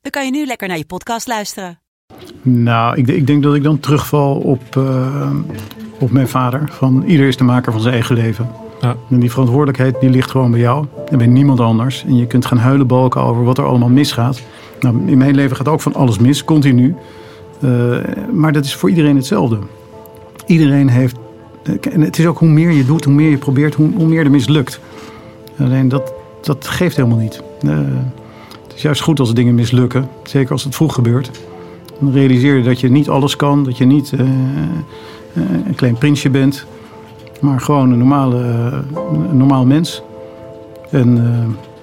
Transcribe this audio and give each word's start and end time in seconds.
dan 0.00 0.10
kan 0.10 0.24
je 0.24 0.30
nu 0.30 0.46
lekker 0.46 0.68
naar 0.68 0.76
je 0.76 0.84
podcast 0.84 1.26
luisteren. 1.26 1.78
Nou, 2.42 2.96
ik, 2.96 3.08
ik 3.08 3.26
denk 3.26 3.42
dat 3.42 3.54
ik 3.54 3.62
dan 3.62 3.80
terugval 3.80 4.36
op, 4.36 4.76
uh, 4.76 5.30
op 5.98 6.10
mijn 6.10 6.28
vader. 6.28 6.68
Van 6.72 7.02
ieder 7.06 7.26
is 7.26 7.36
de 7.36 7.44
maker 7.44 7.72
van 7.72 7.80
zijn 7.80 7.94
eigen 7.94 8.14
leven. 8.14 8.50
Ja. 8.80 8.96
En 9.10 9.20
die 9.20 9.30
verantwoordelijkheid 9.30 10.00
die 10.00 10.10
ligt 10.10 10.30
gewoon 10.30 10.50
bij 10.50 10.60
jou 10.60 10.86
en 11.10 11.18
bij 11.18 11.26
niemand 11.26 11.60
anders. 11.60 12.04
En 12.04 12.16
je 12.16 12.26
kunt 12.26 12.46
gaan 12.46 12.58
huilen 12.58 12.86
balken 12.86 13.20
over 13.20 13.44
wat 13.44 13.58
er 13.58 13.64
allemaal 13.64 13.88
misgaat. 13.88 14.42
Nou, 14.80 15.02
in 15.06 15.18
mijn 15.18 15.34
leven 15.34 15.56
gaat 15.56 15.68
ook 15.68 15.80
van 15.80 15.94
alles 15.94 16.18
mis, 16.18 16.44
continu. 16.44 16.94
Uh, 17.64 17.98
maar 18.32 18.52
dat 18.52 18.64
is 18.64 18.74
voor 18.74 18.88
iedereen 18.88 19.16
hetzelfde. 19.16 19.58
Iedereen 20.46 20.88
heeft. 20.88 21.16
En 21.90 22.00
het 22.00 22.18
is 22.18 22.26
ook 22.26 22.38
hoe 22.38 22.48
meer 22.48 22.70
je 22.70 22.84
doet, 22.84 23.04
hoe 23.04 23.14
meer 23.14 23.30
je 23.30 23.38
probeert, 23.38 23.74
hoe, 23.74 23.90
hoe 23.94 24.06
meer 24.06 24.24
er 24.24 24.30
mislukt. 24.30 24.80
Alleen 25.58 25.88
dat, 25.88 26.12
dat 26.42 26.66
geeft 26.68 26.96
helemaal 26.96 27.18
niet. 27.18 27.42
Uh, 27.62 27.78
is 28.80 28.86
juist 28.86 29.02
goed 29.02 29.20
als 29.20 29.34
dingen 29.34 29.54
mislukken. 29.54 30.08
Zeker 30.22 30.52
als 30.52 30.64
het 30.64 30.74
vroeg 30.74 30.94
gebeurt. 30.94 31.30
Dan 31.98 32.12
realiseer 32.12 32.56
je 32.56 32.62
dat 32.62 32.80
je 32.80 32.90
niet 32.90 33.08
alles 33.08 33.36
kan. 33.36 33.64
Dat 33.64 33.78
je 33.78 33.84
niet 33.84 34.12
uh, 34.12 34.20
een 35.66 35.74
klein 35.74 35.98
prinsje 35.98 36.30
bent. 36.30 36.66
Maar 37.40 37.60
gewoon 37.60 37.90
een, 37.90 37.98
normale, 37.98 38.36
een 39.12 39.36
normaal 39.36 39.66
mens. 39.66 40.02
En, 40.90 41.18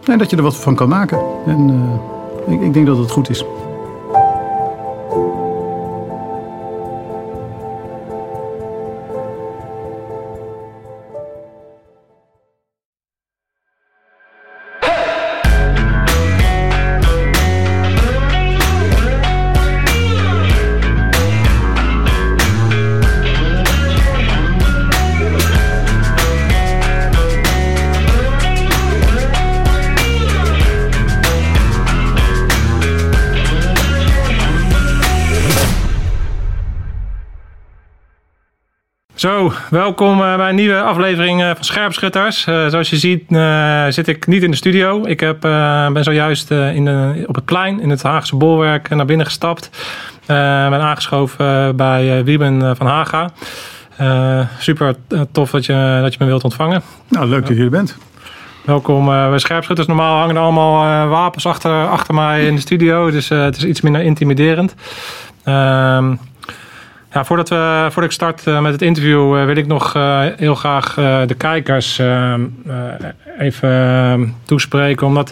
en, 0.05 0.17
dat 0.17 0.29
je 0.29 0.35
er 0.35 0.43
wat 0.43 0.55
van 0.55 0.75
kan 0.75 0.89
maken. 0.89 1.19
En 1.45 1.89
ik, 2.47 2.61
ik 2.61 2.73
denk 2.73 2.85
dat 2.85 2.97
het 2.97 3.11
goed 3.11 3.29
is. 3.29 3.45
Zo, 39.17 39.51
welkom 39.69 40.21
eh, 40.21 40.35
bij 40.35 40.49
een 40.49 40.55
nieuwe 40.55 40.81
aflevering 40.81 41.41
eh, 41.41 41.47
van 41.55 41.63
Scherpschutters. 41.63 42.45
Uh, 42.45 42.67
zoals 42.67 42.89
je 42.89 42.97
ziet 42.97 43.23
zit 43.93 44.07
ik 44.07 44.27
niet 44.27 44.43
in 44.43 44.51
de 44.51 44.57
studio. 44.57 45.05
Ik 45.05 45.19
heb, 45.19 45.39
ben 45.93 46.03
zojuist 46.03 46.51
in 46.51 46.85
de, 46.85 47.23
op 47.27 47.35
het 47.35 47.45
plein 47.45 47.79
in 47.79 47.89
het 47.89 48.03
Haagse 48.03 48.35
bolwerk 48.35 48.89
naar 48.89 49.05
binnen 49.05 49.25
gestapt. 49.25 49.69
ben 50.25 50.81
aangeschoven 50.81 51.75
bij 51.75 52.23
Wieben 52.23 52.75
van 52.77 52.87
Haga. 52.87 53.29
super 54.59 54.95
tof 55.31 55.51
dat 55.51 55.65
je, 55.65 55.99
dat 56.01 56.13
je 56.13 56.19
me 56.19 56.25
wilt 56.25 56.43
ontvangen. 56.43 56.81
Nou, 57.09 57.27
leuk 57.27 57.47
dat 57.47 57.57
je 57.57 57.63
er 57.63 57.69
bent. 57.69 57.97
Welkom 58.65 59.05
bij 59.05 59.39
Scherpschutters. 59.39 59.87
Normaal 59.87 60.17
hangen 60.17 60.35
er 60.35 60.41
allemaal 60.41 61.07
wapens 61.07 61.45
achter, 61.45 61.87
achter 61.87 62.13
mij 62.13 62.45
in 62.45 62.55
de 62.55 62.61
studio. 62.61 63.11
Dus 63.11 63.29
het 63.29 63.57
is 63.57 63.65
iets 63.65 63.81
minder 63.81 64.01
intimiderend. 64.01 64.75
Ehm 65.43 66.13
ja, 67.17 67.25
voordat, 67.25 67.49
we, 67.49 67.81
voordat 67.81 68.03
ik 68.03 68.11
start 68.11 68.47
eh, 68.47 68.61
met 68.61 68.71
het 68.71 68.81
interview, 68.81 69.37
eh, 69.37 69.45
wil 69.45 69.55
ik 69.55 69.67
nog 69.67 69.95
eh, 69.95 70.21
heel 70.35 70.55
graag 70.55 70.93
de 71.27 71.35
kijkers 71.37 72.01
even 73.39 74.35
toespreken. 74.43 75.07
Omdat 75.07 75.29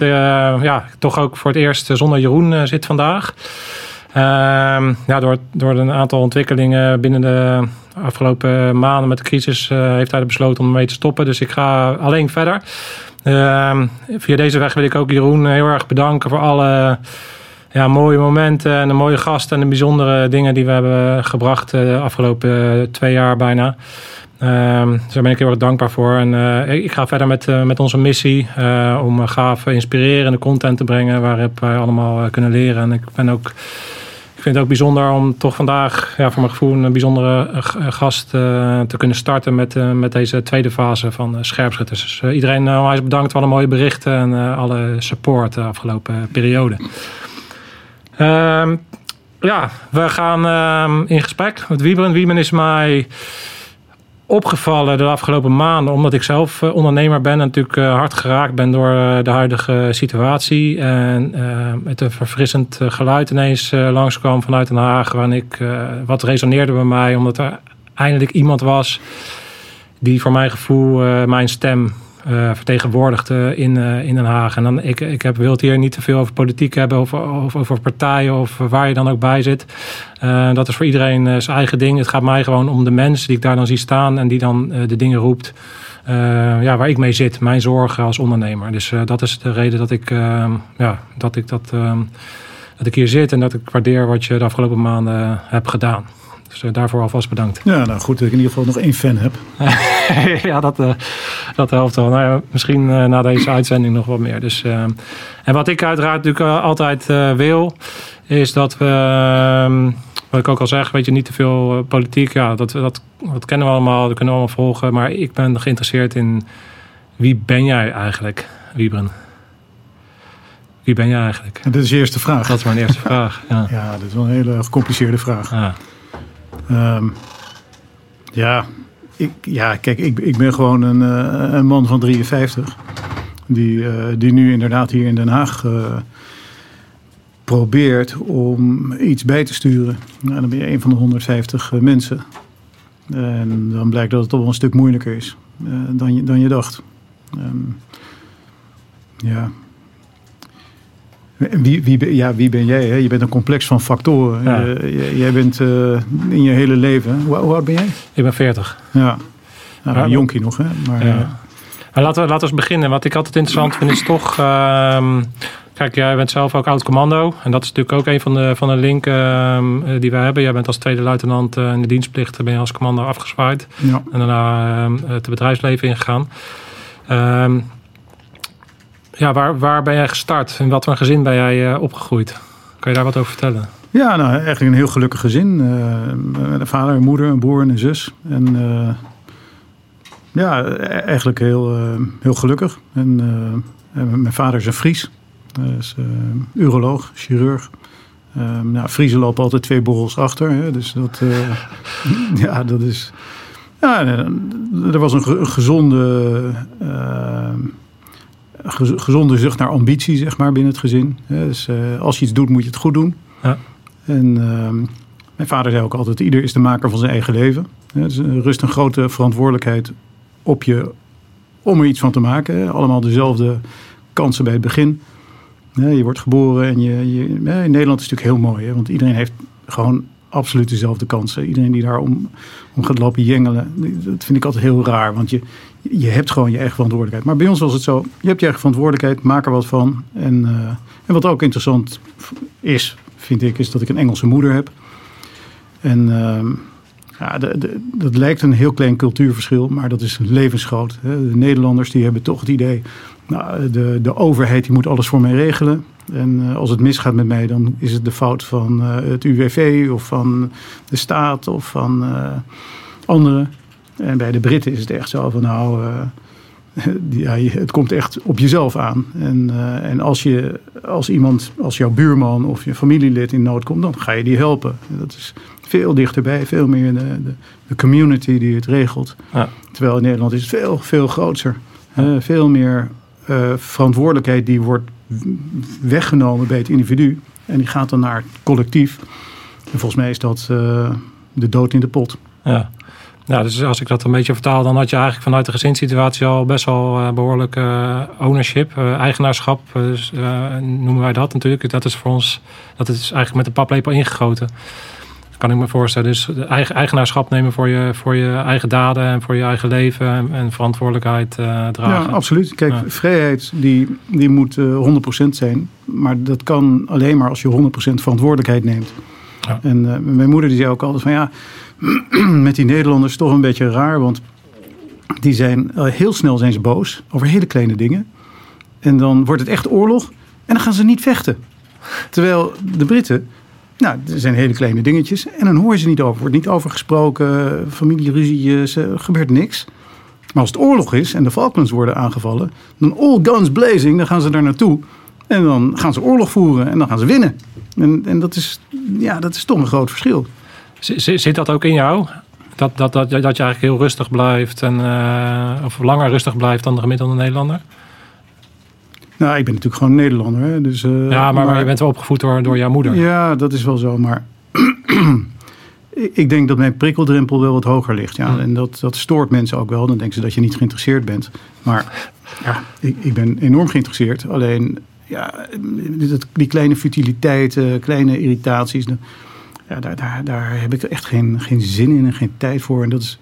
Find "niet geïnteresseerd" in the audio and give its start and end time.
370.42-371.06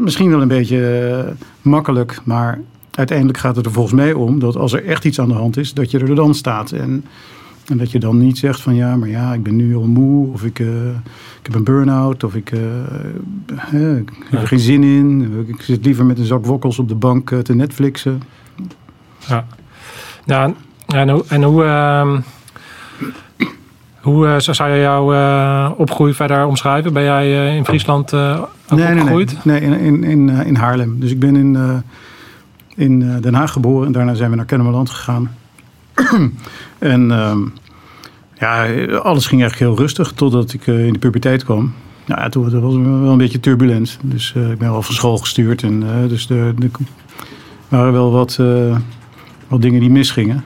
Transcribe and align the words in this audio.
misschien 0.00 0.30
wel 0.30 0.42
een 0.42 0.48
beetje 0.48 0.98
eh, 0.98 1.46
makkelijk, 1.62 2.20
maar 2.24 2.60
uiteindelijk 2.90 3.38
gaat 3.38 3.56
het 3.56 3.66
er 3.66 3.72
volgens 3.72 3.94
mij 3.94 4.12
om 4.12 4.38
dat 4.38 4.56
als 4.56 4.72
er 4.72 4.84
echt 4.84 5.04
iets 5.04 5.20
aan 5.20 5.28
de 5.28 5.34
hand 5.34 5.56
is, 5.56 5.74
dat 5.74 5.90
je 5.90 5.98
er 5.98 6.14
dan 6.14 6.34
staat. 6.34 6.72
En, 6.72 7.04
en 7.66 7.78
dat 7.78 7.90
je 7.90 7.98
dan 7.98 8.18
niet 8.18 8.38
zegt 8.38 8.60
van 8.60 8.74
ja, 8.74 8.96
maar 8.96 9.08
ja, 9.08 9.34
ik 9.34 9.42
ben 9.42 9.56
nu 9.56 9.76
al 9.76 9.86
moe 9.86 10.32
of 10.32 10.44
ik, 10.44 10.58
uh, 10.58 10.88
ik 11.38 11.42
heb 11.42 11.54
een 11.54 11.64
burn-out 11.64 12.24
of 12.24 12.34
ik, 12.34 12.52
uh, 12.52 13.96
ik 13.96 14.10
heb 14.30 14.40
er 14.40 14.46
geen 14.46 14.58
zin 14.58 14.84
in. 14.84 15.44
Ik 15.48 15.62
zit 15.62 15.84
liever 15.84 16.04
met 16.04 16.18
een 16.18 16.24
zak 16.24 16.46
wokkels 16.46 16.78
op 16.78 16.88
de 16.88 16.94
bank 16.94 17.30
te 17.42 17.54
Netflixen. 17.54 18.22
Ja, 19.28 19.46
ja 20.24 20.54
en 20.86 21.08
hoe, 21.08 21.24
en 21.28 21.42
hoe 21.42 21.64
ehm, 21.64 22.20
hoe 24.02 24.26
uh, 24.26 24.38
zou 24.38 24.70
je 24.70 24.80
jouw 24.80 25.12
uh, 25.12 25.70
opgroei 25.76 26.14
verder 26.14 26.46
omschrijven? 26.46 26.92
Ben 26.92 27.02
jij 27.02 27.26
uh, 27.26 27.56
in 27.56 27.64
Friesland 27.64 28.12
nee, 28.12 28.38
opgegroeid? 28.68 29.44
Nee, 29.44 29.60
nee, 29.60 29.70
nee 29.70 29.80
in, 29.80 30.04
in, 30.04 30.28
in 30.28 30.54
Haarlem. 30.54 31.00
Dus 31.00 31.10
ik 31.10 31.18
ben 31.18 31.36
in, 31.36 31.82
in 32.74 33.20
Den 33.20 33.34
Haag 33.34 33.52
geboren 33.52 33.86
en 33.86 33.92
daarna 33.92 34.14
zijn 34.14 34.30
we 34.30 34.36
naar 34.36 34.44
Kennemerland 34.44 34.90
gegaan. 34.90 35.30
en 36.78 37.10
ehm, 37.10 37.40
ja, 38.38 38.84
alles 38.98 39.26
ging 39.26 39.40
eigenlijk 39.40 39.70
heel 39.70 39.76
rustig 39.84 40.12
totdat 40.12 40.52
ik 40.52 40.66
in 40.66 40.92
de 40.92 40.98
puberteit 40.98 41.44
kwam. 41.44 41.72
Nou 42.06 42.20
ja, 42.20 42.28
toen 42.28 42.42
was 42.42 42.52
het 42.52 42.62
wel 42.62 43.10
een 43.10 43.16
beetje 43.16 43.40
turbulent. 43.40 43.98
Dus 44.02 44.32
ik 44.32 44.58
ben 44.58 44.70
wel 44.70 44.82
van 44.82 44.94
school 44.94 45.16
gestuurd. 45.16 45.62
En 45.62 45.84
dus 46.08 46.30
er 46.30 46.54
waren 47.68 47.92
wel 47.92 48.10
wat, 48.10 48.40
wat 49.48 49.62
dingen 49.62 49.80
die 49.80 49.90
misgingen. 49.90 50.44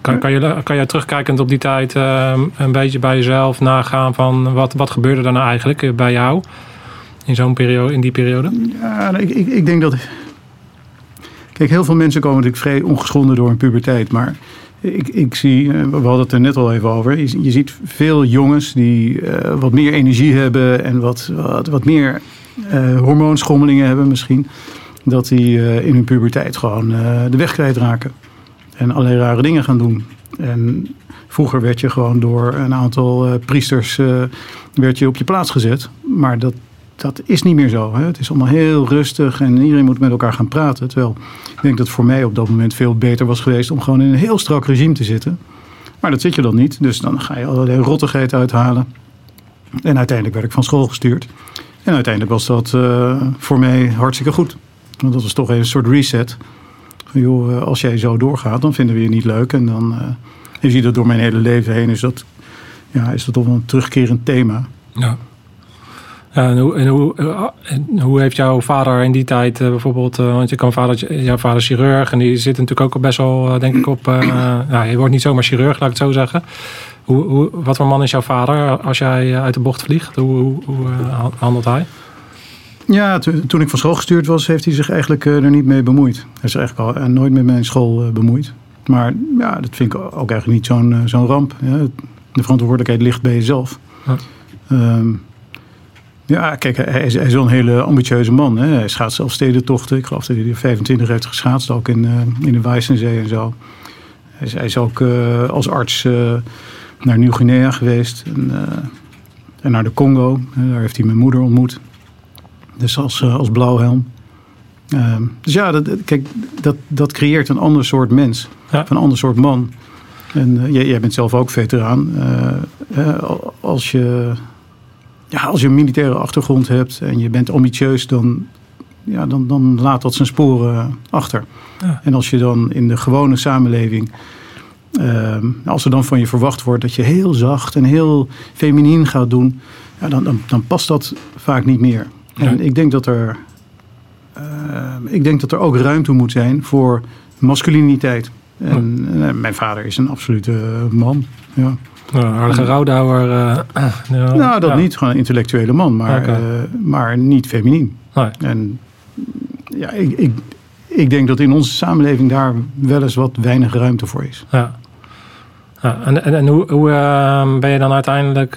Kan, 0.00 0.18
kan, 0.18 0.32
je, 0.32 0.56
kan 0.62 0.76
je 0.76 0.86
terugkijkend 0.86 1.40
op 1.40 1.48
die 1.48 1.58
tijd 1.58 1.94
uh, 1.94 2.38
een 2.56 2.72
beetje 2.72 2.98
bij 2.98 3.16
jezelf 3.16 3.60
nagaan 3.60 4.14
van 4.14 4.52
wat, 4.52 4.72
wat 4.72 4.90
gebeurde 4.90 5.22
er 5.22 5.32
nou 5.32 5.46
eigenlijk 5.46 5.82
eh, 5.82 5.92
bij 5.92 6.12
jou 6.12 6.42
in 7.24 7.34
zo'n 7.34 7.54
periode, 7.54 7.92
in 7.92 8.00
die 8.00 8.10
periode? 8.10 8.50
Ja, 8.80 9.16
ik, 9.16 9.30
ik, 9.30 9.46
ik 9.46 9.66
denk 9.66 9.80
dat. 9.80 9.94
Kijk, 11.52 11.70
heel 11.70 11.84
veel 11.84 11.94
mensen 11.94 12.20
komen 12.20 12.36
natuurlijk 12.36 12.62
vrij 12.62 12.82
ongeschonden 12.82 13.36
door 13.36 13.48
een 13.48 13.56
puberteit. 13.56 14.12
Maar 14.12 14.36
ik, 14.80 15.08
ik 15.08 15.34
zie, 15.34 15.72
we 15.72 15.90
hadden 15.90 16.18
het 16.18 16.32
er 16.32 16.40
net 16.40 16.56
al 16.56 16.72
even 16.72 16.88
over. 16.88 17.18
Je, 17.18 17.42
je 17.42 17.50
ziet 17.50 17.74
veel 17.84 18.24
jongens 18.24 18.72
die 18.72 19.20
wat 19.58 19.72
meer 19.72 19.92
energie 19.92 20.34
hebben 20.34 20.84
en 20.84 21.00
wat, 21.00 21.30
wat, 21.34 21.66
wat 21.66 21.84
meer 21.84 22.20
hormoonschommelingen 22.98 23.86
hebben 23.86 24.08
misschien. 24.08 24.46
Dat 25.04 25.28
die 25.28 25.82
in 25.84 25.94
hun 25.94 26.04
puberteit 26.04 26.56
gewoon 26.56 26.88
de 27.30 27.36
weg 27.36 27.52
kwijtraken. 27.52 28.12
En 28.80 28.90
allerlei 28.90 29.18
rare 29.18 29.42
dingen 29.42 29.64
gaan 29.64 29.78
doen. 29.78 30.04
En 30.38 30.86
vroeger 31.26 31.60
werd 31.60 31.80
je 31.80 31.90
gewoon 31.90 32.20
door 32.20 32.54
een 32.54 32.74
aantal 32.74 33.38
priesters 33.38 34.00
werd 34.74 34.98
je 34.98 35.06
op 35.06 35.16
je 35.16 35.24
plaats 35.24 35.50
gezet. 35.50 35.88
Maar 36.00 36.38
dat, 36.38 36.54
dat 36.96 37.22
is 37.24 37.42
niet 37.42 37.54
meer 37.54 37.68
zo. 37.68 37.94
Hè? 37.94 38.04
Het 38.04 38.18
is 38.18 38.30
allemaal 38.30 38.48
heel 38.48 38.88
rustig 38.88 39.40
en 39.40 39.62
iedereen 39.62 39.84
moet 39.84 39.98
met 39.98 40.10
elkaar 40.10 40.32
gaan 40.32 40.48
praten. 40.48 40.88
Terwijl 40.88 41.16
ik 41.56 41.62
denk 41.62 41.76
dat 41.76 41.86
het 41.86 41.96
voor 41.96 42.04
mij 42.04 42.24
op 42.24 42.34
dat 42.34 42.48
moment 42.48 42.74
veel 42.74 42.94
beter 42.94 43.26
was 43.26 43.40
geweest 43.40 43.70
om 43.70 43.80
gewoon 43.80 44.00
in 44.00 44.08
een 44.08 44.14
heel 44.14 44.38
strak 44.38 44.66
regime 44.66 44.94
te 44.94 45.04
zitten. 45.04 45.38
Maar 46.00 46.10
dat 46.10 46.20
zit 46.20 46.34
je 46.34 46.42
dan 46.42 46.54
niet. 46.54 46.82
Dus 46.82 46.98
dan 46.98 47.20
ga 47.20 47.38
je 47.38 47.46
allerlei 47.46 47.78
rottigheid 47.78 48.34
uithalen. 48.34 48.86
En 49.82 49.96
uiteindelijk 49.96 50.36
werd 50.36 50.46
ik 50.46 50.52
van 50.52 50.64
school 50.64 50.86
gestuurd. 50.86 51.26
En 51.82 51.94
uiteindelijk 51.94 52.32
was 52.32 52.46
dat 52.46 52.72
uh, 52.74 53.22
voor 53.38 53.58
mij 53.58 53.88
hartstikke 53.88 54.32
goed. 54.32 54.56
Want 54.98 55.12
dat 55.12 55.22
was 55.22 55.32
toch 55.32 55.48
een 55.48 55.64
soort 55.64 55.86
reset. 55.86 56.36
Joh, 57.12 57.56
eh, 57.56 57.62
als 57.62 57.80
jij 57.80 57.98
zo 57.98 58.16
doorgaat, 58.16 58.62
dan 58.62 58.74
vinden 58.74 58.94
we 58.94 59.02
je 59.02 59.08
niet 59.08 59.24
leuk. 59.24 59.52
En 59.52 59.66
dan, 59.66 59.92
uh, 59.92 60.08
je 60.60 60.70
ziet 60.70 60.82
dat 60.82 60.94
door 60.94 61.06
mijn 61.06 61.20
hele 61.20 61.38
leven 61.38 61.74
heen, 61.74 61.88
is 61.88 62.00
dat, 62.00 62.24
ja, 62.90 63.10
is 63.10 63.24
dat 63.24 63.34
toch 63.34 63.46
een 63.46 63.64
terugkerend 63.64 64.24
thema. 64.24 64.66
Ja. 64.92 65.16
En 66.30 66.58
hoe, 66.58 66.74
en 66.74 66.86
hoe, 66.86 67.14
en 67.62 68.00
hoe 68.00 68.20
heeft 68.20 68.36
jouw 68.36 68.60
vader 68.60 69.02
in 69.02 69.12
die 69.12 69.24
tijd 69.24 69.60
uh, 69.60 69.68
bijvoorbeeld, 69.68 70.18
uh, 70.18 70.34
want 70.34 70.50
je 70.50 70.56
kan 70.56 70.72
vader, 70.72 71.22
jouw 71.22 71.36
vader 71.36 71.62
chirurg 71.62 72.12
en 72.12 72.18
die 72.18 72.36
zit 72.36 72.58
natuurlijk 72.58 72.96
ook 72.96 73.02
best 73.02 73.18
wel, 73.18 73.54
uh, 73.54 73.60
denk 73.60 73.74
ik, 73.76 73.86
op, 73.86 74.06
nou, 74.70 74.86
je 74.86 74.96
wordt 74.96 75.12
niet 75.12 75.22
zomaar 75.22 75.42
chirurg, 75.42 75.80
laat 75.80 75.90
ik 75.90 75.98
het 75.98 76.06
zo 76.06 76.12
zeggen. 76.12 76.42
Hoe, 77.04 77.24
hoe, 77.24 77.48
wat 77.52 77.76
voor 77.76 77.86
man 77.86 78.02
is 78.02 78.10
jouw 78.10 78.20
vader 78.20 78.80
als 78.80 78.98
jij 78.98 79.40
uit 79.40 79.54
de 79.54 79.60
bocht 79.60 79.82
vliegt? 79.82 80.16
Hoe, 80.16 80.36
hoe, 80.36 80.62
hoe 80.64 80.86
handelt 81.38 81.64
hij? 81.64 81.86
Ja, 82.90 83.18
toen 83.18 83.60
ik 83.60 83.68
van 83.68 83.78
school 83.78 83.94
gestuurd 83.94 84.26
was, 84.26 84.46
heeft 84.46 84.64
hij 84.64 84.74
zich 84.74 84.90
eigenlijk 84.90 85.24
er 85.24 85.50
niet 85.50 85.64
mee 85.64 85.82
bemoeid. 85.82 86.16
Hij 86.16 86.42
is 86.42 86.54
eigenlijk 86.54 86.96
al 86.96 87.08
nooit 87.08 87.32
met 87.32 87.44
mijn 87.44 87.64
school 87.64 88.12
bemoeid. 88.12 88.52
Maar 88.86 89.14
ja, 89.38 89.60
dat 89.60 89.76
vind 89.76 89.94
ik 89.94 90.00
ook 90.00 90.30
eigenlijk 90.30 90.46
niet 90.46 90.66
zo'n 90.66 91.02
zo'n 91.04 91.26
ramp. 91.26 91.54
De 92.32 92.42
verantwoordelijkheid 92.42 93.02
ligt 93.02 93.22
bij 93.22 93.34
jezelf. 93.34 93.78
Ja. 94.06 94.16
Um, 94.96 95.22
ja, 96.26 96.56
kijk, 96.56 96.76
hij 96.76 97.04
is, 97.04 97.14
hij 97.14 97.26
is 97.26 97.32
wel 97.32 97.42
een 97.42 97.48
hele 97.48 97.82
ambitieuze 97.82 98.32
man. 98.32 98.58
Hè. 98.58 98.66
Hij 98.66 98.88
schaatst 98.88 99.16
zelf 99.16 99.32
stedentochten. 99.32 99.96
Ik 99.96 100.06
geloof 100.06 100.26
dat 100.26 100.36
hij 100.36 100.48
er 100.48 100.56
25 100.56 101.08
heeft 101.08 101.26
geschaatst, 101.26 101.70
ook 101.70 101.88
in, 101.88 102.04
uh, 102.04 102.46
in 102.46 102.52
de 102.52 102.60
Wijzenzee 102.60 103.18
en 103.18 103.28
zo. 103.28 103.54
Hij 104.30 104.46
is, 104.46 104.52
hij 104.52 104.64
is 104.64 104.76
ook 104.76 105.00
uh, 105.00 105.48
als 105.48 105.68
arts 105.68 106.04
uh, 106.04 106.34
naar 107.00 107.18
Nieuw-Guinea 107.18 107.70
geweest 107.70 108.22
en, 108.26 108.50
en, 109.60 109.70
naar 109.70 109.84
de 109.84 109.94
Congo. 109.94 110.40
daar 110.54 110.80
heeft 110.80 110.96
hij 110.96 111.06
mijn 111.06 111.18
moeder 111.18 111.40
ontmoet. 111.40 111.80
Dus 112.80 112.98
als, 112.98 113.22
als 113.22 113.50
blauwhelm. 113.50 114.08
Ehm, 114.88 115.22
dus 115.40 115.52
ja, 115.52 115.70
dat, 115.72 115.88
kijk, 116.04 116.26
dat, 116.60 116.76
dat 116.88 117.12
creëert 117.12 117.48
een 117.48 117.58
ander 117.58 117.84
soort 117.84 118.10
mens. 118.10 118.48
Ja. 118.70 118.86
Een 118.88 118.96
ander 118.96 119.18
soort 119.18 119.36
man. 119.36 119.72
En 120.32 120.72
jij, 120.72 120.86
jij 120.86 121.00
bent 121.00 121.14
zelf 121.14 121.34
ook 121.34 121.50
veteraan. 121.50 122.12
als 123.60 123.90
je 123.90 124.32
ja, 125.30 125.42
als 125.42 125.60
je 125.60 125.66
een 125.66 125.74
militaire 125.74 126.14
achtergrond 126.14 126.68
hebt 126.68 127.00
en 127.00 127.18
je 127.18 127.30
bent 127.30 127.50
ambitieus, 127.50 128.06
dan, 128.06 128.46
ja, 129.04 129.26
dan, 129.26 129.46
dan 129.46 129.80
laat 129.80 130.02
dat 130.02 130.14
zijn 130.14 130.28
sporen 130.28 130.98
achter. 131.10 131.44
Ja. 131.80 132.00
En 132.04 132.14
als 132.14 132.30
je 132.30 132.38
dan 132.38 132.72
in 132.72 132.88
de 132.88 132.96
gewone 132.96 133.36
samenleving, 133.36 134.12
uh, 135.00 135.36
als 135.64 135.84
er 135.84 135.90
dan 135.90 136.04
van 136.04 136.18
je 136.18 136.26
verwacht 136.26 136.62
wordt 136.62 136.82
dat 136.82 136.94
je 136.94 137.02
heel 137.02 137.34
zacht 137.34 137.76
en 137.76 137.84
heel 137.84 138.28
feminien 138.54 139.06
gaat 139.06 139.30
doen, 139.30 139.60
ja, 140.00 140.08
dan, 140.08 140.24
dan, 140.24 140.40
dan 140.46 140.66
past 140.66 140.88
dat 140.88 141.14
vaak 141.36 141.64
niet 141.64 141.80
meer. 141.80 142.06
En 142.46 142.60
ik 142.60 142.74
denk 142.74 142.90
dat 142.90 143.06
er. 143.06 143.36
Uh, 144.38 145.12
ik 145.12 145.24
denk 145.24 145.40
dat 145.40 145.52
er 145.52 145.58
ook 145.58 145.76
ruimte 145.76 146.12
moet 146.12 146.32
zijn 146.32 146.62
voor 146.64 147.00
masculiniteit. 147.38 148.30
En, 148.58 149.08
uh, 149.14 149.30
mijn 149.30 149.54
vader 149.54 149.84
is 149.84 149.96
een 149.96 150.08
absolute 150.08 150.52
man. 150.90 151.24
Ja. 151.54 151.76
Nou, 152.12 152.24
aardige 152.24 152.64
rouwdouwer. 152.64 153.28
Uh, 153.28 153.58
ja, 154.10 154.34
nou, 154.34 154.60
dat 154.60 154.76
niet. 154.76 154.96
Gewoon 154.96 155.12
een 155.12 155.18
intellectuele 155.18 155.72
man, 155.72 155.96
maar, 155.96 156.20
okay. 156.20 156.40
uh, 156.40 156.46
maar 156.84 157.18
niet 157.18 157.46
feminien. 157.46 157.96
Nee. 158.14 158.30
En 158.38 158.78
ja, 159.64 159.90
ik, 159.90 160.10
ik, 160.10 160.32
ik 160.86 161.10
denk 161.10 161.28
dat 161.28 161.40
in 161.40 161.52
onze 161.52 161.72
samenleving 161.72 162.30
daar 162.30 162.54
wel 162.74 163.02
eens 163.02 163.14
wat 163.14 163.36
weinig 163.40 163.74
ruimte 163.74 164.06
voor 164.06 164.24
is. 164.24 164.46
Ja. 164.50 164.78
ja 165.82 165.98
en, 166.04 166.24
en, 166.24 166.34
en 166.34 166.46
hoe, 166.46 166.72
hoe 166.72 166.90
uh, 166.90 167.58
ben 167.58 167.70
je 167.70 167.78
dan 167.78 167.92
uiteindelijk... 167.92 168.56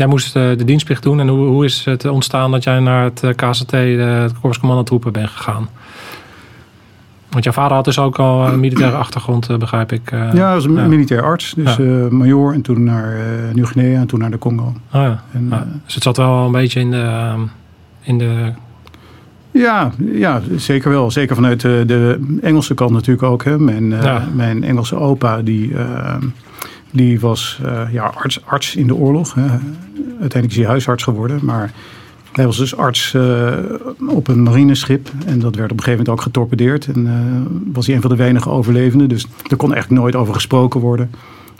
jij 0.00 0.08
moest 0.08 0.32
de 0.32 0.64
dienstplicht 0.64 1.02
doen. 1.02 1.20
En 1.20 1.28
hoe, 1.28 1.46
hoe 1.46 1.64
is 1.64 1.84
het 1.84 2.04
ontstaan 2.04 2.50
dat 2.50 2.64
jij 2.64 2.80
naar 2.80 3.04
het 3.04 3.20
KCT, 3.36 3.70
het 3.70 4.38
Korps 4.40 4.58
Commandantroepen, 4.58 5.12
bent 5.12 5.28
gegaan? 5.28 5.68
Want 7.30 7.44
jouw 7.44 7.52
vader 7.52 7.76
had 7.76 7.84
dus 7.84 7.98
ook 7.98 8.18
al 8.18 8.46
een 8.46 8.60
militaire 8.60 8.96
achtergrond, 8.96 9.48
eh, 9.48 9.56
begrijp 9.56 9.92
ik. 9.92 10.10
Ja, 10.10 10.54
was 10.54 10.64
een 10.64 10.74
ja. 10.74 10.86
militair 10.86 11.22
arts. 11.22 11.54
Dus 11.56 11.76
ja. 11.76 11.82
uh, 11.84 12.08
major 12.08 12.52
en 12.54 12.62
toen 12.62 12.84
naar 12.84 13.16
uh, 13.16 13.22
Nieuw-Guinea 13.52 14.00
en 14.00 14.06
toen 14.06 14.18
naar 14.18 14.30
de 14.30 14.38
Congo. 14.38 14.64
Oh, 14.64 14.72
ja. 14.90 15.22
En. 15.32 15.48
Dus 15.84 15.94
het 15.94 16.02
zat 16.02 16.16
wel 16.16 16.46
een 16.46 16.52
beetje 16.52 16.80
in 16.80 16.90
de... 16.90 17.34
In 18.00 18.18
de... 18.18 18.52
Ja, 19.50 19.90
ja, 20.12 20.40
zeker 20.56 20.90
wel. 20.90 21.10
Zeker 21.10 21.34
vanuit 21.34 21.60
de, 21.60 21.82
de 21.86 22.38
Engelse 22.42 22.74
kant 22.74 22.90
natuurlijk 22.90 23.22
ook. 23.22 23.44
Hè. 23.44 23.58
Mijn, 23.58 23.94
mijn 24.34 24.64
Engelse 24.64 24.96
opa, 24.96 25.42
die, 25.42 25.72
die 26.90 27.20
was 27.20 27.60
ja, 27.92 28.04
arts, 28.04 28.46
arts 28.46 28.76
in 28.76 28.86
de 28.86 28.94
oorlog. 28.94 29.34
Hè. 29.34 29.48
Uiteindelijk 30.08 30.50
is 30.50 30.56
hij 30.56 30.66
huisarts 30.66 31.02
geworden, 31.02 31.38
maar... 31.42 31.72
Hij 32.30 32.46
was 32.46 32.56
dus 32.56 32.76
arts 32.76 33.12
uh, 33.12 33.52
op 34.08 34.28
een 34.28 34.42
marineschip. 34.42 35.10
En 35.26 35.38
dat 35.38 35.54
werd 35.54 35.72
op 35.72 35.76
een 35.76 35.84
gegeven 35.84 36.04
moment 36.04 36.08
ook 36.08 36.20
getorpedeerd. 36.20 36.86
En 36.86 37.06
uh, 37.06 37.12
was 37.72 37.86
hij 37.86 37.94
een 37.94 38.00
van 38.00 38.10
de 38.10 38.16
weinige 38.16 38.48
overlevenden. 38.48 39.08
Dus 39.08 39.26
er 39.48 39.56
kon 39.56 39.72
eigenlijk 39.72 40.02
nooit 40.02 40.16
over 40.16 40.34
gesproken 40.34 40.80
worden. 40.80 41.10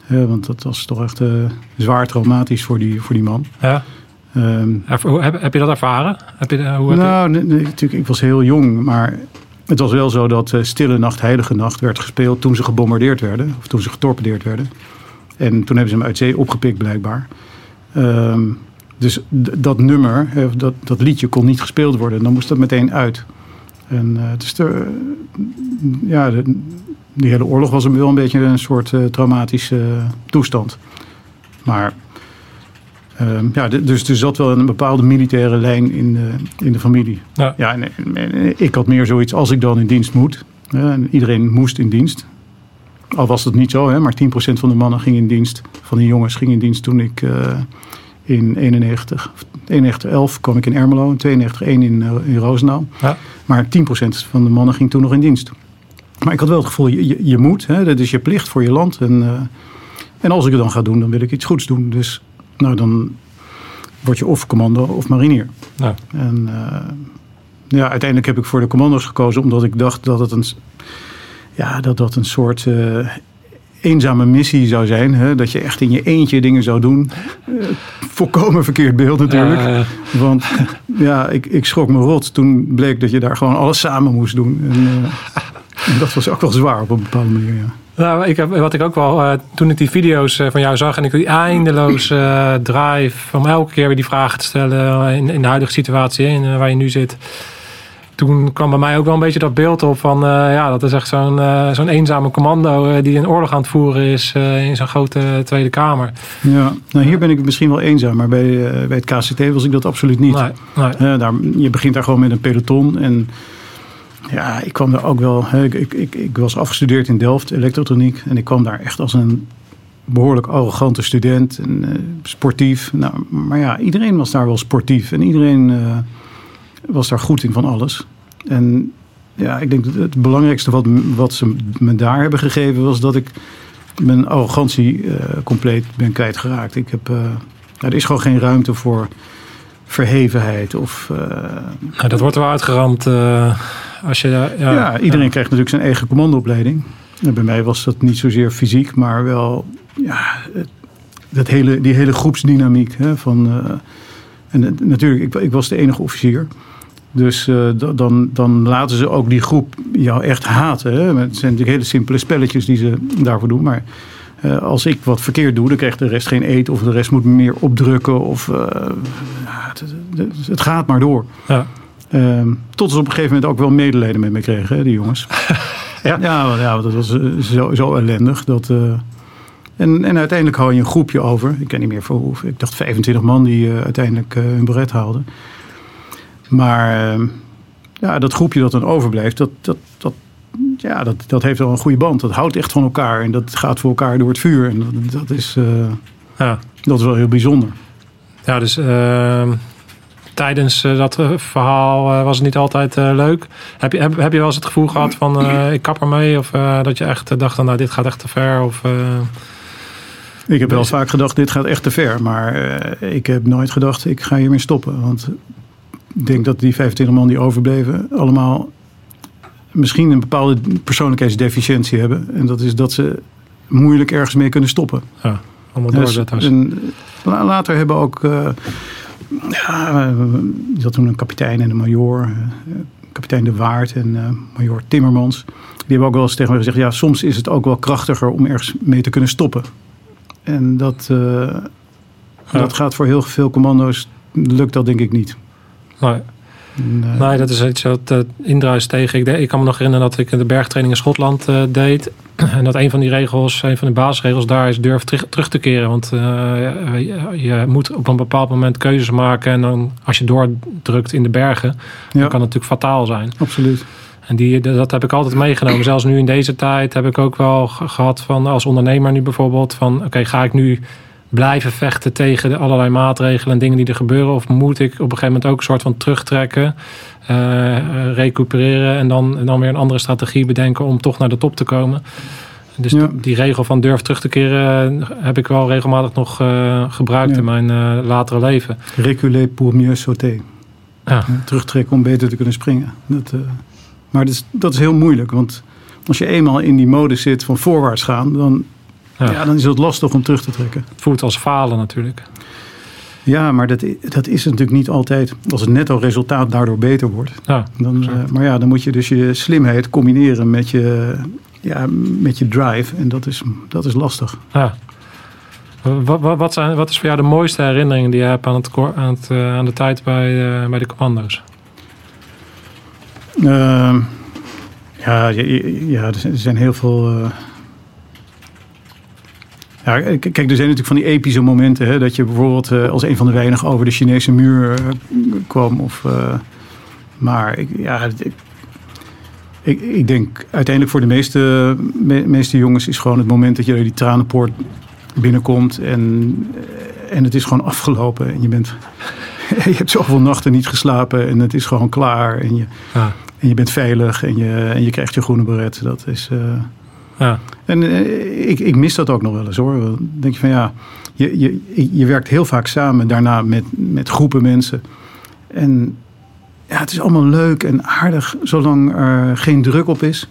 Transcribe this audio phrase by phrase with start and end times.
[0.08, 1.20] Uh, want dat was toch echt
[1.76, 3.44] zwaar traumatisch voor die, voor die man.
[3.60, 3.84] Ja.
[4.36, 5.02] Um, heb,
[5.40, 6.16] heb je dat ervaren?
[6.36, 8.82] Heb je, hoe nou, nee, nee, natuurlijk, ik was heel jong.
[8.82, 9.18] Maar
[9.66, 13.54] het was wel zo dat Stille Nacht, Heilige Nacht werd gespeeld toen ze gebombardeerd werden.
[13.58, 14.70] Of toen ze getorpedeerd werden.
[15.40, 17.28] En toen hebben ze hem uit zee opgepikt blijkbaar.
[17.96, 18.58] Um,
[18.98, 19.20] dus
[19.58, 22.22] dat nummer, dat, dat liedje kon niet gespeeld worden.
[22.22, 23.24] Dan moest dat meteen uit.
[23.88, 24.86] En uh, dus de,
[26.06, 26.42] ja, de,
[27.12, 29.82] die hele oorlog was wel een beetje een soort uh, traumatische
[30.26, 30.78] toestand.
[31.64, 31.92] Maar
[33.20, 36.30] uh, ja, dus er zat wel een bepaalde militaire lijn in de,
[36.64, 37.20] in de familie.
[37.34, 40.44] Ja, ja en, en, ik had meer zoiets als ik dan in dienst moet.
[40.68, 42.26] en iedereen moest in dienst.
[43.16, 45.62] Al was dat niet zo, hè, maar 10% van de mannen ging in dienst.
[45.82, 47.22] Van de jongens ging in dienst toen ik
[48.24, 49.32] in 91.
[49.66, 52.86] 91 11 kwam ik in Ermelo en 92 1 in, uh, in Roosendaal.
[53.00, 53.16] Ja.
[53.44, 53.68] Maar 10%
[54.30, 55.50] van de mannen ging toen nog in dienst.
[56.24, 58.48] Maar ik had wel het gevoel, je, je, je moet, hè, dat is je plicht
[58.48, 58.98] voor je land.
[58.98, 59.40] En, uh,
[60.20, 61.90] en als ik het dan ga doen, dan wil ik iets goeds doen.
[61.90, 62.22] Dus
[62.56, 63.14] nou, dan
[64.00, 65.46] word je of commando of marinier.
[65.76, 65.94] Ja.
[66.12, 66.76] En uh,
[67.68, 70.44] ja, uiteindelijk heb ik voor de commando's gekozen, omdat ik dacht dat het een,
[71.54, 72.66] ja, dat dat een soort
[73.80, 75.14] eenzame missie zou zijn.
[75.14, 75.34] Hè?
[75.34, 77.10] Dat je echt in je eentje dingen zou doen.
[77.48, 77.64] Uh,
[77.98, 79.60] volkomen verkeerd beeld natuurlijk.
[79.60, 79.84] Ja,
[80.18, 80.44] Want
[80.98, 84.34] ja, ik, ik schrok me rot toen bleek dat je daar gewoon alles samen moest
[84.34, 84.70] doen.
[84.72, 87.54] En, uh, en dat was ook wel zwaar op een bepaalde manier.
[87.54, 87.72] Ja.
[87.94, 90.96] Nou, ik heb, wat ik ook wel, uh, toen ik die video's van jou zag
[90.96, 95.42] en ik die eindeloze drive om elke keer weer die vragen te stellen in, in
[95.42, 97.16] de huidige situatie in, waar je nu zit
[98.26, 100.20] toen kwam bij mij ook wel een beetje dat beeld op van...
[100.20, 101.40] ja, dat is echt zo'n
[101.72, 104.32] zo'n eenzame commando die een oorlog aan het voeren is
[104.66, 106.12] in zo'n grote Tweede Kamer.
[106.40, 109.72] Ja, nou hier ben ik misschien wel eenzaam, maar bij, bij het KCT was ik
[109.72, 110.34] dat absoluut niet.
[110.34, 111.16] Nee, nee.
[111.16, 113.28] daar, je begint daar gewoon met een peloton en...
[114.30, 115.44] Ja, ik kwam daar ook wel.
[115.54, 118.22] Ik, ik, ik, ik was afgestudeerd in Delft, elektrotroniek.
[118.28, 119.46] En ik kwam daar echt als een
[120.04, 121.88] behoorlijk arrogante student en uh,
[122.22, 122.92] sportief.
[122.92, 125.98] Nou, maar ja, iedereen was daar wel sportief en iedereen uh,
[126.86, 128.06] was daar goed in van alles.
[128.46, 128.92] En
[129.34, 133.14] ja, ik denk dat het belangrijkste wat, wat ze me daar hebben gegeven was dat
[133.16, 133.30] ik
[134.02, 136.76] mijn arrogantie uh, compleet ben kwijtgeraakt.
[136.76, 137.36] Ik heb, nou,
[137.78, 139.08] er is gewoon geen ruimte voor
[139.84, 141.10] verhevenheid of.
[141.96, 143.06] Nou, dat wordt wel uitgeramd
[144.02, 144.28] als je.
[144.28, 146.82] ja, ja, iedereen krijgt natuurlijk zijn eigen commandoopleiding.
[147.22, 150.36] En bij mij was dat niet zozeer fysiek, maar wel ja,
[151.28, 152.94] dat hele, die hele groepsdynamiek.
[152.98, 153.62] Hè, van,
[154.50, 156.46] en natuurlijk, ik, ik, was de enige officier.
[157.12, 160.92] Dus uh, dan, dan laten ze ook die groep jou echt haten.
[160.92, 161.00] Hè.
[161.00, 163.62] Het zijn natuurlijk hele simpele spelletjes die ze daarvoor doen.
[163.62, 163.82] Maar
[164.44, 166.72] uh, als ik wat verkeerd doe, dan krijgt de rest geen eten.
[166.72, 168.20] Of de rest moet meer opdrukken.
[168.20, 168.46] Of
[169.46, 169.84] het,
[170.46, 171.24] het, gaat maar door.
[171.48, 171.66] Ja.
[172.08, 174.92] Ehm, tot ze op een gegeven moment ook wel medelijden met me kregen, hè, die
[174.92, 175.26] jongens.
[176.02, 176.18] ja.
[176.20, 178.44] Ja, ja, dat was zo, zo ellendig.
[178.44, 178.70] Dat,
[179.76, 181.56] en, en uiteindelijk hou je een groepje over.
[181.58, 182.48] Ik ken niet meer voor hoeveel.
[182.48, 185.26] Ik dacht 25 man die uiteindelijk hun beret haalden.
[186.50, 187.28] Maar uh,
[187.92, 190.12] ja, dat groepje dat dan overblijft, dat, dat, dat,
[190.76, 192.20] ja, dat, dat heeft wel een goede band.
[192.20, 194.68] Dat houdt echt van elkaar en dat gaat voor elkaar door het vuur.
[194.68, 195.64] En dat, dat is, uh,
[196.38, 196.58] ja.
[196.82, 197.68] dat is wel heel bijzonder.
[198.44, 199.52] Ja, dus ehm,
[200.34, 203.46] tijdens dat verhaal was het niet altijd leuk.
[203.78, 206.38] Heb je, heb, heb je wel eens het gevoel gehad van ik kap ermee?
[206.38, 206.50] Of
[206.82, 208.62] dat je echt dacht, nou dit gaat echt te ver?
[208.62, 208.82] Of,
[210.50, 212.22] ik heb wel vaak gedacht, dit gaat echt te ver.
[212.22, 212.56] Maar
[213.00, 215.00] uh, ik heb nooit gedacht, ik ga hiermee stoppen.
[215.00, 215.28] Want
[216.14, 218.68] denk dat die 25 man die overbleven allemaal
[219.72, 222.28] misschien een bepaalde persoonlijkheidsdeficiëntie hebben.
[222.34, 223.22] En dat is dat ze
[223.66, 225.02] moeilijk ergens mee kunnen stoppen.
[225.22, 225.40] Ja,
[225.72, 226.48] allemaal doorzetters.
[226.48, 226.92] Dus, en
[227.24, 228.24] later hebben ook...
[228.24, 228.48] Uh,
[229.50, 230.14] ja,
[230.76, 232.26] je had toen een kapitein en een major.
[232.26, 232.74] Uh,
[233.12, 235.44] kapitein De Waard en uh, major Timmermans.
[235.44, 236.76] Die hebben ook wel eens tegen mij gezegd...
[236.76, 239.62] ja, soms is het ook wel krachtiger om ergens mee te kunnen stoppen.
[240.42, 241.10] En dat,
[242.52, 245.36] dat gaat voor heel veel commando's, lukt dat denk ik niet.
[246.00, 246.20] Nee.
[246.74, 247.18] Nee.
[247.18, 249.18] nee, dat is iets wat uh, indruis tegen.
[249.18, 252.10] Ik, ik, kan me nog herinneren dat ik de bergtraining in Schotland uh, deed.
[252.56, 255.48] En dat een van die regels, een van de basisregels daar is durf terug, terug
[255.48, 255.88] te keren.
[255.88, 256.20] Want uh,
[256.92, 259.52] je, je, moet op een bepaald moment keuzes maken.
[259.52, 262.20] En dan als je doordrukt in de bergen, ja.
[262.20, 263.32] dan kan het natuurlijk fataal zijn.
[263.38, 263.84] Absoluut.
[264.26, 265.84] En die, dat heb ik altijd meegenomen.
[265.84, 269.74] Zelfs nu in deze tijd heb ik ook wel gehad van als ondernemer nu bijvoorbeeld.
[269.74, 270.80] Van oké, ga ik nu
[271.30, 274.34] blijven vechten tegen de allerlei maatregelen en dingen die er gebeuren?
[274.34, 276.74] Of moet ik op een gegeven moment ook een soort van terugtrekken,
[277.30, 281.38] uh, recupereren en dan, en dan weer een andere strategie bedenken om toch naar de
[281.38, 282.02] top te komen?
[282.76, 287.36] Dus die, regel van durf terug te keren heb ik wel regelmatig nog uh, gebruikt
[287.36, 288.78] in mijn uh, latere leven.
[288.96, 290.40] Reculer pour mieux sauter.
[291.04, 291.24] Ja.
[291.44, 292.92] Terugtrekken om beter te kunnen springen.
[293.06, 293.34] Dat,
[294.10, 295.62] maar dat is, dat is heel moeilijk, want
[296.06, 298.64] als je eenmaal in die mode zit van voorwaarts gaan, dan,
[299.26, 299.44] ja.
[299.44, 300.84] dan is het lastig om terug te trekken.
[300.88, 302.22] Het voelt als falen natuurlijk.
[303.22, 305.34] Ja, maar dat, dat is natuurlijk niet altijd.
[305.50, 307.32] Als het netto resultaat daardoor beter wordt.
[307.46, 311.14] Ja, dan, uh, maar ja, dan moet je dus je slimheid combineren met je,
[311.60, 311.86] ja,
[312.20, 312.96] met je drive.
[312.96, 314.38] En dat is, dat is lastig.
[314.52, 314.74] Ja.
[315.82, 318.54] Wat, wat, wat, zijn, wat is voor jou de mooiste herinneringen die je hebt aan,
[318.54, 321.42] het, aan, het, uh, aan de tijd bij, uh, bij de commando's?
[323.36, 323.94] Uh,
[325.04, 325.28] ja,
[325.86, 327.30] ja, er zijn heel veel.
[329.98, 331.86] Ja, kijk, er zijn natuurlijk van die epische momenten.
[331.86, 335.32] Hè, dat je bijvoorbeeld uh, als een van de weinigen over de Chinese muur uh,
[335.46, 335.80] kwam.
[335.80, 336.04] Of,
[337.18, 338.32] maar ik, ja, ik,
[339.62, 343.66] ik, ik, denk uiteindelijk voor de meeste, me, meeste jongens is gewoon het moment dat
[343.66, 344.52] je die tranenpoort
[345.14, 345.78] binnenkomt.
[345.78, 346.34] En,
[347.10, 348.32] en het is gewoon afgelopen.
[348.32, 348.74] En je bent
[349.64, 352.38] je hebt zoveel nachten niet geslapen en het is gewoon klaar.
[352.38, 352.64] En je.
[353.38, 355.82] En je bent veilig en je, en je krijgt je groene beret.
[355.82, 356.28] Dat is.
[356.32, 356.52] Uh...
[357.20, 357.38] Ja.
[357.64, 359.80] En uh, ik, ik mis dat ook nog wel eens hoor.
[359.80, 360.72] Dan denk je van ja,
[361.14, 361.60] je, je,
[361.92, 364.82] je werkt heel vaak samen daarna met, met groepen mensen.
[365.46, 365.96] En
[366.66, 370.28] ja, het is allemaal leuk en aardig zolang er geen druk op is,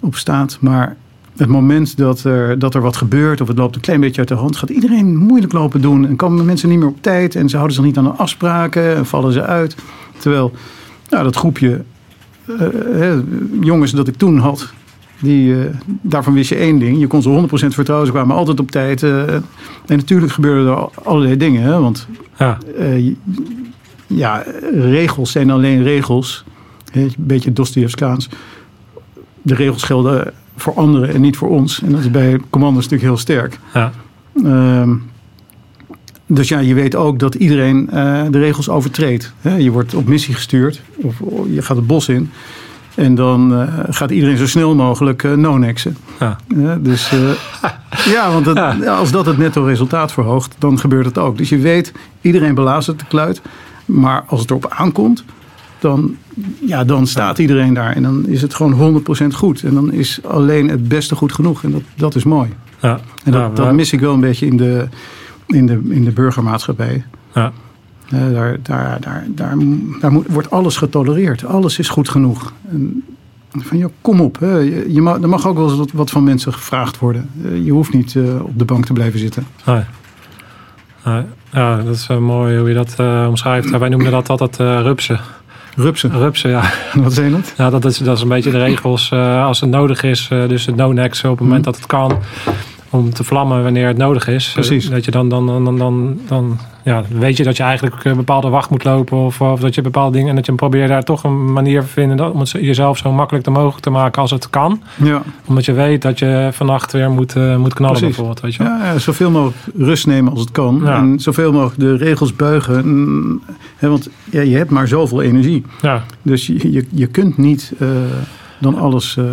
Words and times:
op 0.00 0.16
staat. 0.16 0.58
Maar 0.60 0.96
het 1.36 1.48
moment 1.48 1.96
dat 1.96 2.24
er, 2.24 2.58
dat 2.58 2.74
er 2.74 2.80
wat 2.80 2.96
gebeurt 2.96 3.40
of 3.40 3.48
het 3.48 3.58
loopt 3.58 3.74
een 3.74 3.80
klein 3.80 4.00
beetje 4.00 4.18
uit 4.18 4.28
de 4.28 4.34
hand, 4.34 4.56
gaat 4.56 4.70
iedereen 4.70 5.16
moeilijk 5.16 5.52
lopen 5.52 5.80
doen. 5.80 6.06
En 6.06 6.16
komen 6.16 6.44
mensen 6.44 6.68
niet 6.68 6.78
meer 6.78 6.88
op 6.88 7.02
tijd 7.02 7.34
en 7.34 7.48
ze 7.48 7.56
houden 7.56 7.76
zich 7.76 7.84
niet 7.84 7.98
aan 7.98 8.04
de 8.04 8.10
afspraken 8.10 8.96
en 8.96 9.06
vallen 9.06 9.32
ze 9.32 9.42
uit. 9.42 9.76
Terwijl 10.18 10.52
nou, 11.10 11.24
dat 11.24 11.36
groepje 11.36 11.82
uh, 12.46 13.18
jongens 13.60 13.92
dat 13.92 14.08
ik 14.08 14.16
toen 14.16 14.38
had, 14.38 14.72
die, 15.24 15.54
uh, 15.54 15.64
daarvan 15.84 16.34
wist 16.34 16.48
je 16.48 16.54
één 16.54 16.78
ding. 16.78 16.98
Je 16.98 17.06
kon 17.06 17.22
ze 17.22 17.28
100% 17.28 17.74
vertrouwen. 17.74 18.06
Ze 18.06 18.12
kwamen 18.12 18.36
altijd 18.36 18.60
op 18.60 18.70
tijd. 18.70 19.02
Uh, 19.02 19.34
en 19.34 19.42
natuurlijk 19.86 20.32
gebeurden 20.32 20.72
er 20.72 20.88
allerlei 21.04 21.36
dingen. 21.36 21.62
Hè? 21.62 21.80
Want 21.80 22.06
ja. 22.38 22.58
ja, 24.06 24.44
regels 24.72 25.30
zijn 25.30 25.50
alleen 25.50 25.82
regels 25.82 26.44
een 26.92 27.12
beetje 27.18 27.52
Dostoevskaans. 27.52 28.28
De 29.42 29.54
regels 29.54 29.82
gelden 29.82 30.32
voor 30.56 30.74
anderen 30.74 31.14
en 31.14 31.20
niet 31.20 31.36
voor 31.36 31.48
ons. 31.48 31.82
En 31.82 31.90
dat 31.90 32.00
is 32.00 32.10
bij 32.10 32.40
commando's 32.50 32.82
natuurlijk 32.82 33.10
heel 33.10 33.18
sterk. 33.18 33.58
Ja. 33.74 33.92
Ehm, 34.44 34.94
dus 36.26 36.48
ja, 36.48 36.58
je 36.58 36.74
weet 36.74 36.94
ook 36.94 37.18
dat 37.18 37.34
iedereen 37.34 37.88
uh, 37.92 38.22
de 38.30 38.38
regels 38.38 38.68
overtreedt. 38.68 39.32
Je 39.58 39.70
wordt 39.70 39.94
op 39.94 40.06
missie 40.06 40.34
gestuurd 40.34 40.80
of 40.96 41.18
je 41.50 41.62
gaat 41.62 41.76
het 41.76 41.86
bos 41.86 42.08
in. 42.08 42.30
En 42.94 43.14
dan 43.14 43.52
uh, 43.52 43.68
gaat 43.88 44.10
iedereen 44.10 44.36
zo 44.36 44.46
snel 44.46 44.74
mogelijk 44.74 45.22
uh, 45.22 45.32
no-nexen. 45.32 45.96
Ja. 46.20 46.38
dus 46.80 47.10
ja, 48.14 48.32
want 48.32 48.46
het, 48.46 48.56
ja. 48.56 48.96
als 48.96 49.10
dat 49.10 49.26
het 49.26 49.38
netto 49.38 49.64
resultaat 49.64 50.12
verhoogt, 50.12 50.54
dan 50.58 50.78
gebeurt 50.78 51.06
het 51.06 51.18
ook. 51.18 51.38
Dus 51.38 51.48
je 51.48 51.58
weet, 51.58 51.92
iedereen 52.20 52.54
belazert 52.54 52.98
de 52.98 53.04
kluit. 53.08 53.42
Maar 53.84 54.24
als 54.26 54.40
het 54.40 54.50
erop 54.50 54.66
aankomt, 54.68 55.24
dan, 55.78 56.16
ja, 56.66 56.84
dan 56.84 57.06
staat 57.06 57.38
iedereen 57.38 57.74
daar. 57.74 57.96
En 57.96 58.02
dan 58.02 58.26
is 58.26 58.42
het 58.42 58.54
gewoon 58.54 59.02
100% 59.22 59.26
goed. 59.34 59.62
En 59.62 59.74
dan 59.74 59.92
is 59.92 60.20
alleen 60.22 60.68
het 60.68 60.88
beste 60.88 61.14
goed 61.14 61.32
genoeg. 61.32 61.64
En 61.64 61.70
dat, 61.70 61.82
dat 61.96 62.14
is 62.14 62.24
mooi. 62.24 62.52
Ja. 62.80 63.00
En 63.24 63.32
dat, 63.32 63.56
dat 63.56 63.72
mis 63.72 63.92
ik 63.92 64.00
wel 64.00 64.12
een 64.12 64.20
beetje 64.20 64.46
in 64.46 64.56
de, 64.56 64.88
in 65.46 65.66
de, 65.66 65.80
in 65.88 66.04
de 66.04 66.12
burgermaatschappij. 66.12 67.04
Ja. 67.34 67.52
Daar, 68.32 68.56
daar, 68.62 69.00
daar, 69.00 69.56
daar, 70.00 70.12
wordt 70.28 70.50
alles 70.50 70.76
getolereerd. 70.76 71.44
Alles 71.44 71.78
is 71.78 71.88
goed 71.88 72.08
genoeg. 72.08 72.52
En 72.70 73.04
van, 73.62 73.78
ja, 73.78 73.88
kom 74.00 74.20
op. 74.20 74.38
Hè. 74.38 74.56
Je, 74.88 75.00
mag, 75.00 75.22
er 75.22 75.28
mag 75.28 75.46
ook 75.46 75.56
wel 75.56 75.80
eens 75.80 75.92
wat, 75.92 76.10
van 76.10 76.24
mensen 76.24 76.52
gevraagd 76.52 76.98
worden. 76.98 77.30
Uh, 77.42 77.64
je 77.64 77.72
hoeft 77.72 77.92
niet 77.92 78.14
uh, 78.14 78.44
op 78.44 78.58
de 78.58 78.64
bank 78.64 78.86
te 78.86 78.92
blijven 78.92 79.18
zitten. 79.18 79.46
Ja, 81.52 81.76
dat 81.76 81.94
is 81.94 82.08
mooi 82.08 82.58
hoe 82.58 82.68
je 82.68 82.74
dat 82.74 82.96
omschrijft. 83.28 83.78
Wij 83.78 83.88
noemen 83.88 84.10
dat 84.10 84.30
altijd 84.30 84.56
rupsen. 84.56 85.20
Rupsen? 85.76 86.10
Rupsen, 86.10 86.50
ja. 86.50 86.62
Wat 87.02 87.12
zijn 87.12 87.32
dat? 87.32 87.54
Ja, 87.56 87.70
dat 87.70 87.84
is, 87.84 87.98
dat 87.98 88.16
is 88.16 88.22
een 88.22 88.28
beetje 88.28 88.50
de 88.50 88.58
regels 88.58 89.12
als 89.12 89.60
het 89.60 89.70
nodig 89.70 90.02
is. 90.02 90.28
dus 90.28 90.66
het 90.66 90.76
no-nex 90.76 91.24
op 91.24 91.30
het 91.30 91.40
moment 91.40 91.64
dat 91.64 91.76
het 91.76 91.86
kan 91.86 92.18
om 92.94 93.12
te 93.12 93.24
vlammen 93.24 93.62
wanneer 93.62 93.86
het 93.86 93.96
nodig 93.96 94.28
is. 94.28 94.50
Precies. 94.52 94.90
Dat 94.90 95.04
je 95.04 95.10
dan, 95.10 95.28
dan, 95.28 95.46
dan, 95.46 95.78
dan, 95.78 96.18
dan 96.28 96.58
ja, 96.84 97.02
weet 97.08 97.36
je 97.36 97.44
dat 97.44 97.56
je 97.56 97.62
eigenlijk 97.62 98.04
een 98.04 98.16
bepaalde 98.16 98.48
wacht 98.48 98.70
moet 98.70 98.84
lopen. 98.84 99.18
Of, 99.18 99.40
of 99.40 99.60
dat 99.60 99.74
je 99.74 99.82
bepaalde 99.82 100.12
dingen. 100.12 100.28
En 100.28 100.34
dat 100.34 100.46
je 100.46 100.52
probeert 100.52 100.88
daar 100.88 101.02
toch 101.02 101.24
een 101.24 101.52
manier 101.52 101.80
te 101.80 101.86
vinden 101.86 102.32
om 102.32 102.40
het 102.40 102.50
jezelf 102.50 102.98
zo 102.98 103.12
makkelijk 103.12 103.48
mogelijk 103.48 103.82
te 103.82 103.90
maken 103.90 104.22
als 104.22 104.30
het 104.30 104.50
kan. 104.50 104.82
Ja. 105.02 105.22
Omdat 105.44 105.64
je 105.64 105.72
weet 105.72 106.02
dat 106.02 106.18
je 106.18 106.48
vannacht 106.52 106.92
weer 106.92 107.10
moet, 107.10 107.36
uh, 107.36 107.56
moet 107.56 107.74
knallen 107.74 107.98
Precies. 107.98 108.16
bijvoorbeeld. 108.16 108.40
Weet 108.40 108.54
je 108.54 108.62
wel? 108.62 108.72
Ja, 108.72 108.92
ja, 108.92 108.98
zoveel 108.98 109.30
mogelijk 109.30 109.56
rust 109.76 110.06
nemen 110.06 110.32
als 110.32 110.40
het 110.40 110.50
kan. 110.50 110.80
Ja. 110.84 110.96
En 110.96 111.20
zoveel 111.20 111.52
mogelijk 111.52 111.80
de 111.80 111.96
regels 111.96 112.36
buigen. 112.36 112.88
Mm, 112.88 113.42
hè, 113.76 113.88
want 113.88 114.08
ja, 114.30 114.40
je 114.40 114.56
hebt 114.56 114.70
maar 114.70 114.88
zoveel 114.88 115.22
energie. 115.22 115.64
Ja. 115.82 116.04
Dus 116.22 116.46
je, 116.46 116.72
je, 116.72 116.86
je 116.90 117.06
kunt 117.06 117.36
niet 117.36 117.72
uh, 117.78 117.88
dan 118.58 118.78
alles 118.78 119.16
uh, 119.16 119.24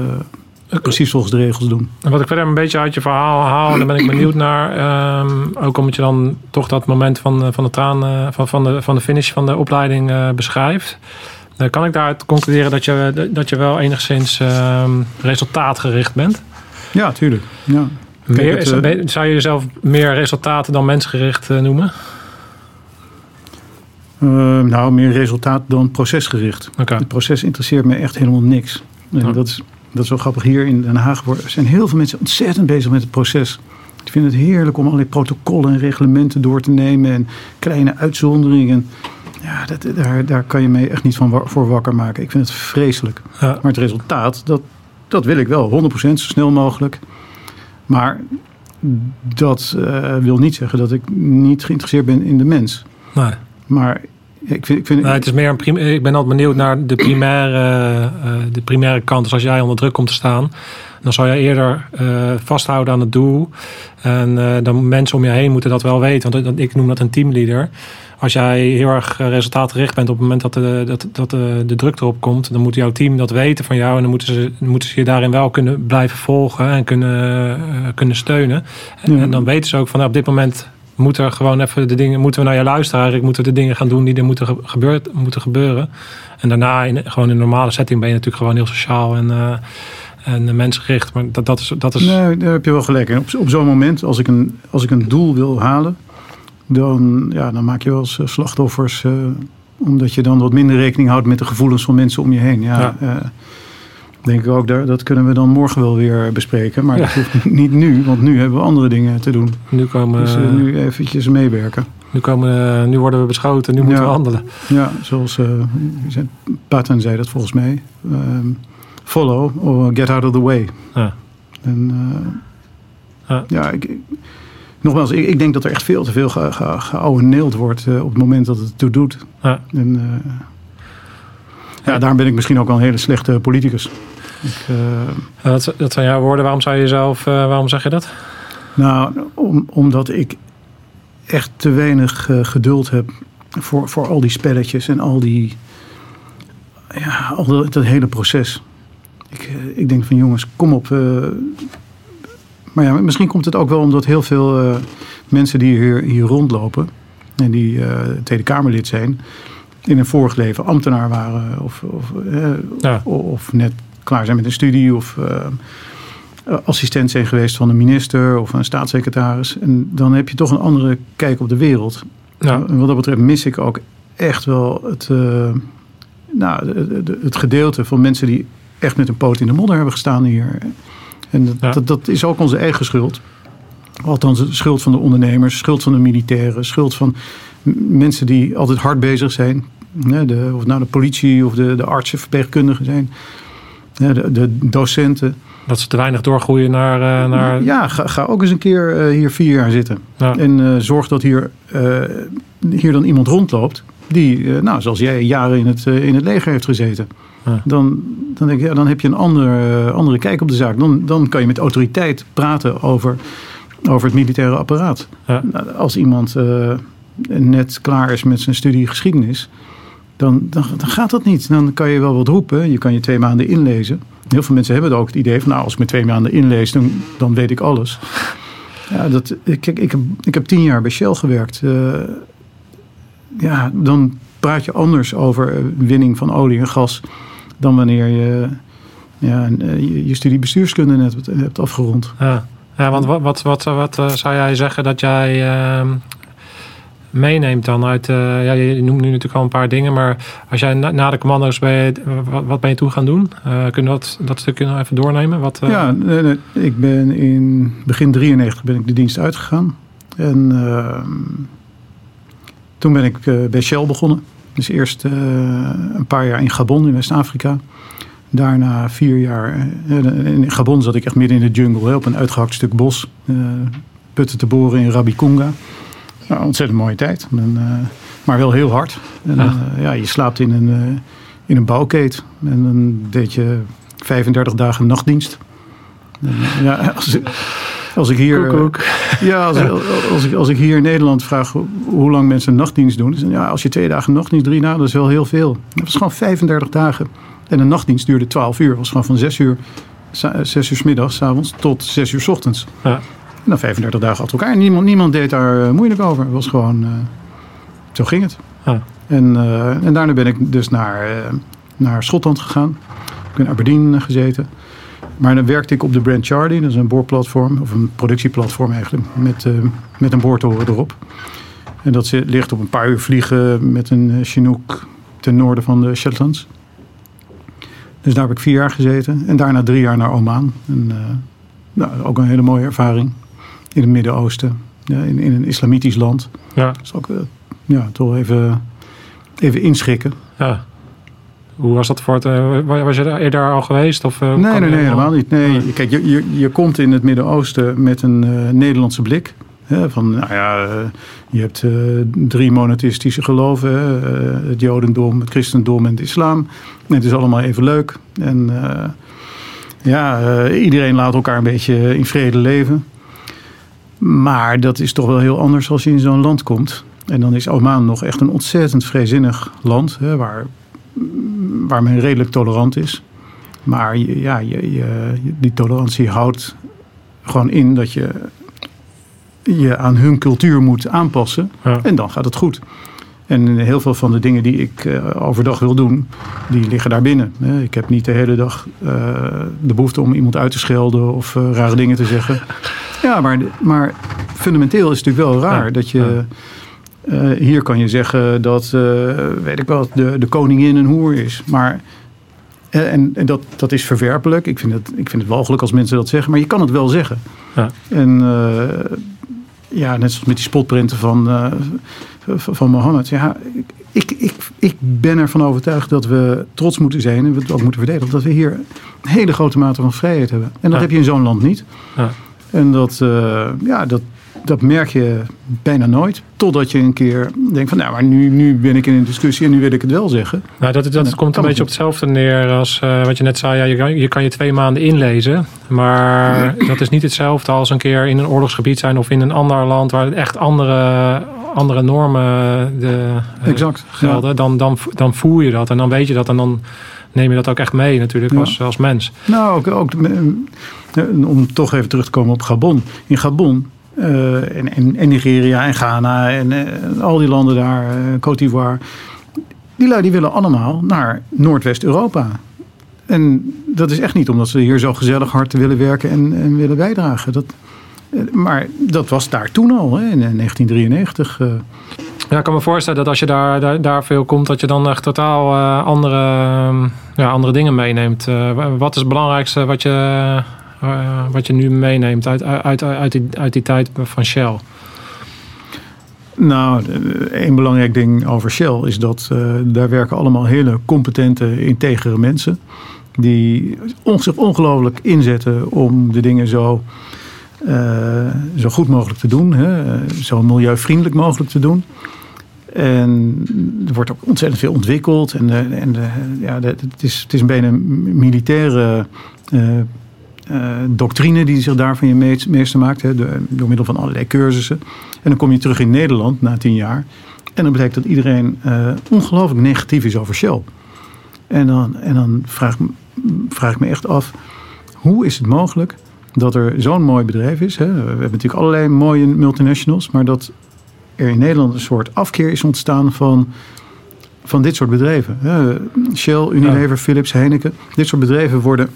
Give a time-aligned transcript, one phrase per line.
[0.82, 1.90] precies volgens de regels doen.
[2.02, 5.20] En wat ik verder een beetje uit je verhaal haal, daar ben ik benieuwd naar.
[5.20, 8.64] Um, ook omdat je dan toch dat moment van, van de traan, uh, van, van,
[8.64, 10.98] de, van de finish van de opleiding uh, beschrijft.
[11.56, 16.42] Dan kan ik daaruit concluderen dat je, dat je wel enigszins um, resultaatgericht bent.
[16.92, 17.44] Ja, tuurlijk.
[17.64, 17.88] Ja.
[18.26, 21.92] Meer, is zou je jezelf meer resultaten dan mensgericht uh, noemen?
[24.20, 26.70] Uh, nou, meer resultaat dan procesgericht.
[26.80, 26.98] Okay.
[26.98, 28.84] Het proces interesseert me echt helemaal niks.
[29.14, 29.34] En Oh.
[29.34, 30.44] dat, is, dat is wel grappig.
[30.44, 33.60] Hier in Den Haag zijn heel veel mensen ontzettend bezig met het proces.
[34.04, 37.12] Ik vind het heerlijk om allerlei protocollen en reglementen door te nemen.
[37.12, 37.28] En
[37.60, 38.88] kleine uitzonderingen.
[39.42, 42.24] Ja, dat, daar, daar kan je me echt niet van voor wakker maken.
[42.24, 43.22] Ik vind het vreselijk.
[43.40, 43.48] Ja.
[43.48, 44.62] Maar het resultaat, dat,
[45.08, 45.90] dat wil ik wel.
[45.92, 47.00] 100% zo snel mogelijk.
[47.86, 48.20] Maar
[49.36, 52.86] dat uh, wil niet zeggen dat ik niet geïnteresseerd ben in de mens.
[53.14, 53.32] Nee.
[53.66, 54.02] Maar
[54.46, 56.86] ik vind, ik, vind, nou, het is meer een prim ik ben altijd benieuwd naar
[56.86, 59.24] de primaire, uh, de primaire kant.
[59.24, 60.52] Dus als jij onder druk komt te staan,
[61.02, 63.50] dan zou je eerder uh, vasthouden aan het doel.
[64.02, 66.32] En uh, dan mensen om je heen moeten dat wel weten.
[66.32, 67.70] Want ik noem dat een teamleader.
[68.20, 71.76] Als jij heel erg resultaatgericht bent op het moment dat de, dat, dat de, de
[71.76, 73.96] druk erop komt, dan moet jouw team dat weten van jou.
[73.96, 77.60] En dan moeten ze, moeten ze je daarin wel kunnen blijven volgen en kunnen,
[77.96, 78.66] kunnen steunen.
[79.02, 79.22] En, ja.
[79.22, 81.96] en dan weten ze ook van nou, op dit moment moeten er gewoon even de
[81.96, 83.00] dingen, moeten we naar je luisteren.
[83.00, 85.90] Eigenlijk moeten we de dingen gaan doen die er moeten, gebeurt, moeten gebeuren.
[86.40, 89.28] En daarna, in, gewoon in een normale setting, ben je natuurlijk gewoon heel sociaal en,
[89.28, 89.54] uh,
[90.24, 91.14] en mensgericht.
[91.14, 91.74] Maar dat, dat is.
[91.78, 92.06] Dat is...
[92.06, 93.10] Nee, daar heb je wel gelijk.
[93.10, 95.98] En op, op zo'n moment, als ik, een, als ik een doel wil halen,
[96.66, 99.04] dan, ja, dan maak je wel eens slachtoffers.
[99.04, 99.14] Uh,
[99.78, 102.62] omdat je dan wat minder rekening houdt met de gevoelens van mensen om je heen.
[102.62, 102.96] Ja, ja.
[103.02, 103.16] Uh,
[104.24, 106.86] denk ik ook, daar, dat kunnen we dan morgen wel weer bespreken.
[106.86, 107.04] Maar ja.
[107.04, 109.54] dat hoeft niet nu, want nu hebben we andere dingen te doen.
[109.70, 111.86] Nu komen dus uh, nu eventjes meewerken.
[112.12, 114.42] Nu, komen, nu worden we beschoten, nu moeten we handelen.
[114.68, 115.48] Ja, zoals uh,
[116.68, 117.82] Patton zei dat volgens mij.
[118.12, 118.58] Um,
[119.04, 120.68] follow or get out of the way.
[120.96, 121.14] Ja.
[121.62, 121.92] En
[123.28, 123.90] ja, ja ik,
[124.82, 128.10] nogmaals, ik, ik, denk dat er echt veel te veel ge, ge, geouweneeld wordt op
[128.10, 129.18] het moment dat het toe doet.
[129.42, 129.62] Ja.
[129.72, 130.22] En,
[131.86, 133.90] ja, daarom ben ik misschien ook wel een hele slechte politicus.
[134.42, 134.78] Ik, uh,
[135.42, 136.44] dat, dat, zijn jouw woorden.
[136.44, 138.10] Waarom zou je zelf, uh, waarom zeg je dat?
[138.74, 140.36] Nou, om, omdat ik
[141.26, 143.12] echt te weinig uh, geduld heb
[143.50, 145.58] voor, voor al die spelletjes en al die.
[146.96, 148.64] Ja, al dat, dat hele proces.
[149.30, 150.90] Ik, ik denk van jongens, kom op.
[152.74, 154.80] maar ja, misschien komt het ook wel omdat heel veel
[155.30, 156.90] mensen die hier, hier rondlopen
[157.36, 157.80] en die
[158.24, 159.20] Tweede Kamerlid zijn,
[159.84, 163.02] in een vorig leven ambtenaar waren of, of, eh, ja.
[163.04, 168.38] of net klaar zijn met een studie of uh, assistent zijn geweest van een minister
[168.38, 169.60] of een staatssecretaris.
[169.60, 172.04] En dan heb je toch een andere kijk op de wereld.
[172.40, 172.64] Ja.
[172.68, 173.80] En wat dat betreft mis ik ook
[174.16, 175.50] echt wel het, uh,
[176.32, 176.78] nou,
[177.24, 178.46] het gedeelte van mensen die
[178.80, 180.58] echt met een poot in de modder hebben gestaan hier.
[181.30, 181.72] En dat, ja.
[181.72, 183.22] dat, dat is ook onze eigen schuld.
[184.06, 187.16] Althans, de schuld van de ondernemers, schuld van de militairen, schuld van
[187.88, 189.66] mensen die altijd hard bezig zijn.
[190.26, 193.10] De, of nou de politie of de, de artsen, verpleegkundigen zijn.
[193.94, 195.36] De, de docenten.
[195.68, 197.00] Dat ze te weinig doorgroeien naar...
[197.00, 197.64] Uh, naar...
[197.64, 199.98] Ja, ga, ga, ook eens een keer uh, hier vier jaar zitten.
[200.18, 200.38] Ja.
[200.38, 201.52] En uh, zorg dat hier,
[202.70, 203.84] hier dan iemand rondloopt.
[204.08, 207.08] Die, nou, zoals jij, jaren in het, in het leger heeft gezeten.
[207.64, 210.80] Dan, dan denk ik, ja, dan heb je een andere, andere kijk op de zaak.
[210.80, 213.16] Dan, dan kan je met autoriteit praten over,
[213.90, 215.08] over het militaire apparaat.
[215.28, 215.42] Ja.
[215.52, 216.36] Nou, als iemand
[217.28, 219.50] net klaar is met zijn studie geschiedenis,
[220.16, 221.50] dan, dan, gaat dat niet.
[221.50, 222.72] Dan kan je wel wat roepen.
[222.72, 224.02] Je kan je twee maanden inlezen.
[224.28, 226.72] Heel veel mensen hebben ook het idee van, nou, als ik me twee maanden inlees,
[226.72, 228.00] dan, dan weet ik alles.
[228.90, 231.62] Ja, dat, kijk, ik heb, ik heb tien jaar bij Shell gewerkt.
[231.64, 231.94] Uh,
[233.40, 237.02] ja, dan praat je anders over winning van olie en gas
[237.58, 238.48] dan wanneer je
[239.18, 242.14] ja, eh, je, studie bestuurskunde net hebt afgerond.
[242.20, 242.46] Ja,
[242.78, 245.92] ja want wat, wat, wat, wat eh, zou jij zeggen dat jij uh,
[247.12, 248.08] meeneemt dan uit...
[248.08, 250.18] Uh, ja, je noemt nu natuurlijk al een paar dingen, maar
[250.50, 251.94] als jij na, de commando's je,
[252.46, 253.32] wat, ben je toe gaan doen?
[253.48, 255.40] Uh, kunnen we dat, dat stukje nog even doornemen?
[255.40, 259.76] Wat, Ja, nee, nee, ik ben in begin 93 ben ik de dienst uitgegaan.
[260.18, 261.46] En ehm,
[262.78, 264.24] toen ben ik bij Shell begonnen.
[264.54, 267.58] Dus eerst een paar jaar in Gabon in West-Afrika.
[268.30, 269.68] Daarna vier jaar.
[270.26, 273.08] In Gabon zat ik echt midden in de jungle, op een uitgehakt stuk bos.
[274.14, 275.52] Putten te boren in Rabikunga.
[276.32, 277.28] Nou, ontzettend mooie tijd.
[277.38, 277.60] En,
[278.24, 279.00] maar wel heel hard.
[279.26, 279.54] En, ja.
[279.78, 279.92] ja.
[279.92, 281.00] je slaapt in een,
[281.46, 282.24] in een bouwkeet.
[282.46, 283.60] En dan deed je
[283.98, 285.38] 35 dagen nachtdienst.
[286.22, 287.18] En, ja, als,
[287.96, 288.80] als ik hier, Koek,
[289.22, 289.58] Ja, als,
[290.12, 291.54] als, ik, als ik hier in Nederland vraag
[291.86, 293.16] hoe lang mensen nachtdienst doen.
[293.20, 295.58] Dan ja, als je twee dagen nachtdienst, drie nou, dat is wel heel veel.
[295.74, 297.08] Dat was gewoon 35 dagen.
[297.48, 298.70] En een nachtdienst duurde 12 uur.
[298.70, 299.58] Dat was gewoon van 6 uur,
[300.42, 302.68] 6 uur s middags, avonds, tot 6 uur s ochtends.
[302.84, 303.00] Ja.
[303.44, 304.54] En dan 35 dagen achter elkaar.
[304.54, 306.24] En niemand, niemand deed daar moeilijk over.
[306.24, 306.90] Het was gewoon, uh,
[307.92, 308.38] zo ging het.
[308.66, 308.82] Ja.
[309.08, 311.16] En, uh, en daarna ben ik dus naar, uh,
[311.78, 312.78] naar Schotland gegaan.
[313.00, 314.48] Ik ben in Aberdeen gezeten.
[315.18, 318.72] Maar dan werkte ik op de Brand Charlie, dat is een boorplatform, of een productieplatform
[318.72, 319.46] eigenlijk, met,
[319.98, 320.96] met een boortoren erop.
[321.84, 324.88] En dat ligt op een paar uur vliegen met een Chinook
[325.20, 326.48] ten noorden van de Shetlands.
[328.02, 330.54] Dus daar heb ik vier jaar gezeten en daarna drie jaar naar Oman.
[330.68, 330.96] En, uh,
[331.74, 333.14] nou, ook een hele mooie ervaring
[333.74, 336.30] in het Midden-Oosten, ja, in, in, een islamitisch land.
[336.56, 336.72] Ja.
[336.82, 337.18] Dus ook uh,
[337.66, 338.64] ja, toch even,
[339.40, 340.14] even inschikken.
[340.38, 340.66] Ja.
[341.56, 342.26] Hoe was dat voor het?
[342.26, 344.06] Uh, was je eerder al geweest?
[344.06, 345.30] Of, uh, nee, nee, nee, helemaal niet.
[345.30, 349.34] Nee, Kijk, je, je, je komt in het Midden-Oosten met een uh, Nederlandse blik.
[349.64, 350.68] Hè, van, nou ja,
[351.30, 351.66] je hebt
[352.14, 354.02] drie monotheïstische geloven.
[354.50, 356.48] het Jodendom, het Christendom en het Islam.
[356.88, 357.98] En het is allemaal even leuk.
[358.22, 358.50] En
[359.82, 362.86] ja, iedereen laat elkaar een beetje in vrede leven.
[364.02, 366.84] Maar dat is toch wel heel anders als je in zo'n land komt.
[367.06, 369.98] En dan is Oman nog echt een ontzettend vreezinnig land.
[370.00, 370.46] Hè, waar
[371.68, 373.04] waar men redelijk tolerant is.
[373.64, 376.56] Maar ja, je, je, die tolerantie houdt
[377.22, 378.10] gewoon in dat je
[379.44, 381.52] je aan hun cultuur moet aanpassen.
[381.64, 381.80] Ja.
[381.84, 382.60] En dan gaat het goed.
[383.26, 386.08] En heel veel van de dingen die ik uh, overdag wil doen,
[386.50, 387.34] die liggen daar binnen.
[387.64, 388.90] Ik heb niet de hele dag uh,
[389.62, 392.42] de behoefte om iemand uit te schelden of uh, rare dingen te zeggen.
[393.02, 393.94] Ja, maar, maar
[394.36, 395.72] fundamenteel is het natuurlijk wel raar ja.
[395.72, 396.24] dat je...
[397.06, 398.82] Uh, hier kan je zeggen dat, uh,
[399.44, 401.44] weet ik wel, de, de koningin een hoer is.
[401.46, 401.82] Maar,
[402.72, 404.48] uh, en, en dat, dat is verwerpelijk.
[404.48, 406.32] Ik vind, het, ik vind het walgelijk als mensen dat zeggen.
[406.32, 407.20] Maar je kan het wel zeggen.
[407.56, 407.70] Ja.
[407.88, 408.20] En
[409.68, 411.30] ja, net zoals met die spotprinten van,
[412.36, 413.10] van, van Mohammed.
[413.10, 413.38] Ja,
[413.92, 417.26] ik, ik, ik ben ervan overtuigd dat we trots moeten zijn.
[417.26, 418.12] En we het ook moeten verdedigen.
[418.12, 418.52] Dat we hier
[419.02, 420.52] een hele grote mate van vrijheid hebben.
[420.60, 420.80] En dat ja.
[420.80, 421.64] heb je in zo'n land niet.
[421.96, 422.12] Ja.
[422.52, 423.02] En dat,
[423.64, 424.02] ja, dat,
[424.46, 425.22] dat merk je
[425.64, 426.22] bijna nooit.
[426.36, 429.46] Totdat je een keer denkt van nou, maar nu, nu ben ik in een discussie
[429.46, 430.44] en nu wil ik het wel zeggen.
[430.60, 433.38] Nou, dat, dat, dat komt een beetje op hetzelfde neer als uh, wat je net
[433.38, 433.58] zei.
[433.58, 435.46] Ja, je, kan, je kan je twee maanden inlezen.
[435.68, 436.68] Maar ja.
[436.68, 439.66] dat is niet hetzelfde als een keer in een oorlogsgebied zijn of in een ander
[439.66, 441.22] land waar echt andere,
[441.54, 444.30] andere normen de, exact, uh, gelden.
[444.30, 444.36] Ja.
[444.36, 446.62] Dan, dan, dan voel je dat en dan weet je dat en dan
[447.12, 449.12] neem je dat ook echt mee natuurlijk als, als mens.
[449.26, 449.92] Nou, ook, ook
[451.26, 452.84] om toch even terug te komen op Gabon.
[453.08, 456.54] In Gabon uh, en, en, en, Nigeria en Ghana en
[457.02, 458.78] al die landen daar, uh, Côte d'Ivoire.
[459.76, 462.40] Die lui die willen allemaal naar Noordwest-Europa.
[463.06, 466.58] En dat is echt niet omdat ze hier zo gezellig hard willen werken en, en
[466.58, 467.34] willen bijdragen.
[467.34, 467.46] Dat,
[468.32, 471.40] maar dat was daar toen al, hè, in 1993.
[472.32, 474.68] Ja, ik kan me voorstellen dat als je daar, daar, daar veel komt, dat je
[474.68, 476.18] dan echt totaal andere,
[477.16, 478.28] ja, andere dingen meeneemt.
[478.78, 479.90] wat is het belangrijkste wat je
[480.84, 484.56] uh, wat je nu meeneemt uit, uit, uit, die, uit die tijd van Shell?
[486.36, 486.84] Nou,
[487.32, 489.28] één belangrijk ding over Shell is dat
[489.64, 492.60] daar werken allemaal hele competente, integere mensen.
[493.12, 493.78] Die
[494.16, 496.84] zich ongelooflijk inzetten om de dingen zo,
[498.56, 499.54] zo goed mogelijk te doen.
[499.54, 499.84] Hè,
[500.22, 501.84] zo milieuvriendelijk mogelijk te doen.
[502.74, 503.44] En
[503.88, 505.34] er wordt ook ontzettend veel ontwikkeld.
[505.34, 505.96] En, en
[506.40, 509.06] ja, het, is, het is een militaire
[510.88, 513.02] doctrine die zich daarvan je meester maakt.
[513.02, 514.80] Hè, door, middel van allerlei cursussen.
[515.14, 517.06] En dan kom je terug in Nederland na tien jaar.
[517.54, 518.60] En dan blijkt dat iedereen
[519.10, 520.62] ongelooflijk negatief is over Shell.
[521.48, 522.78] En dan, en dan vraag,
[523.50, 524.34] vraag ik me echt af,
[524.94, 525.96] hoe is het mogelijk
[526.34, 527.78] dat er zo'n mooi bedrijf is?
[527.78, 527.94] Hè?
[527.94, 530.52] We hebben natuurlijk allerlei mooie multinationals, maar dat
[531.22, 533.48] er in Nederland een soort afkeer is ontstaan van,
[534.44, 535.38] van dit soort bedrijven.
[536.16, 537.74] Shell, Unilever, Philips, Heineken.
[537.96, 538.90] Dit soort bedrijven worden,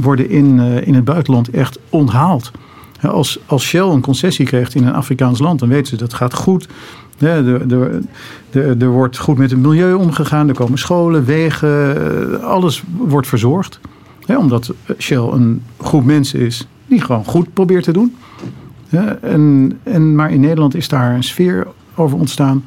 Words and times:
worden 0.00 0.30
in, 0.30 0.60
eh, 0.60 0.86
in 0.86 0.94
het 0.94 1.04
buitenland 1.04 1.50
echt 1.50 1.78
onthaald. 1.88 2.50
Als, 3.02 3.38
als 3.46 3.64
Shell 3.64 3.88
een 3.88 4.00
concessie 4.00 4.46
krijgt 4.46 4.74
in 4.74 4.86
een 4.86 4.94
Afrikaans 4.94 5.38
land, 5.38 5.58
dan 5.58 5.68
weten 5.68 5.86
ze 5.86 5.96
dat 5.96 6.14
gaat 6.14 6.34
goed. 6.34 6.68
Er, 7.18 8.88
wordt 8.88 9.18
goed 9.18 9.38
met 9.38 9.50
het 9.50 9.60
milieu 9.60 9.94
omgegaan. 9.94 10.48
Er 10.48 10.54
komen 10.54 10.78
scholen, 10.78 11.24
wegen, 11.24 12.42
alles 12.42 12.82
wordt 12.96 13.26
verzorgd. 13.26 13.80
omdat 14.26 14.72
Shell 14.98 15.28
een 15.32 15.62
groep 15.78 16.04
mensen 16.04 16.40
is 16.40 16.66
die 16.86 17.00
gewoon 17.00 17.24
goed 17.24 17.52
probeert 17.52 17.84
te 17.84 17.92
doen. 17.92 18.14
En, 19.20 19.78
en, 19.82 20.14
maar 20.14 20.30
in 20.30 20.40
Nederland 20.40 20.74
is 20.74 20.88
daar 20.88 21.14
een 21.14 21.24
sfeer 21.24 21.66
over 21.94 22.18
ontstaan 22.18 22.64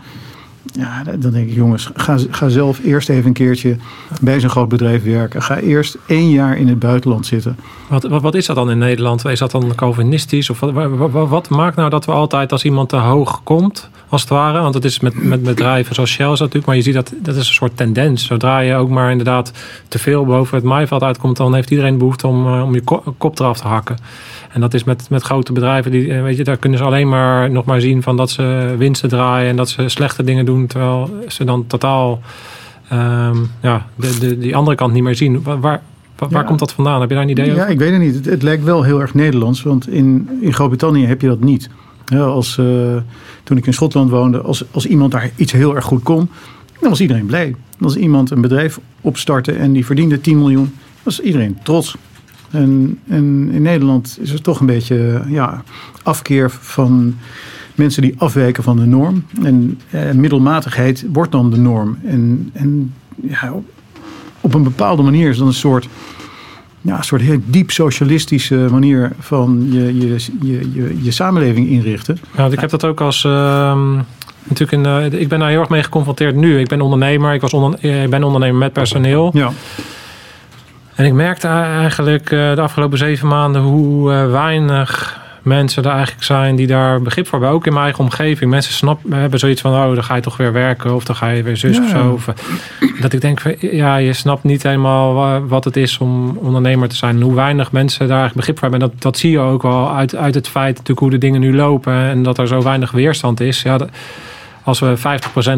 ja, 0.73 1.03
dan 1.17 1.31
denk 1.31 1.49
ik, 1.49 1.55
jongens, 1.55 1.89
ga, 1.93 2.17
ga 2.29 2.49
zelf 2.49 2.79
eerst 2.83 3.09
even 3.09 3.25
een 3.25 3.33
keertje 3.33 3.75
bij 4.21 4.39
zo'n 4.39 4.49
groot 4.49 4.69
bedrijf 4.69 5.03
werken. 5.03 5.41
Ga 5.41 5.57
eerst 5.57 5.97
één 6.05 6.29
jaar 6.29 6.57
in 6.57 6.67
het 6.67 6.79
buitenland 6.79 7.25
zitten. 7.25 7.57
Wat, 7.89 8.03
wat, 8.03 8.21
wat 8.21 8.35
is 8.35 8.45
dat 8.45 8.55
dan 8.55 8.71
in 8.71 8.77
Nederland? 8.77 9.25
Is 9.25 9.39
dat 9.39 9.51
dan 9.51 9.75
Calvinistisch? 9.75 10.49
Of 10.49 10.59
wat, 10.59 10.71
wat, 11.11 11.29
wat, 11.29 11.49
maakt 11.49 11.75
nou 11.75 11.89
dat 11.89 12.05
we 12.05 12.11
altijd 12.11 12.51
als 12.51 12.63
iemand 12.63 12.89
te 12.89 12.95
hoog 12.95 13.43
komt, 13.43 13.89
als 14.09 14.21
het 14.21 14.29
ware? 14.29 14.61
Want 14.61 14.73
het 14.73 14.85
is 14.85 14.99
met, 14.99 15.23
met 15.23 15.43
bedrijven 15.43 15.95
zoals 15.95 16.11
Shell 16.11 16.27
natuurlijk, 16.27 16.65
maar 16.65 16.75
je 16.75 16.81
ziet 16.81 16.93
dat 16.93 17.13
dat 17.15 17.35
is 17.35 17.47
een 17.47 17.53
soort 17.53 17.77
tendens. 17.77 18.25
Zodra 18.25 18.59
je 18.59 18.75
ook 18.75 18.89
maar 18.89 19.11
inderdaad 19.11 19.51
te 19.87 19.99
veel 19.99 20.25
boven 20.25 20.57
het 20.57 20.65
maaiveld 20.65 21.03
uitkomt, 21.03 21.37
dan 21.37 21.55
heeft 21.55 21.69
iedereen 21.69 21.97
behoefte 21.97 22.27
om, 22.27 22.47
eh, 22.47 22.63
om 22.63 22.73
je 22.73 22.83
kop 23.17 23.39
eraf 23.39 23.59
te 23.59 23.67
hakken. 23.67 23.97
En 24.53 24.61
dat 24.61 24.73
is 24.73 24.83
met, 24.83 25.09
met 25.09 25.21
grote 25.21 25.53
bedrijven, 25.53 25.91
die, 25.91 26.13
eh, 26.13 26.21
weet 26.21 26.37
je, 26.37 26.43
daar 26.43 26.57
kunnen 26.57 26.79
ze 26.79 26.85
alleen 26.85 27.09
maar 27.09 27.51
nog 27.51 27.65
maar 27.65 27.81
zien 27.81 28.01
van 28.01 28.17
dat 28.17 28.29
ze 28.29 28.75
winsten 28.77 29.09
draaien 29.09 29.49
en 29.49 29.55
dat 29.55 29.69
ze 29.69 29.89
slechte 29.89 30.23
dingen 30.23 30.45
doen, 30.45 30.67
terwijl 30.67 31.09
ze 31.27 31.43
dan 31.43 31.67
totaal 31.67 32.21
um, 32.91 33.51
ja, 33.61 33.85
de, 33.95 34.19
de, 34.19 34.37
die 34.37 34.55
andere 34.55 34.75
kant 34.75 34.93
niet 34.93 35.03
meer 35.03 35.15
zien. 35.15 35.43
Waar, 35.43 35.59
waar, 35.59 35.81
waar 36.17 36.45
komt 36.45 36.59
dat 36.59 36.73
vandaan? 36.73 36.99
Heb 36.99 37.09
je 37.09 37.15
daar 37.15 37.23
een 37.23 37.29
idee 37.29 37.45
over? 37.45 37.57
Ja, 37.57 37.67
ik 37.67 37.79
weet 37.79 37.91
het 37.91 38.01
niet. 38.01 38.15
Het, 38.15 38.25
het, 38.25 38.43
lijkt 38.43 38.63
wel 38.63 38.83
heel 38.83 39.01
erg 39.01 39.13
Nederlands, 39.13 39.63
want 39.63 39.89
in, 39.89 40.29
in 40.41 40.53
Groot-Brittannië 40.53 41.05
heb 41.05 41.21
je 41.21 41.27
dat 41.27 41.39
niet. 41.39 41.69
Ja, 42.05 42.23
als, 42.23 42.57
uh, 42.57 42.65
toen 43.43 43.57
ik 43.57 43.65
in 43.65 43.73
Schotland 43.73 44.09
woonde, 44.09 44.41
als, 44.41 44.63
als 44.71 44.85
iemand 44.85 45.11
daar 45.11 45.29
iets 45.35 45.51
heel 45.51 45.75
erg 45.75 45.85
goed 45.85 46.03
kon, 46.03 46.29
dan 46.79 46.89
was 46.89 47.01
iedereen 47.01 47.25
blij. 47.25 47.55
Als 47.81 47.95
iemand 47.95 48.31
een 48.31 48.41
bedrijf 48.41 48.79
opstartte 49.01 49.51
en 49.51 49.71
die 49.71 49.85
verdiende 49.85 50.21
10 50.21 50.37
miljoen, 50.37 50.73
was 51.03 51.19
iedereen 51.19 51.57
trots. 51.63 51.95
En, 52.53 52.99
en 53.07 53.49
in 53.51 53.61
Nederland 53.61 54.17
is 54.21 54.31
er 54.31 54.41
toch 54.41 54.59
een 54.59 54.65
beetje 54.65 55.21
ja, 55.27 55.63
afkeer 56.03 56.49
van 56.49 57.15
mensen 57.75 58.01
die 58.01 58.13
afwijken 58.17 58.63
van 58.63 58.77
de 58.77 58.85
norm. 58.85 59.25
En 59.43 59.79
eh, 59.89 60.11
middelmatigheid 60.11 61.05
wordt 61.13 61.31
dan 61.31 61.49
de 61.49 61.57
norm. 61.57 61.97
En, 62.05 62.49
en 62.53 62.93
ja, 63.21 63.53
op, 64.41 64.53
een 64.53 64.63
bepaalde 64.63 65.01
manier 65.01 65.29
is 65.29 65.37
dan 65.37 65.47
een 65.47 65.53
soort, 65.53 65.87
ja, 66.81 66.97
een 66.97 67.03
soort 67.03 67.21
heel 67.21 67.39
diep 67.45 67.71
socialistische 67.71 68.67
manier 68.71 69.11
van 69.19 69.67
je, 69.71 69.97
je, 69.97 70.15
je, 70.41 70.71
je, 70.73 71.03
je 71.03 71.11
samenleving 71.11 71.67
inrichten. 71.67 72.17
Ja, 72.37 72.45
ik 72.45 72.59
heb 72.59 72.69
dat 72.69 72.85
ook 72.85 73.01
als. 73.01 73.23
Uh, 73.23 73.31
natuurlijk 74.43 74.71
in, 74.71 75.11
uh, 75.13 75.21
ik 75.21 75.27
ben 75.27 75.39
daar 75.39 75.49
heel 75.49 75.59
erg 75.59 75.69
mee 75.69 75.83
geconfronteerd 75.83 76.35
nu. 76.35 76.59
Ik 76.59 76.67
ben 76.67 76.81
ondernemer, 76.81 77.33
ik, 77.33 77.41
was 77.41 77.53
onder, 77.53 77.83
ik 78.03 78.09
ben 78.09 78.23
ondernemer 78.23 78.57
met 78.57 78.73
personeel. 78.73 79.31
Ja. 79.33 79.51
En 80.95 81.05
ik 81.05 81.13
merkte 81.13 81.47
eigenlijk 81.47 82.31
eh, 82.31 82.55
de 82.55 82.61
afgelopen 82.61 82.97
zeven 82.97 83.27
maanden 83.27 83.61
hoe 83.61 84.13
eh, 84.13 84.31
weinig 84.31 85.21
mensen 85.41 85.83
er 85.83 85.91
eigenlijk 85.91 86.23
zijn 86.23 86.55
die 86.55 86.67
daar 86.67 87.01
begrip 87.01 87.27
voor 87.27 87.39
hebben. 87.39 87.55
Ook 87.57 87.65
in 87.65 87.71
mijn 87.71 87.85
eigen 87.85 88.03
omgeving. 88.03 88.51
Mensen 88.51 88.73
snappen, 88.73 89.13
hebben 89.13 89.39
zoiets 89.39 89.61
van, 89.61 89.73
oh, 89.73 89.93
dan 89.93 90.03
ga 90.03 90.15
je 90.15 90.21
toch 90.21 90.37
weer 90.37 90.53
werken 90.53 90.95
of 90.95 91.03
dan 91.03 91.15
ga 91.15 91.29
je 91.29 91.43
weer 91.43 91.57
zus 91.57 91.79
of 91.79 91.89
zo. 91.89 92.09
Of, 92.09 92.27
eh, 92.27 92.35
dat 93.01 93.13
ik 93.13 93.21
denk, 93.21 93.41
ja, 93.59 93.95
je 93.95 94.13
snapt 94.13 94.43
niet 94.43 94.63
helemaal 94.63 95.41
wat 95.47 95.63
het 95.63 95.77
is 95.77 95.97
om 95.97 96.37
ondernemer 96.37 96.89
te 96.89 96.95
zijn. 96.95 97.15
En 97.15 97.21
hoe 97.21 97.35
weinig 97.35 97.71
mensen 97.71 98.07
daar 98.07 98.19
eigenlijk 98.19 98.35
begrip 98.35 98.59
voor 98.59 98.69
hebben. 98.69 98.87
En 98.87 98.93
dat, 98.93 99.01
dat 99.01 99.17
zie 99.17 99.31
je 99.31 99.39
ook 99.39 99.61
wel 99.61 99.95
uit, 99.95 100.15
uit 100.15 100.35
het 100.35 100.47
feit 100.47 100.71
natuurlijk 100.71 100.99
hoe 100.99 101.09
de 101.09 101.17
dingen 101.17 101.39
nu 101.39 101.55
lopen. 101.55 101.93
En 101.93 102.23
dat 102.23 102.37
er 102.37 102.47
zo 102.47 102.61
weinig 102.61 102.91
weerstand 102.91 103.39
is. 103.39 103.61
Ja, 103.61 103.77
dat, 103.77 103.89
als 104.63 104.79
we 104.79 104.97
50% 104.97 105.01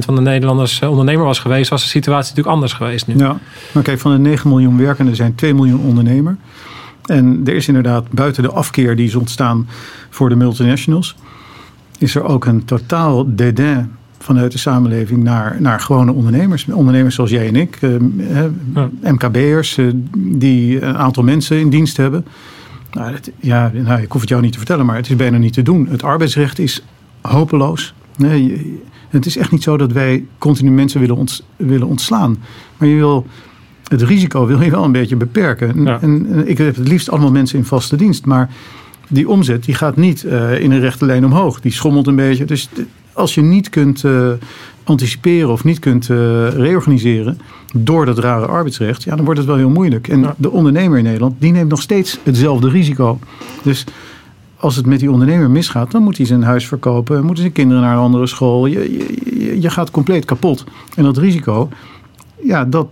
van 0.05 0.15
de 0.15 0.21
Nederlanders 0.21 0.79
eh, 0.79 0.89
ondernemer 0.89 1.25
was 1.25 1.39
geweest, 1.39 1.69
was 1.69 1.81
de 1.81 1.87
situatie 1.87 2.29
natuurlijk 2.29 2.55
anders 2.55 2.73
geweest 2.73 3.07
nu. 3.07 3.17
Ja, 3.17 3.37
maar 3.71 3.83
kijk, 3.83 3.99
van 3.99 4.11
de 4.11 4.17
9 4.17 4.49
miljoen 4.49 4.77
werkenden 4.77 5.15
zijn 5.15 5.35
2 5.35 5.53
miljoen 5.53 5.79
ondernemer. 5.79 6.37
En 7.05 7.41
er 7.45 7.55
is 7.55 7.67
inderdaad 7.67 8.09
buiten 8.11 8.43
de 8.43 8.51
afkeer 8.51 8.95
die 8.95 9.07
is 9.07 9.15
ontstaan 9.15 9.67
voor 10.09 10.29
de 10.29 10.35
multinationals, 10.35 11.15
is 11.97 12.15
er 12.15 12.23
ook 12.23 12.45
een 12.45 12.65
totaal 12.65 13.35
dédain 13.35 13.91
vanuit 14.19 14.51
de 14.51 14.57
samenleving 14.57 15.23
naar, 15.23 15.55
naar 15.59 15.79
gewone 15.79 16.11
ondernemers. 16.11 16.65
Ondernemers 16.65 17.15
zoals 17.15 17.29
jij 17.29 17.47
en 17.47 17.55
ik, 17.55 17.77
eh, 17.81 17.91
MKB'ers, 19.11 19.77
eh, 19.77 19.85
die 20.17 20.81
een 20.81 20.97
aantal 20.97 21.23
mensen 21.23 21.59
in 21.59 21.69
dienst 21.69 21.97
hebben. 21.97 22.25
Nou, 22.91 23.15
ja, 23.39 23.71
nou, 23.73 24.01
ik 24.01 24.11
hoef 24.11 24.21
het 24.21 24.29
jou 24.29 24.41
niet 24.41 24.51
te 24.51 24.57
vertellen, 24.57 24.85
maar 24.85 24.95
het 24.95 25.09
is 25.09 25.15
bijna 25.15 25.37
niet 25.37 25.53
te 25.53 25.61
doen. 25.61 25.87
Het 25.87 26.03
arbeidsrecht 26.03 26.59
is 26.59 26.83
hopeloos. 27.21 27.93
Nee, 28.17 28.79
het 29.09 29.25
is 29.25 29.37
echt 29.37 29.51
niet 29.51 29.63
zo 29.63 29.77
dat 29.77 29.91
wij 29.91 30.25
continu 30.37 30.71
mensen 30.71 30.99
willen, 30.99 31.27
willen 31.55 31.87
ontslaan. 31.87 32.37
Maar 32.77 32.87
je 32.87 32.95
wil 32.95 33.25
het 33.87 34.01
risico 34.01 34.45
wil 34.45 34.61
je 34.61 34.71
wel 34.71 34.83
een 34.83 34.91
beetje 34.91 35.15
beperken. 35.15 35.87
En, 36.01 36.47
ik 36.47 36.57
heb 36.57 36.75
het 36.75 36.87
liefst 36.87 37.09
allemaal 37.09 37.31
mensen 37.31 37.57
in 37.57 37.65
vaste 37.65 37.95
dienst. 37.95 38.25
Maar 38.25 38.49
die 39.07 39.29
omzet 39.29 39.63
die 39.63 39.75
gaat 39.75 39.95
niet 39.95 40.23
uh, 40.23 40.59
in 40.59 40.71
een 40.71 40.79
rechte 40.79 41.05
lijn 41.05 41.25
omhoog. 41.25 41.61
Die 41.61 41.71
schommelt 41.71 42.07
een 42.07 42.15
beetje. 42.15 42.45
Dus 42.45 42.69
als 43.13 43.35
je 43.35 43.41
niet 43.41 43.69
kunt 43.69 44.03
uh, 44.03 44.29
anticiperen 44.83 45.49
of 45.49 45.63
niet 45.63 45.79
kunt 45.79 46.09
uh, 46.09 46.17
reorganiseren 46.49 47.39
door 47.73 48.05
dat 48.05 48.19
rare 48.19 48.45
arbeidsrecht, 48.45 49.03
ja, 49.03 49.15
dan 49.15 49.25
wordt 49.25 49.39
het 49.39 49.49
wel 49.49 49.57
heel 49.57 49.69
moeilijk. 49.69 50.07
En 50.07 50.33
de 50.37 50.51
ondernemer 50.51 50.97
in 50.97 51.03
Nederland, 51.03 51.35
die 51.39 51.51
neemt 51.51 51.69
nog 51.69 51.81
steeds 51.81 52.19
hetzelfde 52.23 52.69
risico. 52.69 53.19
Dus 53.63 53.85
als 54.65 54.75
het 54.75 54.85
met 54.85 54.99
die 54.99 55.11
ondernemer 55.11 55.51
misgaat, 55.51 55.91
dan 55.91 56.03
moet 56.03 56.17
hij 56.17 56.25
zijn 56.25 56.43
huis 56.43 56.67
verkopen, 56.67 57.23
moeten 57.23 57.41
zijn 57.41 57.51
kinderen 57.51 57.83
naar 57.83 57.93
een 57.93 58.03
andere 58.03 58.27
school. 58.27 58.65
Je, 58.65 59.59
je, 59.61 59.69
gaat 59.69 59.91
compleet 59.91 60.25
kapot. 60.25 60.63
En 60.95 61.03
dat 61.03 61.17
risico, 61.17 61.69
ja, 62.43 62.65
dat, 62.65 62.87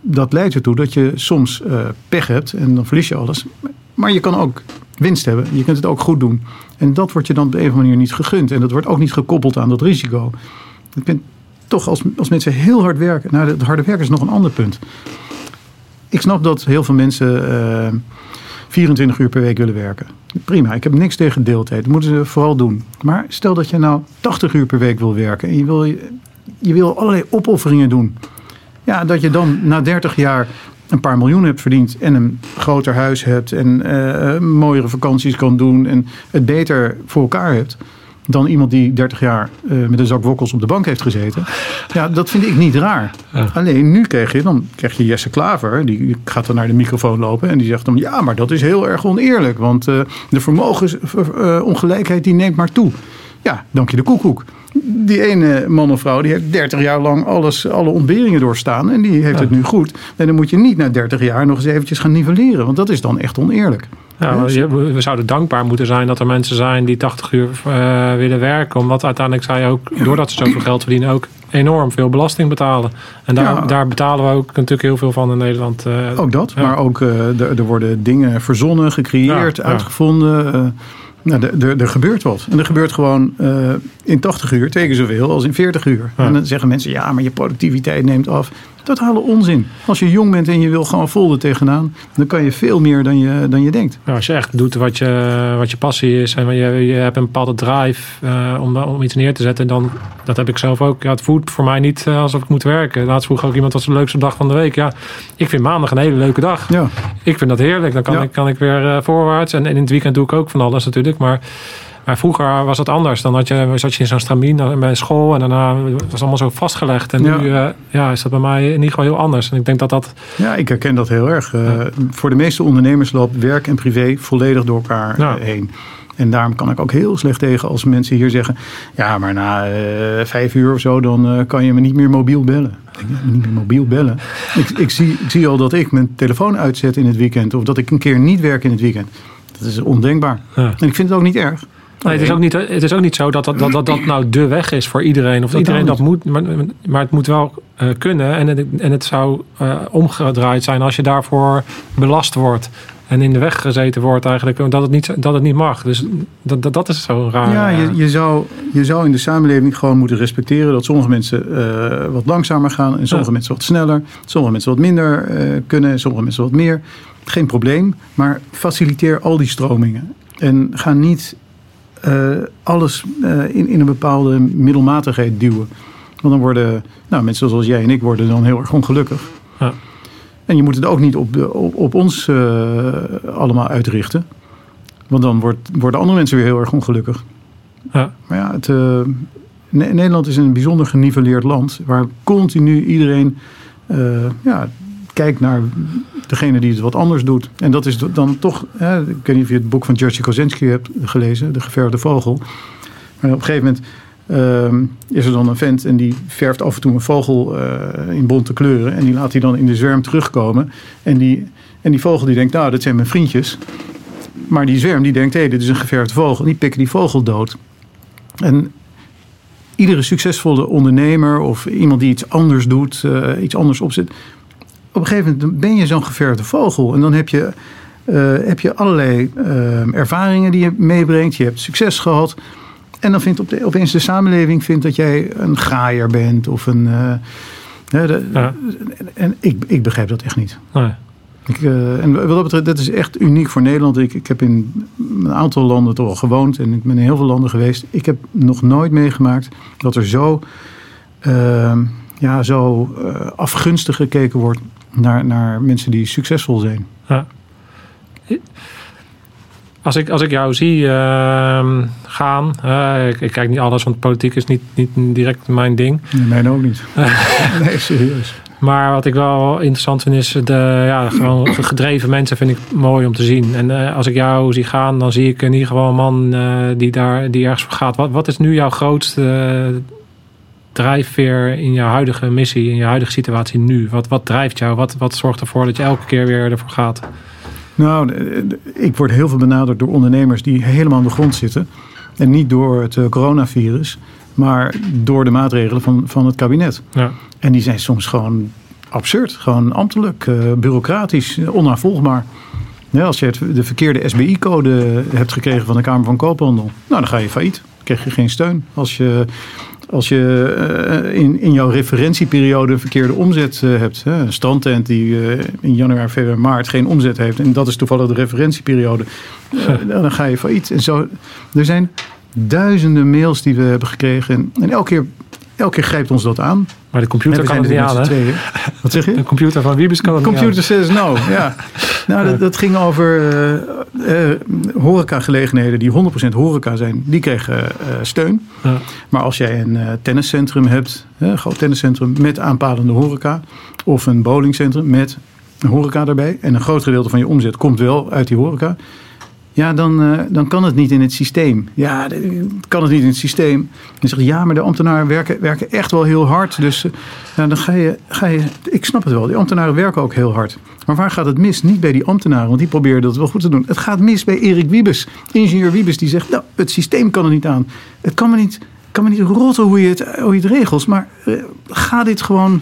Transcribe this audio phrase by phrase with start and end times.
[0.00, 3.46] dat leidt ertoe dat je soms uh, pech hebt en dan verlies je alles.
[3.94, 4.62] Maar je kan ook
[4.94, 5.46] winst hebben.
[5.52, 6.42] Je kunt het ook goed doen.
[6.76, 8.50] En dat wordt je dan op een of andere manier niet gegund.
[8.50, 10.30] En dat wordt ook niet gekoppeld aan dat risico.
[10.94, 11.22] Ik vind
[11.66, 13.30] toch als, als mensen heel hard werken.
[13.32, 14.78] Nou, het harde werken is nog een ander punt.
[16.08, 17.48] Ik snap dat heel veel mensen.
[17.48, 18.00] Uh,
[18.68, 20.19] 24 uur per week willen werken.
[20.44, 21.82] Prima, ik heb niks tegen deeltijd.
[21.82, 22.82] Dat moeten ze vooral doen.
[23.02, 25.84] Maar stel dat je nou 80 uur per week wil werken en je wil,
[26.58, 28.16] je wil allerlei opofferingen doen.
[28.84, 30.46] Ja, dat je dan na 30 jaar
[30.88, 35.56] een paar miljoen hebt verdiend en een groter huis hebt en uh, mooiere vakanties kan
[35.56, 37.76] doen en het beter voor elkaar hebt
[38.30, 41.44] dan iemand die 30 jaar uh, met een zak wokkels op de bank heeft gezeten.
[41.92, 43.10] Ja, dat vind ik niet raar.
[43.54, 47.18] Alleen nu krijg je, dan krijg je Jesse Klaver, die gaat dan naar de microfoon
[47.18, 50.00] lopen en die zegt dan, ja, maar dat is heel erg oneerlijk, want uh,
[50.30, 52.90] de vermogensongelijkheid die neemt maar toe.
[53.42, 54.44] Ja, dank je de koekoek.
[54.82, 59.02] Die ene man of vrouw die heeft 30 jaar lang alles, alle ontberingen doorstaan en
[59.02, 59.92] die heeft het nu goed.
[60.16, 62.88] En dan moet je niet na 30 jaar nog eens eventjes gaan nivelleren, want dat
[62.88, 63.88] is dan echt oneerlijk.
[64.20, 68.40] Ja, we zouden dankbaar moeten zijn dat er mensen zijn die 80 uur uh, willen
[68.40, 68.80] werken.
[68.80, 72.90] Omdat uiteindelijk zij ook, doordat ze zoveel geld verdienen, ook enorm veel belasting betalen.
[73.24, 75.86] En daar, daar betalen we ook natuurlijk heel veel van in Nederland.
[75.86, 80.78] Uh, ook dat, maar ook uh, er, er, worden dingen verzonnen, gecreëerd, uitgevonden.
[81.22, 82.46] Nou, er, er, gebeurt wat.
[82.50, 83.34] En er gebeurt gewoon
[84.04, 86.10] in 80 uur tegen zoveel als in 40 uur.
[86.16, 88.50] En dan zeggen mensen, ja, maar je productiviteit neemt af.
[88.82, 89.66] Totale onzin.
[89.84, 92.80] Als je jong bent en je wil gewoon vol er tegenaan, dan kan je veel
[92.80, 93.98] meer dan je, dan je denkt.
[94.06, 97.24] als je echt doet wat je, wat je passie is en je, je hebt een
[97.24, 99.90] bepaalde drive uh, om, om iets neer te zetten, dan
[100.24, 101.02] dat heb ik zelf ook.
[101.02, 103.04] Ja, het voelt voor mij niet uh, alsof ik moet werken.
[103.04, 104.74] Laatst vroeg ook iemand wat is de leukste dag van de week.
[104.74, 104.92] Ja,
[105.36, 106.68] ik vind maandag een hele leuke dag.
[106.68, 106.88] Ja.
[107.22, 107.92] Ik vind dat heerlijk.
[107.92, 109.52] Dan kan, ik, kan ik weer uh, voorwaarts.
[109.52, 111.18] En, en in het weekend doe ik ook van alles natuurlijk.
[111.18, 111.40] Maar
[112.04, 113.22] maar vroeger was het anders.
[113.22, 116.36] Dan had je, zat je in zo'n stramien bij school en daarna was het allemaal
[116.36, 117.12] zo vastgelegd.
[117.12, 117.30] En nu.
[117.30, 119.50] Uh, ja, is dat bij mij in ieder geval heel anders.
[119.50, 120.12] En ik denk dat dat...
[120.36, 121.52] Ja, ik herken dat heel erg.
[121.52, 121.80] Uh,
[122.10, 125.36] Voor de meeste ondernemers loopt werk en privé volledig door elkaar ja.
[125.36, 125.70] heen.
[126.16, 128.56] En daarom kan ik ook heel slecht tegen als mensen hier zeggen...
[128.96, 129.74] ja, maar na uh,
[130.24, 132.74] vijf uur of zo, dan kan je me niet meer mobiel bellen.
[132.98, 134.18] Ik denk, niet meer mobiel bellen.
[134.54, 137.54] Ik, ik, zie, ik zie al dat ik mijn telefoon uitzet in het weekend...
[137.54, 139.08] of dat ik een keer niet werk in het weekend.
[139.58, 140.40] Dat is ondenkbaar.
[140.56, 140.74] Ja.
[140.78, 141.64] En ik vind het ook niet erg.
[142.04, 144.04] Nee, het, is ook niet, het is ook niet zo dat dat, dat, dat, dat
[144.04, 145.44] nou de weg is voor iedereen.
[145.44, 146.24] Of dat iedereen dat moet.
[146.24, 146.42] Maar,
[146.86, 148.36] maar het moet wel uh, kunnen.
[148.36, 151.62] En het, en het zou uh, omgedraaid zijn als je daarvoor
[151.94, 152.70] belast wordt.
[153.06, 154.70] En in de weg gezeten wordt eigenlijk.
[154.70, 155.82] Dat het niet, dat het niet mag.
[155.82, 156.04] Dus
[156.42, 157.52] dat, dat, dat is zo raar.
[157.52, 160.72] Ja, je, je, zou, je zou in de samenleving gewoon moeten respecteren.
[160.72, 162.98] Dat sommige mensen uh, wat langzamer gaan.
[162.98, 163.36] En sommige ja.
[163.36, 164.02] mensen wat sneller.
[164.24, 165.28] Sommige mensen wat minder
[165.66, 165.90] kunnen.
[165.90, 166.80] En sommige mensen wat meer.
[167.24, 167.94] Geen probleem.
[168.14, 170.14] Maar faciliteer al die stromingen.
[170.38, 171.36] En ga niet
[172.08, 175.68] uh, alles uh, in, in een bepaalde middelmatigheid duwen.
[176.20, 179.22] Want dan worden nou, mensen zoals jij en ik worden dan heel erg ongelukkig.
[179.58, 179.72] Ja.
[180.44, 182.92] En je moet het ook niet op, op, op ons uh,
[183.34, 184.26] allemaal uitrichten.
[185.08, 187.24] Want dan wordt, worden andere mensen weer heel erg ongelukkig.
[187.92, 188.14] Ja.
[188.26, 188.68] Maar ja, het,
[189.68, 191.80] Nederland is een bijzonder geniveleerd land.
[191.86, 193.36] Waar continu iedereen
[194.42, 194.68] ja,
[195.12, 195.60] kijkt naar
[196.30, 197.50] degene die het wat anders doet.
[197.56, 200.20] En dat is dan toch, hè, ik weet niet of je het boek van Jerzy
[200.20, 202.40] Kozinski hebt gelezen, De Geverde Vogel.
[203.20, 203.84] Maar op een gegeven moment
[205.10, 208.16] uh, is er dan een vent en die verft af en toe een vogel uh,
[208.16, 208.96] in bonte kleuren.
[208.96, 210.72] En die laat hij dan in de zwerm terugkomen.
[211.02, 211.46] En die,
[211.80, 213.58] en die vogel die denkt, nou dat zijn mijn vriendjes.
[214.48, 216.44] Maar die zwerm die denkt, hé hey, dit is een geverfde vogel.
[216.44, 217.56] Die pikken die vogel dood.
[218.36, 218.72] En
[219.74, 224.10] iedere succesvolle ondernemer of iemand die iets anders doet, uh, iets anders opzet
[224.92, 226.94] op een gegeven moment ben je zo'n geverfde vogel.
[226.94, 227.50] En dan heb je,
[228.04, 231.36] uh, heb je allerlei uh, ervaringen die je meebrengt.
[231.36, 232.34] Je hebt succes gehad.
[233.00, 236.48] En dan vindt op de, opeens de samenleving vindt dat jij een graaier bent.
[236.48, 236.86] Of een...
[236.86, 237.12] Uh,
[237.88, 238.54] de, ja.
[239.14, 240.58] En ik, ik begrijp dat echt niet.
[240.72, 240.92] Nee.
[241.46, 243.98] Ik, en wat dat betreft, dat is echt uniek voor Nederland.
[243.98, 246.58] Ik, ik heb in een aantal landen toch al gewoond.
[246.58, 247.84] En ik ben in heel veel landen geweest.
[247.90, 250.40] Ik heb nog nooit meegemaakt dat er zo...
[252.18, 252.88] ja, zo
[253.36, 254.60] afgunstig gekeken wordt
[254.90, 256.86] naar, naar mensen die succesvol zijn.
[257.08, 257.26] Ja.
[259.82, 264.00] Als ik, als ik jou zie uh, gaan, uh, ik, ik, kijk niet alles, want
[264.00, 266.00] politiek is niet, niet direct mijn ding.
[266.10, 266.82] Nee, mij ook niet.
[267.64, 268.34] nee, serieus.
[268.58, 273.06] Maar wat ik wel interessant vind is de ja, gewoon gedreven mensen vind ik mooi
[273.06, 273.54] om te zien.
[273.54, 276.34] En uh, als ik jou zie gaan, dan zie ik in ieder geval een man
[276.34, 277.96] uh, die daar die ergens voor gaat.
[277.96, 279.82] Wat, wat is nu jouw grootste
[280.72, 283.88] drijfveer in je huidige missie, in je huidige situatie nu?
[283.90, 284.76] Wat, wat drijft jou?
[284.76, 287.00] Wat, wat zorgt ervoor dat je elke keer weer ervoor gaat?
[287.74, 288.12] Nou,
[288.74, 291.68] ik word heel veel benaderd door ondernemers die helemaal aan de grond zitten.
[292.16, 293.98] En niet door het eh, coronavirus,
[294.34, 296.82] maar door de maatregelen van, van het kabinet.
[296.92, 297.10] Ja.
[297.38, 298.52] En die zijn soms gewoon
[298.88, 302.24] absurd, gewoon ambtelijk, uh, bureaucratisch, onnavolgbaar.
[302.90, 307.08] Ja, als je de verkeerde SBI-code hebt gekregen van de Kamer van Koophandel, nou dan
[307.08, 307.54] ga je failliet.
[307.54, 308.64] Dan krijg je geen steun.
[308.74, 309.24] Als je
[309.90, 310.54] als je
[311.04, 314.04] uh, in, in jouw referentieperiode een verkeerde omzet uh, hebt.
[314.04, 317.40] Hè, een strandtent die uh, in januari, februari, maart geen omzet heeft.
[317.40, 319.04] En dat is toevallig de referentieperiode.
[319.88, 320.70] dan ga je failliet.
[320.70, 321.06] En zo,
[321.54, 321.90] er zijn
[322.34, 324.34] duizenden mails die we hebben gekregen.
[324.34, 325.06] En, en elke keer
[325.56, 326.68] elke keer grijpt ons dat aan.
[326.90, 328.32] Maar de computer kan het niet aan, hè?
[328.82, 329.14] Wat zeg je?
[329.14, 331.54] De computer van Wiebes kan het computer says no, ja.
[332.06, 333.22] Nou, dat, dat ging over
[334.00, 334.30] uh,
[334.82, 335.94] horecagelegenheden die 100%
[336.34, 337.02] horeca zijn.
[337.06, 337.66] Die kregen uh,
[338.02, 338.48] steun.
[338.62, 338.78] Ja.
[339.08, 343.40] Maar als jij een tenniscentrum hebt, een groot tenniscentrum met aanpalende horeca...
[343.84, 345.18] of een bowlingcentrum met
[345.60, 346.38] een horeca daarbij...
[346.40, 348.76] en een groot gedeelte van je omzet komt wel uit die horeca...
[349.60, 351.68] Ja, dan, uh, dan kan het niet in het systeem.
[351.74, 352.08] Ja,
[352.68, 353.70] kan het niet in het systeem.
[353.98, 356.60] Dan zegt ja, maar de ambtenaren werken, werken echt wel heel hard.
[356.60, 356.92] Dus uh,
[357.34, 358.42] dan ga je, ga je.
[358.70, 360.58] Ik snap het wel, die ambtenaren werken ook heel hard.
[360.86, 361.62] Maar waar gaat het mis?
[361.62, 363.64] Niet bij die ambtenaren, want die proberen dat wel goed te doen.
[363.66, 367.30] Het gaat mis bij Erik Wiebes, ingenieur Wiebes, die zegt: Nou, het systeem kan er
[367.30, 367.66] niet aan.
[368.00, 368.58] Het kan me niet,
[368.90, 370.86] kan me niet rotten hoe je het, hoe je het regelt.
[370.86, 372.60] Maar uh, ga dit gewoon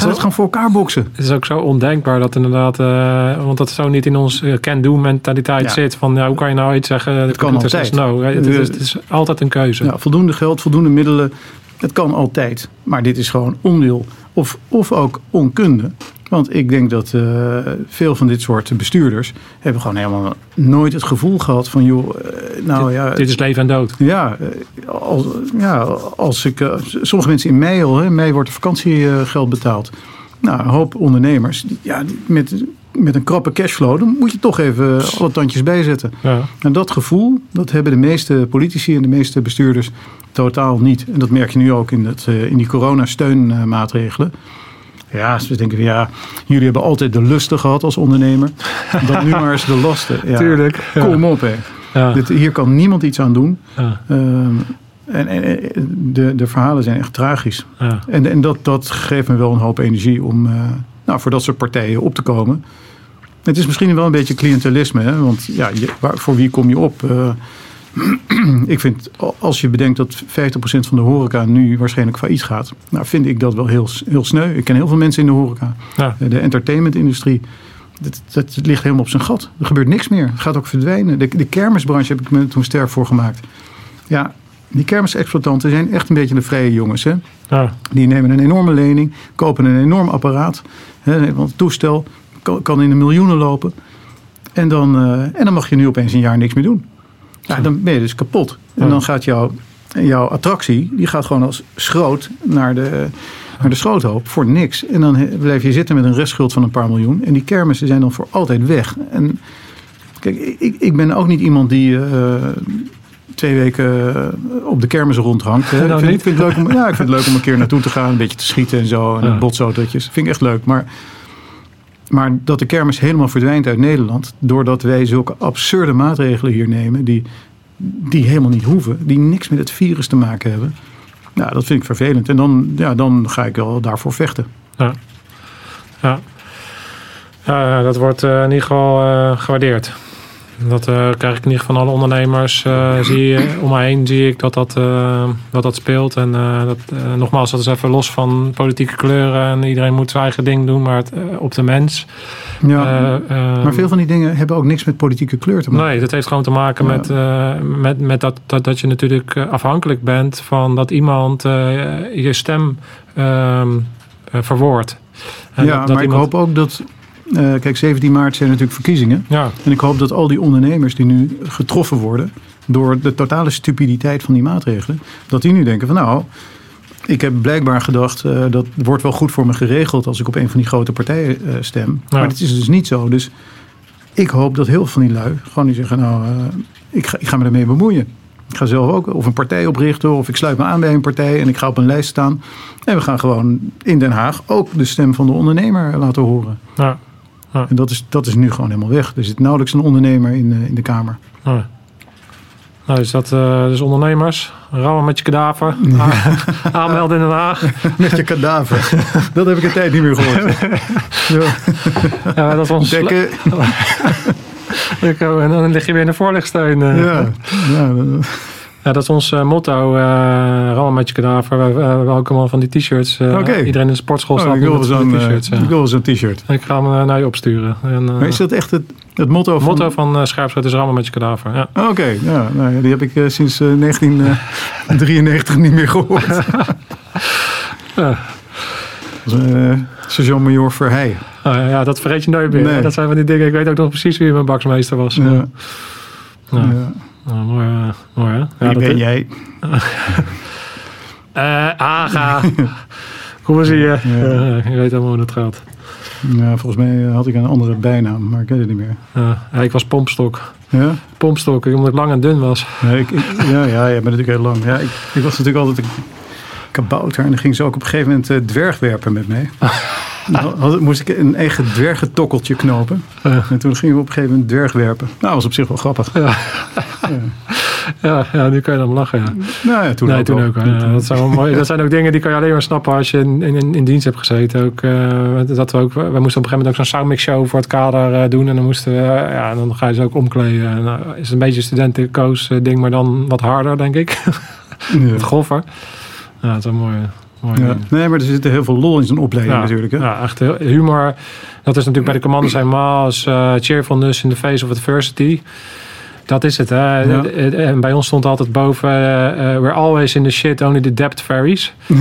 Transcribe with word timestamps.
Ga 0.00 0.08
het 0.08 0.16
gewoon 0.16 0.32
voor 0.32 0.44
elkaar 0.44 0.70
boksen. 0.70 1.08
Het 1.12 1.24
is 1.24 1.30
ook 1.30 1.44
zo 1.44 1.58
ondenkbaar 1.58 2.20
dat 2.20 2.36
inderdaad, 2.36 2.80
uh, 2.80 3.44
want 3.44 3.58
dat 3.58 3.70
zo 3.70 3.88
niet 3.88 4.06
in 4.06 4.16
ons 4.16 4.42
uh, 4.42 4.54
can-do 4.58 4.96
mentaliteit 4.96 5.72
zit. 5.72 5.94
Van 5.94 6.14
ja, 6.14 6.26
hoe 6.26 6.36
kan 6.36 6.48
je 6.48 6.54
nou 6.54 6.74
iets 6.74 6.88
zeggen? 6.88 7.14
Het 7.14 7.36
kan 7.36 7.54
altijd. 7.54 7.92
No. 7.92 8.22
Het, 8.22 8.46
is, 8.46 8.56
het 8.56 8.80
is 8.80 8.96
altijd 9.08 9.40
een 9.40 9.48
keuze. 9.48 9.84
Ja, 9.84 9.98
voldoende 9.98 10.32
geld, 10.32 10.60
voldoende 10.60 10.88
middelen. 10.88 11.32
Het 11.76 11.92
kan 11.92 12.14
altijd. 12.14 12.68
Maar 12.82 13.02
dit 13.02 13.18
is 13.18 13.28
gewoon 13.28 13.56
onwil 13.60 14.06
of, 14.32 14.58
of 14.68 14.92
ook 14.92 15.20
onkunde. 15.30 15.90
Want 16.28 16.54
ik 16.54 16.68
denk 16.68 16.90
dat 16.90 17.12
uh, 17.14 17.58
veel 17.86 18.14
van 18.14 18.26
dit 18.26 18.40
soort 18.40 18.76
bestuurders 18.76 19.32
hebben 19.58 19.82
gewoon 19.82 19.96
helemaal 19.96 20.34
nooit 20.54 20.92
het 20.92 21.02
gevoel 21.02 21.38
gehad 21.38 21.68
van 21.68 21.84
joh, 21.84 22.08
uh, 22.08 22.66
nou 22.66 22.86
dit, 22.86 22.94
ja. 22.94 23.14
Dit 23.14 23.28
is 23.28 23.38
leven 23.38 23.60
en 23.60 23.66
dood. 23.66 23.94
Ja, 23.98 24.36
als, 24.86 25.24
ja, 25.58 25.78
als 26.16 26.44
ik. 26.44 26.60
Uh, 26.60 26.74
sommige 27.02 27.30
mensen 27.30 27.50
in 27.50 27.58
mei 27.58 27.84
al, 27.84 27.96
hè, 27.96 28.10
mei 28.10 28.32
wordt 28.32 28.50
vakantiegeld 28.50 29.48
betaald. 29.48 29.90
Nou, 30.40 30.60
een 30.60 30.68
hoop 30.68 30.94
ondernemers, 30.94 31.64
ja, 31.82 32.02
met, 32.26 32.64
met 32.92 33.14
een 33.14 33.24
krappe 33.24 33.52
cashflow, 33.52 33.98
dan 33.98 34.16
moet 34.18 34.32
je 34.32 34.38
toch 34.38 34.58
even 34.58 35.00
alle 35.18 35.30
tandjes 35.30 35.62
bijzetten. 35.62 36.12
Ja. 36.22 36.40
En 36.58 36.72
dat 36.72 36.90
gevoel, 36.90 37.40
dat 37.52 37.70
hebben 37.70 37.92
de 37.92 37.98
meeste 37.98 38.46
politici 38.50 38.96
en 38.96 39.02
de 39.02 39.08
meeste 39.08 39.40
bestuurders 39.42 39.90
totaal 40.32 40.78
niet. 40.78 41.04
En 41.12 41.18
dat 41.18 41.30
merk 41.30 41.50
je 41.50 41.58
nu 41.58 41.72
ook 41.72 41.90
in, 41.90 42.06
het, 42.06 42.26
in 42.26 42.56
die 42.56 42.66
coronasteunmaatregelen. 42.66 44.32
Ja, 45.10 45.38
ze 45.38 45.56
denken, 45.56 45.82
ja, 45.82 46.10
jullie 46.46 46.64
hebben 46.64 46.82
altijd 46.82 47.12
de 47.12 47.22
lusten 47.22 47.58
gehad 47.58 47.82
als 47.82 47.96
ondernemer. 47.96 48.50
Dan 49.08 49.24
nu 49.24 49.30
maar 49.30 49.52
eens 49.52 49.64
de 49.64 49.76
lasten. 49.76 50.20
Ja, 50.24 50.38
Tuurlijk. 50.38 50.90
Ja. 50.94 51.04
Kom 51.04 51.24
op, 51.24 51.40
hè. 51.40 51.54
Ja. 51.94 52.12
Dit, 52.12 52.28
hier 52.28 52.52
kan 52.52 52.74
niemand 52.74 53.02
iets 53.02 53.20
aan 53.20 53.32
doen. 53.32 53.58
Um, 54.10 54.64
en, 55.04 55.28
en 55.28 55.60
de, 56.12 56.34
de 56.34 56.46
verhalen 56.46 56.82
zijn 56.82 56.98
echt 56.98 57.12
tragisch. 57.12 57.66
Ja. 57.78 57.98
En, 58.08 58.30
en 58.30 58.40
dat, 58.40 58.58
dat 58.62 58.90
geeft 58.90 59.28
me 59.28 59.36
wel 59.36 59.52
een 59.52 59.58
hoop 59.58 59.78
energie 59.78 60.24
om 60.24 60.46
uh, 60.46 60.52
nou, 61.04 61.20
voor 61.20 61.30
dat 61.30 61.42
soort 61.42 61.56
partijen 61.56 62.00
op 62.00 62.14
te 62.14 62.22
komen. 62.22 62.64
Het 63.42 63.56
is 63.56 63.66
misschien 63.66 63.94
wel 63.94 64.06
een 64.06 64.12
beetje 64.12 64.34
cliëntelisme, 64.34 65.02
hè? 65.02 65.18
want 65.18 65.44
ja, 65.44 65.70
je, 65.74 65.88
waar, 66.00 66.18
voor 66.18 66.36
wie 66.36 66.50
kom 66.50 66.68
je 66.68 66.78
op? 66.78 67.02
Uh, 67.02 67.28
ik 68.66 68.80
vind, 68.80 69.10
als 69.38 69.60
je 69.60 69.68
bedenkt 69.68 69.96
dat 69.96 70.22
50% 70.22 70.26
van 70.60 70.96
de 70.96 71.00
horeca 71.00 71.44
nu 71.44 71.78
waarschijnlijk 71.78 72.18
failliet 72.18 72.42
gaat, 72.42 72.74
nou 72.88 73.06
vind 73.06 73.26
ik 73.26 73.40
dat 73.40 73.54
wel 73.54 73.66
heel, 73.66 73.88
heel 74.08 74.24
sneu. 74.24 74.56
Ik 74.56 74.64
ken 74.64 74.74
heel 74.74 74.88
veel 74.88 74.96
mensen 74.96 75.20
in 75.20 75.28
de 75.28 75.34
horeca. 75.34 75.76
Ja. 75.96 76.16
De 76.18 76.38
entertainmentindustrie, 76.38 77.40
dat, 78.00 78.22
dat 78.32 78.58
ligt 78.62 78.82
helemaal 78.82 79.04
op 79.04 79.10
zijn 79.10 79.22
gat. 79.22 79.50
Er 79.58 79.66
gebeurt 79.66 79.88
niks 79.88 80.08
meer. 80.08 80.30
Het 80.30 80.40
gaat 80.40 80.56
ook 80.56 80.66
verdwijnen. 80.66 81.18
De, 81.18 81.28
de 81.28 81.46
kermisbranche 81.46 82.12
heb 82.12 82.20
ik 82.20 82.30
me 82.30 82.48
toen 82.48 82.64
sterk 82.64 82.88
voor 82.88 83.06
gemaakt. 83.06 83.40
Ja, 84.06 84.34
die 84.68 84.84
kermisexploitanten 84.84 85.70
zijn 85.70 85.92
echt 85.92 86.08
een 86.08 86.14
beetje 86.14 86.34
de 86.34 86.42
vrije 86.42 86.72
jongens. 86.72 87.04
Hè? 87.04 87.14
Ja. 87.48 87.74
Die 87.92 88.06
nemen 88.06 88.30
een 88.30 88.40
enorme 88.40 88.72
lening, 88.72 89.12
kopen 89.34 89.64
een 89.64 89.80
enorm 89.80 90.08
apparaat. 90.08 90.62
Hè, 91.00 91.34
want 91.34 91.48
het 91.48 91.58
toestel 91.58 92.04
kan, 92.62 92.82
in 92.82 92.88
de 92.88 92.94
miljoenen 92.94 93.36
lopen. 93.36 93.72
En 94.52 94.68
dan, 94.68 95.02
uh, 95.02 95.22
en 95.22 95.44
dan 95.44 95.52
mag 95.52 95.68
je 95.68 95.76
nu 95.76 95.86
opeens 95.86 96.12
een 96.12 96.20
jaar 96.20 96.38
niks 96.38 96.54
meer 96.54 96.64
doen. 96.64 96.84
Ja, 97.46 97.60
dan 97.60 97.82
ben 97.82 97.92
je 97.92 98.00
dus 98.00 98.14
kapot. 98.14 98.58
En 98.74 98.88
dan 98.88 99.02
gaat 99.02 99.24
jouw, 99.24 99.50
jouw 99.88 100.26
attractie, 100.26 100.90
die 100.92 101.06
gaat 101.06 101.26
gewoon 101.26 101.42
als 101.42 101.62
schroot 101.76 102.30
naar 102.42 102.74
de, 102.74 103.06
naar 103.60 103.70
de 103.70 103.76
schroothoop 103.76 104.28
voor 104.28 104.46
niks. 104.46 104.86
En 104.86 105.00
dan 105.00 105.28
blijf 105.38 105.62
je 105.62 105.72
zitten 105.72 105.94
met 105.94 106.04
een 106.04 106.14
restschuld 106.14 106.52
van 106.52 106.62
een 106.62 106.70
paar 106.70 106.88
miljoen. 106.88 107.24
En 107.24 107.32
die 107.32 107.44
kermissen 107.44 107.86
zijn 107.86 108.00
dan 108.00 108.12
voor 108.12 108.26
altijd 108.30 108.66
weg. 108.66 108.96
En 109.10 109.40
kijk, 110.20 110.36
ik, 110.58 110.76
ik 110.78 110.96
ben 110.96 111.12
ook 111.12 111.26
niet 111.26 111.40
iemand 111.40 111.70
die 111.70 111.90
uh, 111.90 112.34
twee 113.34 113.54
weken 113.54 114.14
op 114.64 114.80
de 114.80 114.86
kermis 114.86 115.16
rondhangt. 115.16 115.70
Hè. 115.70 115.86
Nou, 115.86 115.92
ik, 115.92 116.04
vind, 116.04 116.14
ik, 116.14 116.22
vind 116.22 116.38
het 116.38 116.46
leuk 116.46 116.66
om, 116.66 116.72
ja, 116.72 116.88
ik 116.88 116.94
vind 116.94 117.08
het 117.08 117.18
leuk 117.18 117.26
om 117.26 117.34
een 117.34 117.40
keer 117.40 117.58
naartoe 117.58 117.80
te 117.80 117.90
gaan, 117.90 118.10
een 118.10 118.16
beetje 118.16 118.36
te 118.36 118.46
schieten 118.46 118.78
en 118.78 118.86
zo. 118.86 119.16
En 119.16 119.28
ja. 119.28 119.38
botsautootjes. 119.38 120.08
Vind 120.12 120.26
ik 120.26 120.32
echt 120.32 120.40
leuk. 120.40 120.64
Maar 120.64 120.84
maar 122.08 122.38
dat 122.44 122.58
de 122.58 122.66
kermis 122.66 123.00
helemaal 123.00 123.28
verdwijnt 123.28 123.66
uit 123.66 123.78
Nederland. 123.78 124.34
doordat 124.38 124.82
wij 124.82 125.06
zulke 125.06 125.34
absurde 125.38 125.92
maatregelen 125.92 126.52
hier 126.52 126.68
nemen. 126.68 127.04
die, 127.04 127.22
die 128.10 128.24
helemaal 128.24 128.50
niet 128.50 128.64
hoeven. 128.64 129.06
die 129.06 129.18
niks 129.18 129.48
met 129.48 129.58
het 129.58 129.70
virus 129.70 130.06
te 130.06 130.16
maken 130.16 130.50
hebben. 130.50 130.74
Nou, 131.32 131.52
dat 131.52 131.64
vind 131.64 131.80
ik 131.80 131.86
vervelend. 131.86 132.28
En 132.28 132.36
dan, 132.36 132.72
ja, 132.76 132.94
dan 132.94 133.30
ga 133.30 133.44
ik 133.44 133.56
wel 133.56 133.80
daarvoor 133.80 134.12
vechten. 134.12 134.46
Ja, 134.76 134.92
ja. 136.02 136.18
ja 137.44 137.82
dat 137.82 137.96
wordt 137.96 138.22
uh, 138.22 138.38
in 138.38 138.50
ieder 138.50 138.62
geval 138.62 139.06
uh, 139.06 139.38
gewaardeerd. 139.38 139.92
Dat 140.58 140.88
uh, 140.88 141.08
krijg 141.18 141.36
ik 141.36 141.42
geval 141.42 141.58
van 141.58 141.76
alle 141.76 141.90
ondernemers. 141.90 142.64
Uh, 142.66 143.00
zie 143.00 143.26
je, 143.26 143.58
om 143.60 143.70
me 143.70 143.80
heen 143.80 144.06
zie 144.06 144.28
ik 144.28 144.38
dat 144.38 144.54
dat, 144.54 144.74
uh, 144.78 145.28
dat, 145.50 145.62
dat 145.62 145.74
speelt. 145.74 146.16
En 146.16 146.32
dat, 146.66 146.78
nogmaals, 147.16 147.50
dat 147.50 147.60
is 147.60 147.66
even 147.66 147.90
los 147.90 148.10
van 148.10 148.52
politieke 148.54 148.96
kleuren. 148.96 149.50
En 149.50 149.62
iedereen 149.62 149.94
moet 149.94 150.10
zijn 150.10 150.22
eigen 150.22 150.44
ding 150.44 150.66
doen, 150.66 150.82
maar 150.82 150.96
het, 150.96 151.12
op 151.38 151.54
de 151.54 151.62
mens. 151.62 152.06
Ja, 152.66 153.20
maar 153.62 153.74
veel 153.74 153.88
van 153.88 153.98
die 153.98 154.06
dingen 154.06 154.36
hebben 154.36 154.56
ook 154.56 154.64
niks 154.64 154.84
met 154.84 154.96
politieke 154.96 155.36
kleur 155.36 155.62
te 155.62 155.70
maken. 155.70 155.86
Nee, 155.86 156.00
dat 156.00 156.10
heeft 156.10 156.26
gewoon 156.26 156.42
te 156.42 156.50
maken 156.50 156.86
ja. 156.86 156.90
met, 156.90 157.08
met, 157.78 158.00
met 158.00 158.20
dat, 158.20 158.40
dat, 158.46 158.64
dat 158.64 158.80
je 158.80 158.86
natuurlijk 158.86 159.36
afhankelijk 159.50 160.02
bent 160.02 160.40
van 160.40 160.74
dat 160.74 160.90
iemand 160.90 161.42
je 161.42 162.30
stem 162.30 162.78
ehm, 163.14 163.68
verwoordt. 164.32 164.98
En 165.54 165.64
ja, 165.64 165.78
dat, 165.78 165.86
dat 165.86 165.96
maar 165.96 166.04
iemand... 166.04 166.26
ik 166.26 166.32
hoop 166.32 166.48
ook 166.48 166.54
dat 166.54 166.82
uh, 167.30 167.54
kijk, 167.60 167.76
17 167.76 168.12
maart 168.12 168.36
zijn 168.36 168.48
natuurlijk 168.48 168.76
verkiezingen. 168.76 169.24
Ja. 169.28 169.50
En 169.64 169.72
ik 169.72 169.80
hoop 169.80 169.98
dat 169.98 170.12
al 170.12 170.28
die 170.28 170.40
ondernemers 170.40 170.94
die 170.94 171.06
nu 171.06 171.38
getroffen 171.42 171.96
worden 171.96 172.32
door 172.66 173.00
de 173.00 173.14
totale 173.14 173.50
stupiditeit 173.50 174.22
van 174.22 174.34
die 174.34 174.42
maatregelen, 174.42 175.00
dat 175.26 175.42
die 175.42 175.52
nu 175.52 175.64
denken 175.64 175.86
van 175.86 175.96
nou, 175.96 176.22
ik 177.06 177.20
heb 177.20 177.32
blijkbaar 177.42 177.80
gedacht 177.80 178.24
uh, 178.24 178.44
dat 178.50 178.66
wordt 178.74 179.02
wel 179.02 179.12
goed 179.12 179.32
voor 179.32 179.46
me 179.46 179.52
geregeld 179.52 180.06
als 180.06 180.20
ik 180.20 180.28
op 180.28 180.34
een 180.34 180.48
van 180.48 180.60
die 180.60 180.68
grote 180.68 180.92
partijen 180.92 181.38
uh, 181.44 181.54
stem. 181.60 182.00
Ja. 182.08 182.18
Maar 182.18 182.28
dat 182.28 182.40
is 182.40 182.54
dus 182.54 182.68
niet 182.68 182.86
zo. 182.86 183.08
Dus 183.08 183.30
ik 184.12 184.30
hoop 184.30 184.54
dat 184.54 184.66
heel 184.66 184.86
veel 184.86 184.86
van 184.86 185.02
die 185.02 185.12
lui 185.12 185.38
gewoon 185.42 185.66
die 185.66 185.74
zeggen 185.74 185.98
nou, 185.98 186.24
ik, 186.90 187.06
ga, 187.06 187.18
ik 187.18 187.28
ga 187.28 187.36
me 187.36 187.42
daarmee 187.42 187.66
bemoeien. 187.66 188.06
Ik 188.48 188.56
ga 188.56 188.66
zelf 188.66 188.90
ook 188.90 189.14
of 189.14 189.26
een 189.26 189.32
partij 189.32 189.66
oprichten 189.66 190.12
of 190.12 190.28
ik 190.28 190.36
sluit 190.36 190.58
me 190.58 190.64
aan 190.64 190.80
bij 190.80 190.94
een 190.94 191.00
partij 191.00 191.40
en 191.40 191.48
ik 191.48 191.56
ga 191.56 191.68
op 191.68 191.78
een 191.78 191.86
lijst 191.86 192.08
staan. 192.08 192.42
En 192.84 192.94
we 192.94 193.00
gaan 193.00 193.18
gewoon 193.18 193.58
in 193.82 193.98
Den 193.98 194.10
Haag 194.10 194.42
ook 194.46 194.68
de 194.72 194.84
stem 194.84 195.14
van 195.14 195.26
de 195.26 195.32
ondernemer 195.32 195.98
laten 195.98 196.22
horen. 196.22 196.58
Ja. 196.76 196.98
Ja. 197.56 197.66
En 197.68 197.76
dat 197.76 197.90
is, 197.90 198.04
dat 198.08 198.26
is 198.26 198.34
nu 198.34 198.50
gewoon 198.50 198.70
helemaal 198.70 198.90
weg. 198.90 199.12
Er 199.16 199.24
zit 199.24 199.40
nauwelijks 199.40 199.72
een 199.72 199.80
ondernemer 199.80 200.32
in, 200.32 200.52
uh, 200.52 200.68
in 200.68 200.74
de 200.74 200.82
Kamer. 200.82 201.18
Ja. 201.44 201.66
Nou, 202.86 203.00
is 203.00 203.10
dat 203.10 203.32
uh, 203.32 203.66
dus 203.66 203.80
ondernemers? 203.80 204.52
Rammen 204.70 205.04
met 205.04 205.18
je 205.18 205.24
kadaver. 205.24 205.76
Ja. 205.82 206.08
Aanmelden 206.72 207.16
in 207.16 207.22
Den 207.22 207.32
Haag. 207.32 207.62
met 207.98 208.16
je 208.16 208.22
kadaver. 208.22 208.90
Dat 209.34 209.46
heb 209.46 209.56
ik 209.56 209.62
een 209.62 209.72
tijd 209.72 209.92
niet 209.92 210.02
meer 210.02 210.16
gehoord. 210.16 210.56
ja, 212.36 212.54
dat 212.54 212.70
ons... 212.70 212.90
Dekken. 212.90 213.28
en 215.20 215.48
dan 215.48 215.72
lig 215.72 215.86
je 215.86 215.92
weer 215.92 216.00
in 216.00 216.06
de 216.06 216.12
voorlichtsteun. 216.12 216.80
Uh. 216.80 217.04
Ja, 217.04 217.28
ja 217.70 217.94
ja, 218.86 218.92
dat 218.92 219.02
is 219.02 219.08
ons 219.08 219.32
uh, 219.32 219.42
motto. 219.42 219.96
Uh, 219.96 220.92
met 220.92 221.08
je 221.08 221.14
kadaver. 221.14 221.74
We, 221.74 221.80
uh, 221.80 222.00
we 222.00 222.10
ook 222.10 222.28
allemaal 222.28 222.48
van 222.48 222.60
die 222.60 222.68
t-shirts. 222.68 223.18
Uh, 223.20 223.38
okay. 223.38 223.62
Iedereen 223.62 223.86
in 223.86 223.92
de 223.92 223.98
sportschool 223.98 224.38
staat 224.38 224.62
oh, 224.62 224.78
met 224.78 224.86
zo'n 224.86 225.16
t-shirts. 225.16 225.48
ik 225.48 225.68
wil 225.68 225.86
zo'n 225.86 226.02
t-shirt. 226.02 226.42
Ik 226.48 226.62
ga 226.62 226.82
hem 226.82 227.06
naar 227.06 227.18
je 227.18 227.26
opsturen. 227.26 227.76
En, 227.82 228.04
maar 228.04 228.26
is 228.26 228.36
dat 228.36 228.52
echt 228.52 228.70
het, 228.70 228.82
het 229.14 229.28
motto 229.28 229.58
van... 229.58 229.68
Het 229.68 229.78
motto 229.78 229.90
van 229.90 230.16
uh, 230.16 230.24
Scherpschuit 230.24 230.66
is 230.66 230.72
Rammen 230.72 230.94
met 230.94 231.04
je 231.04 231.10
kadaver. 231.10 231.54
Ja. 231.54 231.68
Oké, 231.74 231.88
okay. 231.88 232.18
ja, 232.22 232.48
nou, 232.52 232.80
die 232.80 232.90
heb 232.90 233.02
ik 233.02 233.10
sinds 233.26 233.58
1993 233.58 235.56
niet 235.56 235.72
meer 235.72 235.88
gehoord. 235.88 236.26
ja. 237.96 238.18
Sergeant-major 240.06 240.72
Verheij. 240.72 241.16
Oh, 241.44 241.54
ja, 241.54 241.84
dat 241.84 242.00
vergeet 242.00 242.24
je 242.24 242.30
nooit 242.30 242.52
meer. 242.52 242.62
Nee. 242.62 242.82
Dat 242.82 242.92
zijn 242.92 243.06
van 243.06 243.16
die 243.16 243.24
dingen. 243.24 243.46
Ik 243.46 243.52
weet 243.52 243.68
ook 243.68 243.76
nog 243.76 243.88
precies 243.88 244.18
wie 244.18 244.32
mijn 244.32 244.44
baksmeester 244.44 244.96
was. 244.96 245.14
Ja. 245.14 245.46
ja. 246.50 246.92
Nou, 247.26 247.44
mooi, 247.44 247.66
uh, 247.66 247.88
mooi 248.14 248.32
hè? 248.32 248.38
Ja, 248.66 248.72
Wie 248.74 248.78
ben 248.88 248.96
jij? 248.96 249.26
uh, 251.36 251.68
Aga. 251.76 252.40
Hoe 253.42 253.64
zie 253.64 253.76
je? 253.76 253.98
Ja. 254.04 254.70
Je 254.70 254.76
weet 254.76 254.92
allemaal 254.92 255.10
hoe 255.10 255.20
het 255.20 255.30
gaat. 255.32 255.62
Ja, 256.36 256.56
volgens 256.56 256.76
mij 256.76 257.02
had 257.02 257.26
ik 257.26 257.34
een 257.34 257.46
andere 257.46 257.74
bijnaam, 257.74 258.28
maar 258.28 258.40
ik 258.40 258.48
weet 258.48 258.58
het 258.58 258.68
niet 258.68 258.76
meer. 258.76 258.96
ja, 259.52 259.60
ik 259.60 259.72
was 259.72 259.84
pompstok. 259.84 260.52
Ja? 260.68 260.94
Pompstok, 261.16 261.66
omdat 261.66 261.88
ik 261.88 261.94
lang 261.94 262.12
en 262.12 262.20
dun 262.20 262.38
was. 262.38 262.66
Ik, 262.94 263.10
ja, 263.50 263.64
ja, 263.64 263.66
jij 263.66 263.92
bent 263.92 264.04
natuurlijk 264.04 264.28
heel 264.28 264.40
lang. 264.40 264.64
Ja, 264.64 264.76
ik, 264.76 264.90
ik 265.14 265.22
was 265.22 265.38
natuurlijk 265.38 265.66
altijd 265.66 265.78
een 265.86 265.92
kabouter 266.70 267.24
en 267.24 267.30
dan 267.30 267.38
ging 267.38 267.56
ze 267.56 267.62
ook 267.62 267.74
op 267.74 267.82
een 267.82 267.88
gegeven 267.88 268.22
moment 268.22 268.48
dwergwerpen 268.48 269.12
met 269.12 269.28
mij. 269.28 269.50
Nou, 270.26 270.80
moest 270.80 271.00
ik 271.00 271.18
een 271.18 271.34
eigen 271.34 271.64
dwergentokkeltje 271.64 272.54
knopen. 272.54 273.04
En 273.22 273.58
toen 273.58 273.76
gingen 273.76 273.94
we 273.94 274.00
op 274.00 274.06
een 274.06 274.12
gegeven 274.12 274.34
moment 274.34 274.48
dwerg 274.48 274.72
werpen. 274.72 275.06
Nou, 275.06 275.20
dat 275.20 275.34
was 275.34 275.44
op 275.44 275.52
zich 275.52 275.68
wel 275.68 275.76
grappig. 275.76 276.10
Ja, 276.14 276.36
ja. 278.02 278.26
ja 278.32 278.48
nu 278.48 278.60
kan 278.60 278.74
je 278.74 278.80
dan 278.80 278.92
lachen. 278.92 279.18
Ja. 279.18 279.32
Nou 279.62 279.84
ja, 279.84 279.94
toen 279.94 280.08
nee, 280.08 280.18
ook. 280.18 280.24
toen 280.24 280.36
wel. 280.36 280.46
ook. 280.46 280.56
ja. 280.56 280.92
dat, 280.92 281.04
zijn 281.04 281.18
wel 281.18 281.28
mooi, 281.28 281.54
dat 281.54 281.66
zijn 281.66 281.80
ook 281.80 281.90
dingen 281.90 282.12
die 282.12 282.20
kan 282.20 282.30
je 282.30 282.36
alleen 282.36 282.50
maar 282.50 282.62
snappen 282.62 282.92
als 282.92 283.10
je 283.10 283.18
in, 283.18 283.42
in, 283.42 283.74
in 283.74 283.84
dienst 283.84 284.04
hebt 284.04 284.18
gezeten. 284.18 284.64
Ook, 284.64 284.80
eh, 284.80 285.56
dat 285.56 285.70
we, 285.70 285.78
ook, 285.78 285.92
we 285.92 286.00
moesten 286.00 286.14
op 286.14 286.24
een 286.24 286.24
gegeven 286.32 286.50
moment 286.50 286.68
ook 286.68 286.74
zo'n 286.74 286.84
soundmix 286.84 287.22
show 287.22 287.46
voor 287.46 287.58
het 287.58 287.68
kader 287.68 288.22
eh, 288.22 288.30
doen. 288.30 288.48
En 288.48 288.54
dan 288.54 288.64
moesten 288.64 288.92
we, 288.92 288.98
eh, 288.98 289.32
ja, 289.32 289.54
dan 289.54 289.76
ga 289.76 289.88
je 289.88 289.94
ze 289.94 290.02
ook 290.02 290.14
omkleden. 290.14 290.70
En, 290.70 291.00
is 291.16 291.22
het 291.22 291.32
een 291.32 291.38
beetje 291.38 291.62
studentenkoos 291.62 292.50
ding, 292.62 292.78
maar 292.78 292.90
dan 292.90 293.28
wat 293.28 293.40
harder, 293.40 293.76
denk 293.76 293.94
ik. 293.94 294.22
Ja. 294.92 295.10
wat 295.12 295.22
groffer. 295.22 295.62
Ja, 296.40 296.48
dat 296.48 296.58
is 296.58 296.64
een 296.64 296.74
mooie. 296.74 297.25
Ja. 297.54 297.76
Nee, 297.88 298.08
maar 298.08 298.18
er 298.18 298.24
zit 298.24 298.44
heel 298.44 298.64
veel 298.64 298.78
lol 298.78 298.98
in 298.98 299.04
zo'n 299.04 299.18
opleiding 299.18 299.56
Ja, 299.56 299.62
natuurlijk. 299.62 299.92
Hè? 299.92 299.98
ja, 299.98 300.22
echt 300.22 300.38
humor. 300.58 301.14
Dat 301.62 301.76
is 301.76 301.84
natuurlijk 301.84 302.04
bij 302.04 302.14
de 302.14 302.20
commando's 302.20 302.52
helemaal 302.52 303.04
als 303.04 303.26
eh, 303.26 303.54
cheerfulness 303.60 304.24
in 304.24 304.30
the 304.30 304.36
face 304.36 304.64
of 304.64 304.70
adversity. 304.70 305.40
Dat 306.26 306.44
is 306.44 306.56
het. 306.58 306.68
Hè? 306.68 307.00
Ja. 307.02 307.24
En 307.50 307.80
bij 307.80 307.92
ons 307.92 308.06
stond 308.06 308.24
altijd 308.24 308.52
boven: 308.52 308.88
eh, 308.88 309.28
eh, 309.54 309.60
We're 309.60 309.72
always 309.72 310.14
in 310.14 310.22
the 310.22 310.30
shit, 310.30 310.60
only 310.60 310.80
the 310.80 310.94
depth 310.94 311.20
varies. 311.20 311.74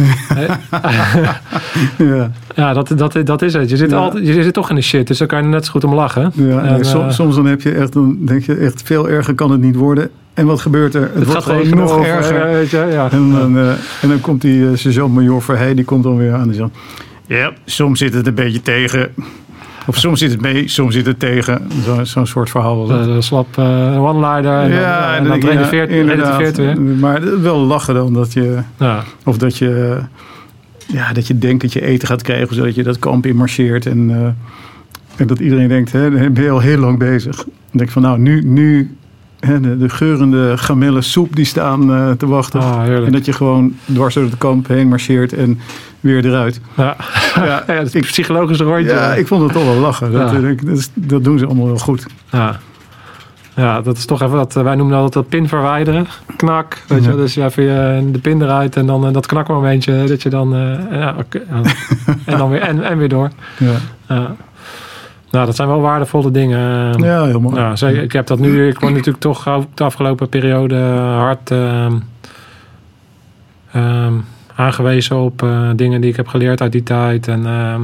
Ja. 1.98 2.32
ja, 2.56 2.74
dat, 2.74 2.92
dat, 2.98 3.18
dat 3.24 3.42
is 3.42 3.54
het. 3.54 3.70
Je 3.70 3.78
zit, 3.78 3.90
Ja. 3.90 3.98
altijd, 3.98 4.28
je 4.28 4.44
zit 4.44 4.54
toch 4.54 4.70
in 4.70 4.76
de 4.76 4.82
shit, 4.82 5.08
dus 5.08 5.18
dan 5.18 5.28
kan 5.28 5.42
je 5.44 5.48
net 5.50 5.66
zo 5.66 5.72
goed 5.72 5.84
om 5.84 5.94
lachen. 5.94 6.32
Ja, 6.36 6.60
En, 6.62 6.74
nee, 6.74 6.84
som- 6.84 7.06
eh, 7.06 7.12
soms 7.12 7.36
dan 7.36 7.46
heb 7.46 7.62
je 7.62 7.72
echt, 7.72 7.94
dan 7.94 8.18
denk 8.26 8.44
je 8.44 8.56
echt 8.56 8.82
veel 8.86 9.10
erger 9.10 9.34
kan 9.36 9.52
het 9.52 9.62
niet 9.62 9.76
worden. 9.76 10.10
En 10.34 10.46
wat 10.46 10.62
gebeurt 10.62 10.96
er? 10.96 11.02
Het, 11.02 11.14
het 11.14 11.26
wordt 11.26 11.44
gaat 11.44 11.54
gewoon 11.66 11.78
nog 11.78 11.92
over, 11.92 12.06
erger. 12.12 12.42
eh, 12.46 12.52
weet 12.52 12.70
je, 12.70 12.88
ja. 12.92 13.12
En 13.12 13.32
dan, 13.32 13.58
eh, 13.58 13.70
en 14.02 14.10
dan 14.10 14.22
komt 14.22 14.42
die 14.42 14.60
uh, 14.60 14.70
sergeant-major 14.74 15.76
die 15.76 15.86
komt 15.86 16.04
dan 16.04 16.18
weer 16.18 16.34
aan. 16.34 16.54
Zegt, 16.54 16.70
ja, 17.28 17.52
soms 17.66 18.00
zit 18.00 18.14
het 18.14 18.28
een 18.28 18.34
beetje 18.34 18.62
tegen. 18.62 19.10
Of 19.88 19.98
soms 19.98 20.20
zit 20.20 20.32
het 20.32 20.42
mee, 20.42 20.68
soms 20.68 20.94
zit 20.94 21.06
het 21.06 21.20
tegen. 21.20 21.62
Zo- 21.84 22.04
Zo'n 22.04 22.26
soort 22.28 22.50
verhaal. 22.50 22.86
De, 22.86 23.06
de 23.06 23.22
slap 23.22 23.58
eh, 23.58 24.04
one-liner 24.04 24.60
en 24.62 24.70
dan, 24.70 24.80
ja, 24.80 25.16
en 25.16 25.24
dan, 25.24 25.40
je, 25.40 25.46
ja, 25.46 25.52
relativeert 25.52 25.90
relativeert 25.90 26.58
weer. 26.58 26.82
Maar 26.82 27.42
wel 27.42 27.58
lachen 27.60 27.94
dan 27.94 28.14
dat 28.14 28.34
je... 28.34 28.58
Ja. 28.80 29.04
Of 29.24 29.38
dat 29.38 29.58
je, 29.58 29.98
ja, 30.88 31.14
dat 31.14 31.28
je 31.28 31.38
denkt 31.38 31.62
dat 31.62 31.74
je 31.74 31.82
eten 31.86 32.08
gaat 32.08 32.22
krijgen, 32.22 32.56
zodat 32.56 32.76
je 32.76 32.84
dat 32.84 33.00
kamp 33.00 33.26
in 33.26 33.36
marcheert. 33.36 33.86
En, 33.86 34.10
eh, 34.10 35.20
en 35.22 35.28
dat 35.28 35.40
iedereen 35.40 35.68
denkt, 35.68 35.92
hè, 35.92 36.12
dan 36.12 36.34
ben 36.34 36.44
je 36.44 36.50
al 36.50 36.60
heel 36.60 36.78
lang 36.78 37.00
bezig. 37.00 37.36
Dan 37.36 37.46
denk 37.72 37.84
ik 37.86 37.92
van, 37.92 38.02
nou, 38.02 38.20
nu, 38.20 38.42
nu 38.44 38.96
de, 39.40 39.78
de 39.78 39.90
geurende 39.90 40.58
gamelle 40.58 41.02
soep 41.02 41.36
die 41.36 41.46
staan 41.46 41.94
eh, 41.94 42.12
te 42.12 42.28
wachten. 42.28 42.60
Ah, 42.60 42.88
en 43.06 43.12
dat 43.12 43.26
je 43.26 43.34
gewoon 43.34 43.76
dwars 43.94 44.14
door 44.14 44.24
het 44.24 44.38
kamp 44.38 44.68
heen 44.68 44.88
marcheert 44.88 45.34
en 45.34 45.60
weer 46.00 46.26
eruit. 46.26 46.62
Ja. 46.78 46.96
Ja, 47.36 47.44
ja, 47.68 47.76
dat 47.76 47.86
is 47.86 47.94
ik, 47.94 48.02
een 48.02 48.08
psychologische 48.10 48.64
rondje. 48.64 48.90
ja, 48.94 49.14
ik 49.14 49.28
vond 49.28 49.44
het 49.44 49.52
toch 49.54 49.64
wel 49.64 49.76
lachen. 49.76 50.12
Dat, 50.12 50.32
Ja. 50.32 50.38
eh, 50.42 50.78
dat, 50.94 51.24
doen 51.24 51.40
ze 51.40 51.46
allemaal 51.46 51.66
wel 51.66 51.78
goed. 51.78 52.06
Ja. 52.32 52.60
Ja, 53.56 53.82
dat 53.82 53.98
is 53.98 54.06
toch 54.06 54.22
even 54.22 54.36
dat, 54.38 54.56
eh, 54.56 54.64
wij 54.64 54.76
noemen 54.76 54.98
dat 55.00 55.14
dat 55.14 55.30
pin 55.30 55.48
verwijderen. 55.48 56.08
Knak. 56.36 56.84
Weet 56.88 57.04
je, 57.04 57.10
Ja. 57.10 57.16
dus 57.16 57.36
even 57.36 57.64
je, 57.64 58.10
de 58.12 58.20
pin 58.20 58.42
eruit 58.42 58.76
en 58.76 58.86
dan 58.86 59.06
eh, 59.08 59.14
dat 59.14 59.26
knakmomentje 59.26 60.04
dat 60.08 60.22
je 60.24 60.30
dan, 60.30 60.56
eh, 60.56 60.98
ja, 61.00 61.16
en 62.26 62.38
dan 62.38 62.50
weer, 62.50 62.62
en, 62.62 62.84
en 62.84 62.98
weer 62.98 63.10
door. 63.10 63.30
Ja, 63.58 63.72
Ja. 64.08 64.36
Nou, 65.36 65.48
dat 65.48 65.56
zijn 65.56 65.68
wel 65.68 65.82
waardevolle 65.82 66.32
dingen. 66.32 66.60
ja 67.04 67.24
heel 67.26 67.40
mooi. 67.40 67.56
Ja. 67.56 67.88
Ik 67.88 68.12
heb 68.12 68.28
dat 68.28 68.40
nu, 68.40 68.68
ik 68.68 68.80
word 68.80 68.92
natuurlijk 68.94 69.20
toch 69.20 69.48
ook 69.48 69.66
de 69.74 69.84
afgelopen 69.84 70.30
periode 70.30 70.76
hard 71.18 71.52
ehm, 71.52 71.94
ehm, 73.72 74.14
aangewezen 74.56 75.18
op 75.18 75.44
eh, 75.44 75.70
dingen 75.76 76.02
die 76.02 76.10
ik 76.10 76.16
heb 76.16 76.28
geleerd 76.28 76.62
uit 76.62 76.72
die 76.72 76.84
tijd. 76.84 77.28
En 77.28 77.46
ehm, 77.46 77.84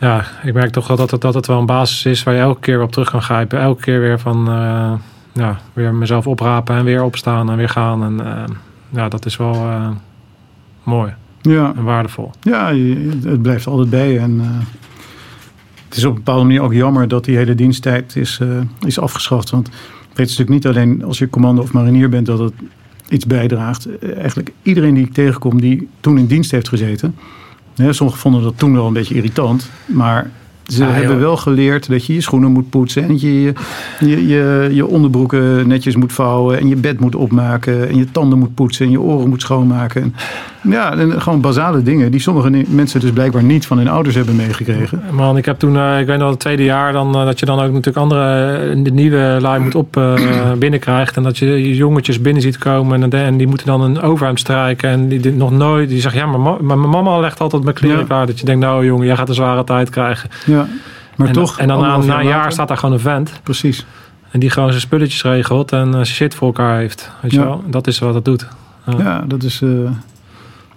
ja, 0.00 0.24
ik 0.42 0.54
merk 0.54 0.70
toch 0.70 0.86
wel 0.86 0.96
dat 0.96 1.10
het, 1.10 1.20
dat 1.20 1.34
het 1.34 1.46
wel 1.46 1.58
een 1.58 1.66
basis 1.66 2.06
is 2.06 2.22
waar 2.22 2.34
je 2.34 2.40
elke 2.40 2.60
keer 2.60 2.82
op 2.82 2.92
terug 2.92 3.10
kan 3.10 3.22
grijpen. 3.22 3.60
Elke 3.60 3.82
keer 3.82 4.00
weer 4.00 4.18
van, 4.18 4.48
eh, 4.48 4.92
ja, 5.32 5.58
weer 5.72 5.94
mezelf 5.94 6.26
oprapen 6.26 6.76
en 6.76 6.84
weer 6.84 7.02
opstaan 7.02 7.50
en 7.50 7.56
weer 7.56 7.68
gaan. 7.68 8.02
En 8.04 8.46
ja, 8.90 9.08
dat 9.08 9.26
is 9.26 9.36
wel 9.36 9.54
eh, 9.54 9.88
mooi 10.82 11.12
Ja. 11.40 11.72
en 11.76 11.84
waardevol. 11.84 12.30
Ja, 12.40 12.72
het 13.24 13.42
blijft 13.42 13.66
altijd 13.66 13.90
bij. 13.90 14.18
En, 14.18 14.40
eh, 14.40 14.66
het 15.94 16.02
is 16.02 16.08
op 16.08 16.16
een 16.16 16.24
bepaalde 16.24 16.44
manier 16.44 16.62
ook 16.62 16.72
jammer 16.72 17.08
dat 17.08 17.24
die 17.24 17.36
hele 17.36 17.54
diensttijd 17.54 18.16
is, 18.16 18.38
eh, 18.40 18.48
is 18.86 18.98
afgeschaft. 18.98 19.50
Want 19.50 19.66
het 20.14 20.28
is 20.28 20.36
natuurlijk 20.38 20.50
niet 20.50 20.66
alleen 20.66 21.04
als 21.04 21.18
je 21.18 21.30
commando 21.30 21.62
of 21.62 21.72
marinier 21.72 22.08
bent 22.08 22.26
dat 22.26 22.38
het 22.38 22.52
iets 23.08 23.26
bijdraagt. 23.26 23.86
Eh, 23.98 24.16
Eigenlijk 24.16 24.52
iedereen 24.62 24.94
die 24.94 25.04
ik 25.04 25.12
tegenkom 25.12 25.60
die 25.60 25.88
toen 26.00 26.18
in 26.18 26.26
dienst 26.26 26.50
heeft 26.50 26.68
gezeten. 26.68 27.14
Hè, 27.74 27.92
sommigen 27.92 28.20
vonden 28.20 28.42
dat 28.42 28.58
toen 28.58 28.72
wel 28.72 28.86
een 28.86 28.92
beetje 28.92 29.14
irritant. 29.14 29.70
Maar 29.86 30.30
ze 30.66 30.84
Ja, 30.84 30.90
hebben 30.90 31.20
wel 31.20 31.36
geleerd 31.36 31.88
dat 31.88 32.06
je 32.06 32.14
je 32.14 32.20
schoenen 32.20 32.52
moet 32.52 32.70
poetsen. 32.70 33.02
En 33.02 33.08
dat 33.08 33.20
je 33.20 33.42
je, 33.42 33.52
je, 34.00 34.26
je 34.26 34.68
je 34.72 34.86
onderbroeken 34.86 35.68
netjes 35.68 35.96
moet 35.96 36.12
vouwen. 36.12 36.58
En 36.60 36.68
je 36.68 36.76
bed 36.76 37.00
moet 37.00 37.14
opmaken. 37.14 37.88
En 37.88 37.96
je 37.96 38.10
tanden 38.10 38.38
moet 38.38 38.54
poetsen. 38.54 38.84
En 38.86 38.90
je 38.90 39.00
oren 39.00 39.28
moet 39.28 39.40
schoonmaken. 39.40 40.02
En, 40.02 40.14
ja, 40.70 40.92
en 40.96 41.22
gewoon 41.22 41.40
basale 41.40 41.82
dingen 41.82 42.10
die 42.10 42.20
sommige 42.20 42.64
mensen 42.68 43.00
dus 43.00 43.10
blijkbaar 43.10 43.42
niet 43.42 43.66
van 43.66 43.78
hun 43.78 43.88
ouders 43.88 44.14
hebben 44.14 44.36
meegekregen. 44.36 45.02
Man, 45.10 45.36
ik 45.36 45.44
heb 45.44 45.58
toen, 45.58 45.76
eh, 45.76 46.00
ik 46.00 46.06
weet 46.06 46.18
nog, 46.18 46.30
het 46.30 46.38
tweede 46.40 46.64
jaar, 46.64 46.92
dan, 46.92 47.14
eh, 47.14 47.24
dat 47.24 47.38
je 47.40 47.46
dan 47.46 47.58
ook 47.60 47.68
natuurlijk 47.72 47.96
andere, 47.96 48.52
eh, 48.52 48.84
de 48.84 48.90
nieuwe 48.90 49.36
lui 49.40 49.60
moet 49.60 49.74
op 49.74 50.00
binnenkrijgt. 50.58 51.16
En 51.16 51.22
dat 51.22 51.38
je 51.38 51.46
je 51.46 51.74
jongetjes 51.74 52.20
binnen 52.20 52.42
ziet 52.42 52.58
komen 52.58 53.02
en, 53.02 53.10
en 53.10 53.36
die 53.36 53.46
moeten 53.46 53.66
dan 53.66 53.80
een 53.80 54.00
overhemd 54.00 54.38
strijken. 54.38 54.90
En 54.90 55.08
die, 55.08 55.20
die 55.20 55.32
nog 55.32 55.50
nooit, 55.50 55.88
die 55.88 56.00
zegt, 56.00 56.14
ja, 56.14 56.26
maar, 56.26 56.40
ma- 56.40 56.56
maar 56.60 56.78
mijn 56.78 56.90
mama 56.90 57.18
legt 57.18 57.40
altijd 57.40 57.62
mijn 57.62 57.74
kleren 57.74 57.98
Ja. 57.98 58.04
klaar. 58.04 58.26
Dat 58.26 58.38
je 58.38 58.44
denkt, 58.46 58.60
nou 58.60 58.84
jongen, 58.86 59.06
jij 59.06 59.16
gaat 59.16 59.28
een 59.28 59.34
zware 59.34 59.64
tijd 59.64 59.90
krijgen. 59.90 60.30
Ja, 60.46 60.53
maar 61.16 61.26
en, 61.26 61.32
toch. 61.32 61.58
En 61.58 61.68
dan 61.68 61.80
na, 61.80 61.94
een 61.94 62.04
jaar 62.06 62.24
later- 62.24 62.52
staat 62.52 62.68
daar 62.68 62.76
gewoon 62.76 62.94
een 62.94 63.00
vent. 63.00 63.40
Precies. 63.42 63.86
En 64.30 64.40
die 64.40 64.50
gewoon 64.50 64.68
zijn 64.68 64.80
spulletjes 64.80 65.22
regelt 65.22 65.72
en 65.72 65.94
eh, 65.94 66.02
shit 66.02 66.34
voor 66.34 66.46
elkaar 66.46 66.78
heeft. 66.78 67.10
Weet 67.22 67.30
je 67.30 67.38
Ja. 67.38 67.44
wel? 67.44 67.62
Dat 67.66 67.86
is 67.86 67.98
wat 67.98 68.14
het 68.14 68.24
doet. 68.24 68.46
Ja. 68.86 68.98
Ja, 68.98 69.24
dat 69.26 69.42
is. 69.42 69.62
eh, 69.62 69.68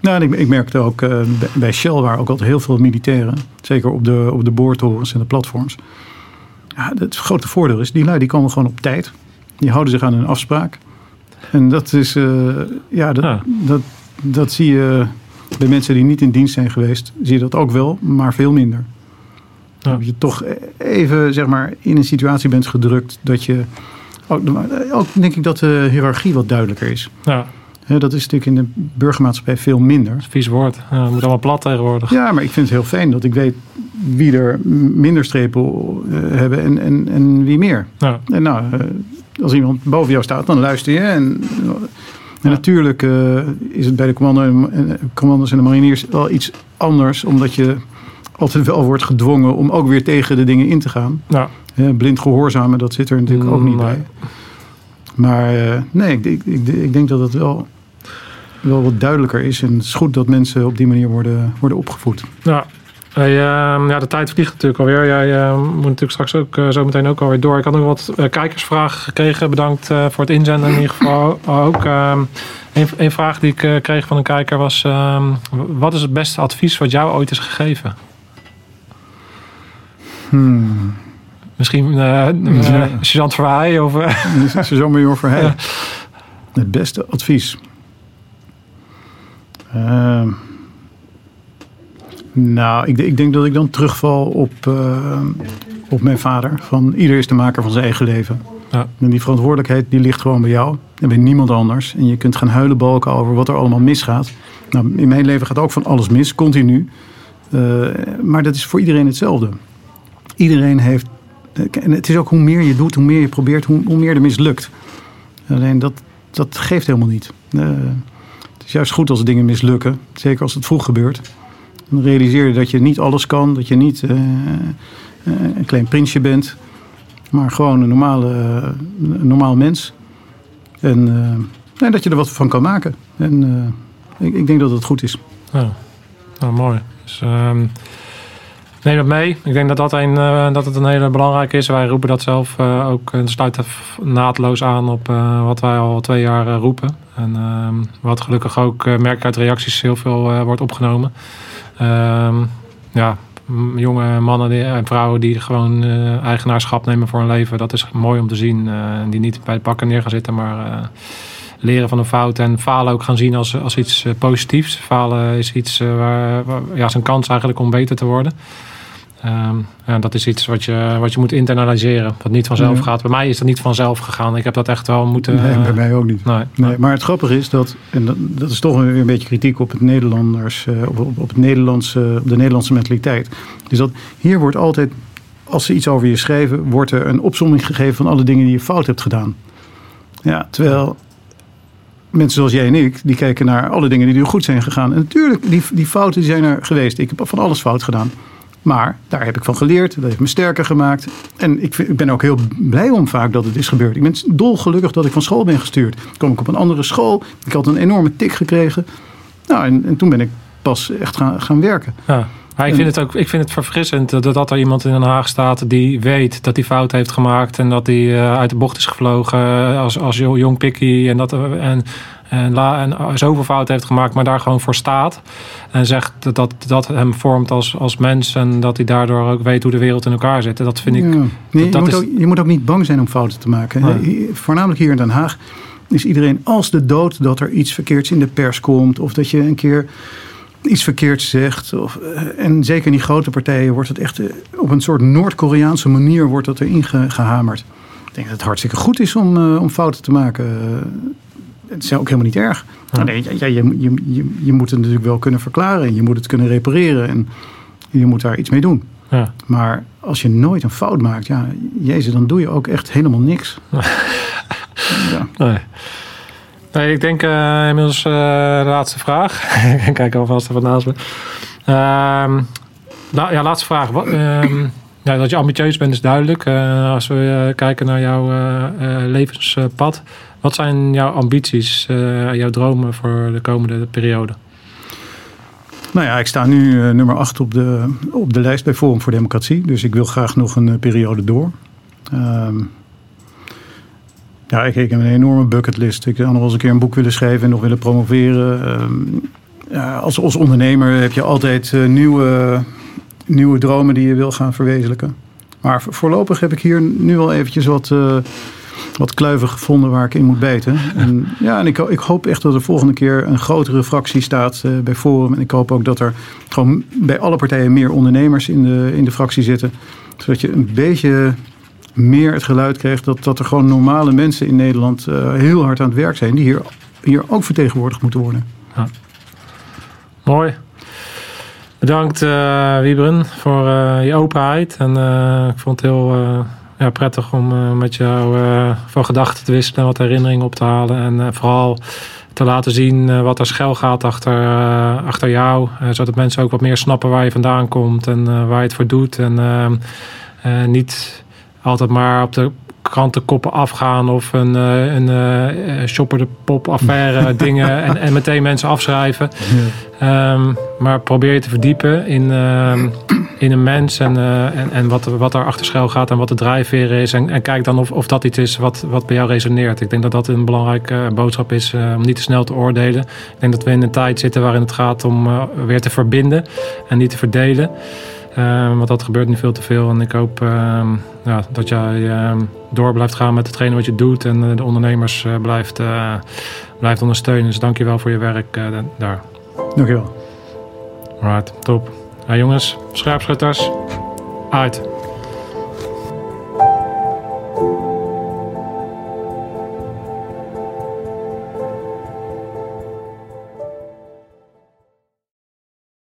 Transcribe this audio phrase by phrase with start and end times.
[0.01, 1.17] nou, ik, ik merkte ook eh,
[1.53, 3.34] bij- Shell waren ook altijd heel veel militairen.
[3.61, 5.75] Zeker op de, op de boortorens en de platforms.
[6.75, 9.11] Ja, het grote voordeel is, die lui die komen gewoon op tijd.
[9.57, 10.78] Die houden zich aan hun afspraak.
[11.51, 12.13] En dat is,
[12.89, 13.41] ja, dat, Ja.
[13.45, 13.82] Dat,
[14.21, 15.05] dat zie je
[15.59, 17.13] bij mensen die niet in dienst zijn geweest.
[17.23, 18.84] Zie je dat ook wel, maar veel minder.
[19.91, 20.43] Dat je toch
[20.77, 23.61] even, zeg maar, in een situatie bent gedrukt dat je...
[24.27, 24.41] Ook,
[24.91, 27.09] ook denk ik dat de hiërarchie wat duidelijker is.
[27.23, 27.45] Ja,
[27.97, 30.25] dat is natuurlijk in de burgermaatschappij veel minder.
[30.29, 30.77] vies woord.
[30.91, 32.09] Ja, het moet allemaal plat tegenwoordig.
[32.09, 33.53] Ja, maar ik vind het heel fijn dat ik weet
[34.15, 34.59] wie er
[34.93, 37.85] minder strepen eh, hebben en, en, en wie meer.
[37.97, 38.19] Ja.
[38.25, 38.79] En nou, eh,
[39.43, 40.99] als iemand boven jou staat, dan luister je.
[40.99, 41.79] En, en
[42.41, 42.49] Ja.
[42.49, 43.38] natuurlijk eh,
[43.69, 47.53] is het bij de commando en, en- commando's en de mariniers wel iets anders, omdat
[47.53, 47.75] je
[48.38, 51.21] altijd wel wordt gedwongen om ook weer tegen de dingen in te gaan.
[51.27, 51.49] Ja.
[51.97, 53.85] Blind gehoorzamen, dat zit er natuurlijk ook niet Nee.
[53.85, 54.03] bij.
[55.15, 57.67] Maar eh, nee, ik, ik, ik, ik denk dat het wel,
[58.61, 59.61] wel wat duidelijker is.
[59.61, 62.23] En het is goed dat mensen op die manier worden, worden opgevoed.
[62.43, 62.65] Ja.
[63.13, 65.05] Hey, ehm, ja, de tijd vliegt natuurlijk alweer.
[65.05, 67.57] Jij eh, moet natuurlijk straks ook eh, zo meteen ook alweer door.
[67.57, 69.49] Ik had nog wat kijkersvragen gekregen.
[69.49, 71.85] Bedankt voor het inzenden in ieder geval ook.
[71.85, 72.19] Ehm,
[72.73, 74.83] een, een vraag die ik kreeg van een kijker was...
[74.83, 75.23] ehm,
[75.67, 77.95] wat is het beste advies wat jou ooit is gegeven?
[80.30, 80.93] Hmm.
[81.57, 82.88] Misschien eh eh, Ja.
[83.01, 83.95] Sergeant Verheij of...
[83.95, 84.09] eh,
[84.47, 85.41] Sergeant-major Verheij.
[86.53, 86.61] Ja.
[86.61, 87.57] Het beste advies.
[89.73, 90.30] Ehm,
[92.32, 95.19] nou, ik, ik denk dat ik dan terugval op, eh,
[95.89, 96.51] op mijn vader.
[96.61, 98.41] Van ieder is de maker van zijn eigen leven.
[98.71, 98.88] Ja.
[98.99, 101.95] En die verantwoordelijkheid die ligt gewoon bij jou en bij niemand anders.
[101.95, 104.32] En je kunt gaan huilen balken over wat er allemaal misgaat.
[104.69, 106.89] Nou, in mijn leven gaat ook van alles mis, continu.
[108.23, 109.49] maar dat is voor iedereen hetzelfde.
[110.36, 111.05] Iedereen heeft.
[111.71, 114.15] En het is ook hoe meer je doet, hoe meer je probeert, hoe, hoe meer
[114.15, 114.69] er mislukt.
[115.49, 116.01] Alleen dat,
[116.32, 117.34] dat geeft helemaal niet.
[117.49, 119.99] het is juist goed als dingen mislukken.
[120.13, 121.21] Zeker als het vroeg gebeurt.
[121.89, 123.53] Dan realiseer je dat je niet alles kan.
[123.53, 124.03] Dat je niet
[125.23, 126.55] een klein prinsje bent.
[127.32, 128.28] Maar gewoon een normale,
[129.01, 129.93] een normaal mens.
[130.80, 131.07] En,
[131.78, 132.95] en, dat je er wat van kan maken.
[133.17, 133.73] En
[134.17, 135.17] ik, ik denk dat het goed is.
[135.51, 135.71] Ja,
[136.39, 136.82] nou, mooi.
[137.03, 137.71] Dus, um,
[138.88, 139.38] neem dat mee.
[139.43, 141.67] Ik denk dat, dat, een, uh, dat het een hele belangrijke is.
[141.67, 143.13] Wij roepen dat zelf uh, ook.
[143.13, 143.59] En sluit
[144.01, 146.97] naadloos aan op uh, wat wij al twee jaar roepen.
[147.15, 151.13] En ehm, wat gelukkig ook, merk uit reacties, heel veel wordt opgenomen.
[151.81, 152.49] Um,
[152.91, 153.17] ja,
[153.75, 155.83] jonge mannen en vrouwen die gewoon
[156.23, 157.57] eigenaarschap nemen voor hun leven.
[157.57, 158.69] Dat is mooi om te zien.
[159.09, 160.89] die niet bij het pakken neer gaan zitten, maar
[161.59, 164.75] leren van een fout en falen ook gaan zien als, als iets eh, positiefs.
[164.75, 168.33] Falen is iets uh, waar, ja, is een kans eigenlijk om beter te worden.
[169.26, 172.15] Um, ja, dat is iets wat je, wat je moet internaliseren.
[172.24, 173.01] Wat niet vanzelf gaat.
[173.01, 174.38] Bij mij is dat niet vanzelf gegaan.
[174.38, 175.36] Ik heb dat echt wel moeten.
[175.36, 176.26] Nee, bij mij ook niet.
[176.26, 176.43] Nee.
[176.55, 179.59] nee maar het grappige is dat, en dat, dat is toch weer een beetje kritiek
[179.59, 183.30] op het Nederlanders, uh, op, op, het Nederlandse, op de Nederlandse mentaliteit.
[183.68, 184.91] Dus dat hier wordt altijd,
[185.43, 188.53] als ze iets over je schrijven, wordt er een opzomming gegeven van alle dingen die
[188.53, 189.36] je fout hebt gedaan.
[190.22, 190.95] Ja, terwijl
[192.09, 194.93] mensen zoals jij en ik, die kijken naar alle dingen die er goed zijn gegaan.
[194.93, 196.97] En natuurlijk, die, die fouten zijn er geweest.
[196.97, 198.11] Ik heb van alles fout gedaan.
[198.62, 199.95] Maar daar heb ik van geleerd.
[199.95, 201.08] Dat heeft me sterker gemaakt.
[201.38, 203.95] En ik, ik, ben ook heel blij om vaak dat het is gebeurd.
[203.95, 205.95] Ik ben dolgelukkig dat ik van school ben gestuurd.
[205.95, 207.24] Toen kwam ik op een andere school.
[207.45, 208.86] Ik had een enorme tik gekregen.
[209.47, 210.30] Nou, en, en toen ben ik
[210.62, 211.95] pas echt gaan, gaan werken.
[212.08, 212.28] Ja.
[212.66, 215.28] Ik vind het ook ik vind het verfrissend dat, dat er iemand in Den Haag
[215.28, 218.78] staat die weet dat hij fout heeft gemaakt en dat hij eh, uit de bocht
[218.78, 221.84] is gevlogen eh, als, als jong pikkie en dat en,
[222.30, 225.21] en, la, en zoveel fout heeft gemaakt, maar daar gewoon voor staat.
[225.71, 229.43] En zegt dat dat, dat hem vormt als, als mens en dat hij daardoor ook
[229.43, 230.57] weet hoe de wereld in elkaar zit.
[230.57, 231.13] Dat vind ik.
[231.13, 231.23] Ja.
[231.51, 234.11] Nee, dat, je, moet ook, je moet ook niet bang zijn om fouten te maken.
[234.34, 235.38] Voornamelijk hier in Den Haag
[235.88, 239.30] is iedereen als de dood dat er iets verkeerds in de pers komt of dat
[239.30, 239.86] je een keer
[240.61, 241.73] iets verkeerds zegt.
[241.73, 244.25] Of, eh, en zeker in die grote partijen wordt het echt eh,
[244.55, 247.59] op een soort Noord-Koreaanse manier wordt dat erin gehamerd.
[248.07, 250.45] Ik denk dat het hartstikke goed is om, uh, om fouten te maken.
[251.70, 252.65] Het is ook helemaal niet erg.
[252.91, 253.03] Ja.
[253.03, 255.88] Nee, ja, je, je, je, je moet het natuurlijk wel kunnen verklaren.
[255.88, 257.07] En je moet het kunnen repareren.
[257.07, 257.28] En
[257.89, 258.84] je moet daar iets mee doen.
[259.09, 259.34] Ja.
[259.45, 261.47] Maar als je nooit een fout maakt, ja,
[261.80, 263.59] jezus, dan doe je ook echt helemaal niks.
[265.11, 265.28] ja.
[265.38, 265.57] Nee.
[266.72, 268.13] Nee, ik denk uh, inmiddels uh,
[268.63, 269.43] de laatste vraag.
[269.88, 270.93] ik kijk alvast even naast me.
[271.65, 272.43] Uh,
[273.09, 273.89] nou, ja, laatste vraag.
[273.89, 274.65] Wat, ehm,
[275.01, 276.45] ja, dat je ambitieus bent is duidelijk.
[276.45, 278.30] Uh, als we kijken naar jouw
[279.07, 280.03] levenspad.
[280.41, 281.85] Wat zijn jouw ambities,
[282.31, 284.33] jouw dromen voor de komende periode?
[285.93, 289.11] Nou ja, ik sta nu nummer 8 op de, op de lijst bij Forum voor
[289.11, 289.61] Democratie.
[289.65, 291.51] Dus ik wil graag nog een periode door.
[292.11, 292.55] Ehm,
[294.47, 296.05] ja, ik, heb een enorme bucketlist.
[296.05, 298.65] Ik zou nog eens een keer een boek willen schrijven en nog willen promoveren.
[298.65, 298.93] Ehm,
[299.71, 302.59] ja, als, als ondernemer heb je altijd uh, nieuwe,
[303.25, 305.15] nieuwe dromen die je wil gaan verwezenlijken.
[305.61, 308.17] Maar voorlopig heb ik hier nu al eventjes wat, uh,
[308.98, 310.78] wat kluiven gevonden waar ik in moet bijten.
[310.95, 314.64] En, ja, en ik, ik hoop echt dat er volgende keer een grotere fractie staat
[314.66, 315.34] uh, bij Forum.
[315.34, 316.14] En ik hoop ook dat er
[316.50, 319.72] gewoon bij alle partijen meer ondernemers in de, in de fractie zitten.
[320.18, 321.34] Zodat je een beetje
[321.93, 325.80] meer het geluid kreeg dat, dat er gewoon normale mensen in Nederland uh, heel hard
[325.80, 326.62] aan het werk zijn, die hier,
[327.04, 328.45] hier ook vertegenwoordigd moeten worden.
[328.76, 328.88] Ja.
[330.24, 330.54] Mooi.
[331.80, 333.68] Bedankt uh, Wiebren voor
[334.02, 334.76] je openheid.
[334.80, 334.91] En
[335.50, 336.45] ik vond het heel
[336.78, 338.38] ja, prettig om met jou
[338.86, 340.97] van gedachten te wisselen en wat herinneringen op te halen.
[340.97, 341.78] En vooral
[342.34, 344.47] te laten zien wat er schuil gaat achter,
[345.05, 345.69] achter jou.
[345.91, 348.88] zodat mensen ook wat meer snappen waar je vandaan komt en waar je het voor
[348.88, 349.19] doet.
[349.19, 349.80] En
[350.65, 351.23] niet
[351.61, 352.51] altijd maar op de
[352.89, 358.13] krantenkoppen afgaan of een, eh, een, een eh, shopper de pop affaire dingen en, en
[358.13, 359.29] meteen mensen afschrijven.
[360.03, 362.91] Um, maar probeer je te verdiepen in, um,
[363.38, 366.27] in een mens en, uh, en, en wat, wat er achter schuil gaat en wat
[366.27, 367.13] de drijfveer is.
[367.13, 369.81] En, en kijk dan of, of dat iets is wat, wat bij jou resoneert.
[369.81, 373.01] Ik denk dat dat een belangrijke boodschap is uh, om niet te snel te oordelen.
[373.01, 375.89] Ik denk dat we in een tijd zitten waarin het gaat om uh, weer te
[375.89, 376.45] verbinden
[376.89, 377.69] en niet te verdelen.
[378.38, 379.89] Uh, want dat gebeurt nu veel te veel.
[379.89, 380.89] En ik hoop uh,
[381.23, 382.35] ja, dat jij uh,
[382.69, 384.25] door blijft gaan met hetgene wat je doet.
[384.25, 385.81] En eh, de ondernemers eh, blijft,
[386.79, 387.45] blijft ondersteunen.
[387.45, 388.59] Dus dank je wel voor je werk
[388.97, 389.21] daar.
[389.75, 390.15] Dankjewel.
[391.21, 391.89] Alright, top.
[392.27, 393.71] Ja, jongens, scherpschutters,
[394.49, 394.97] uit.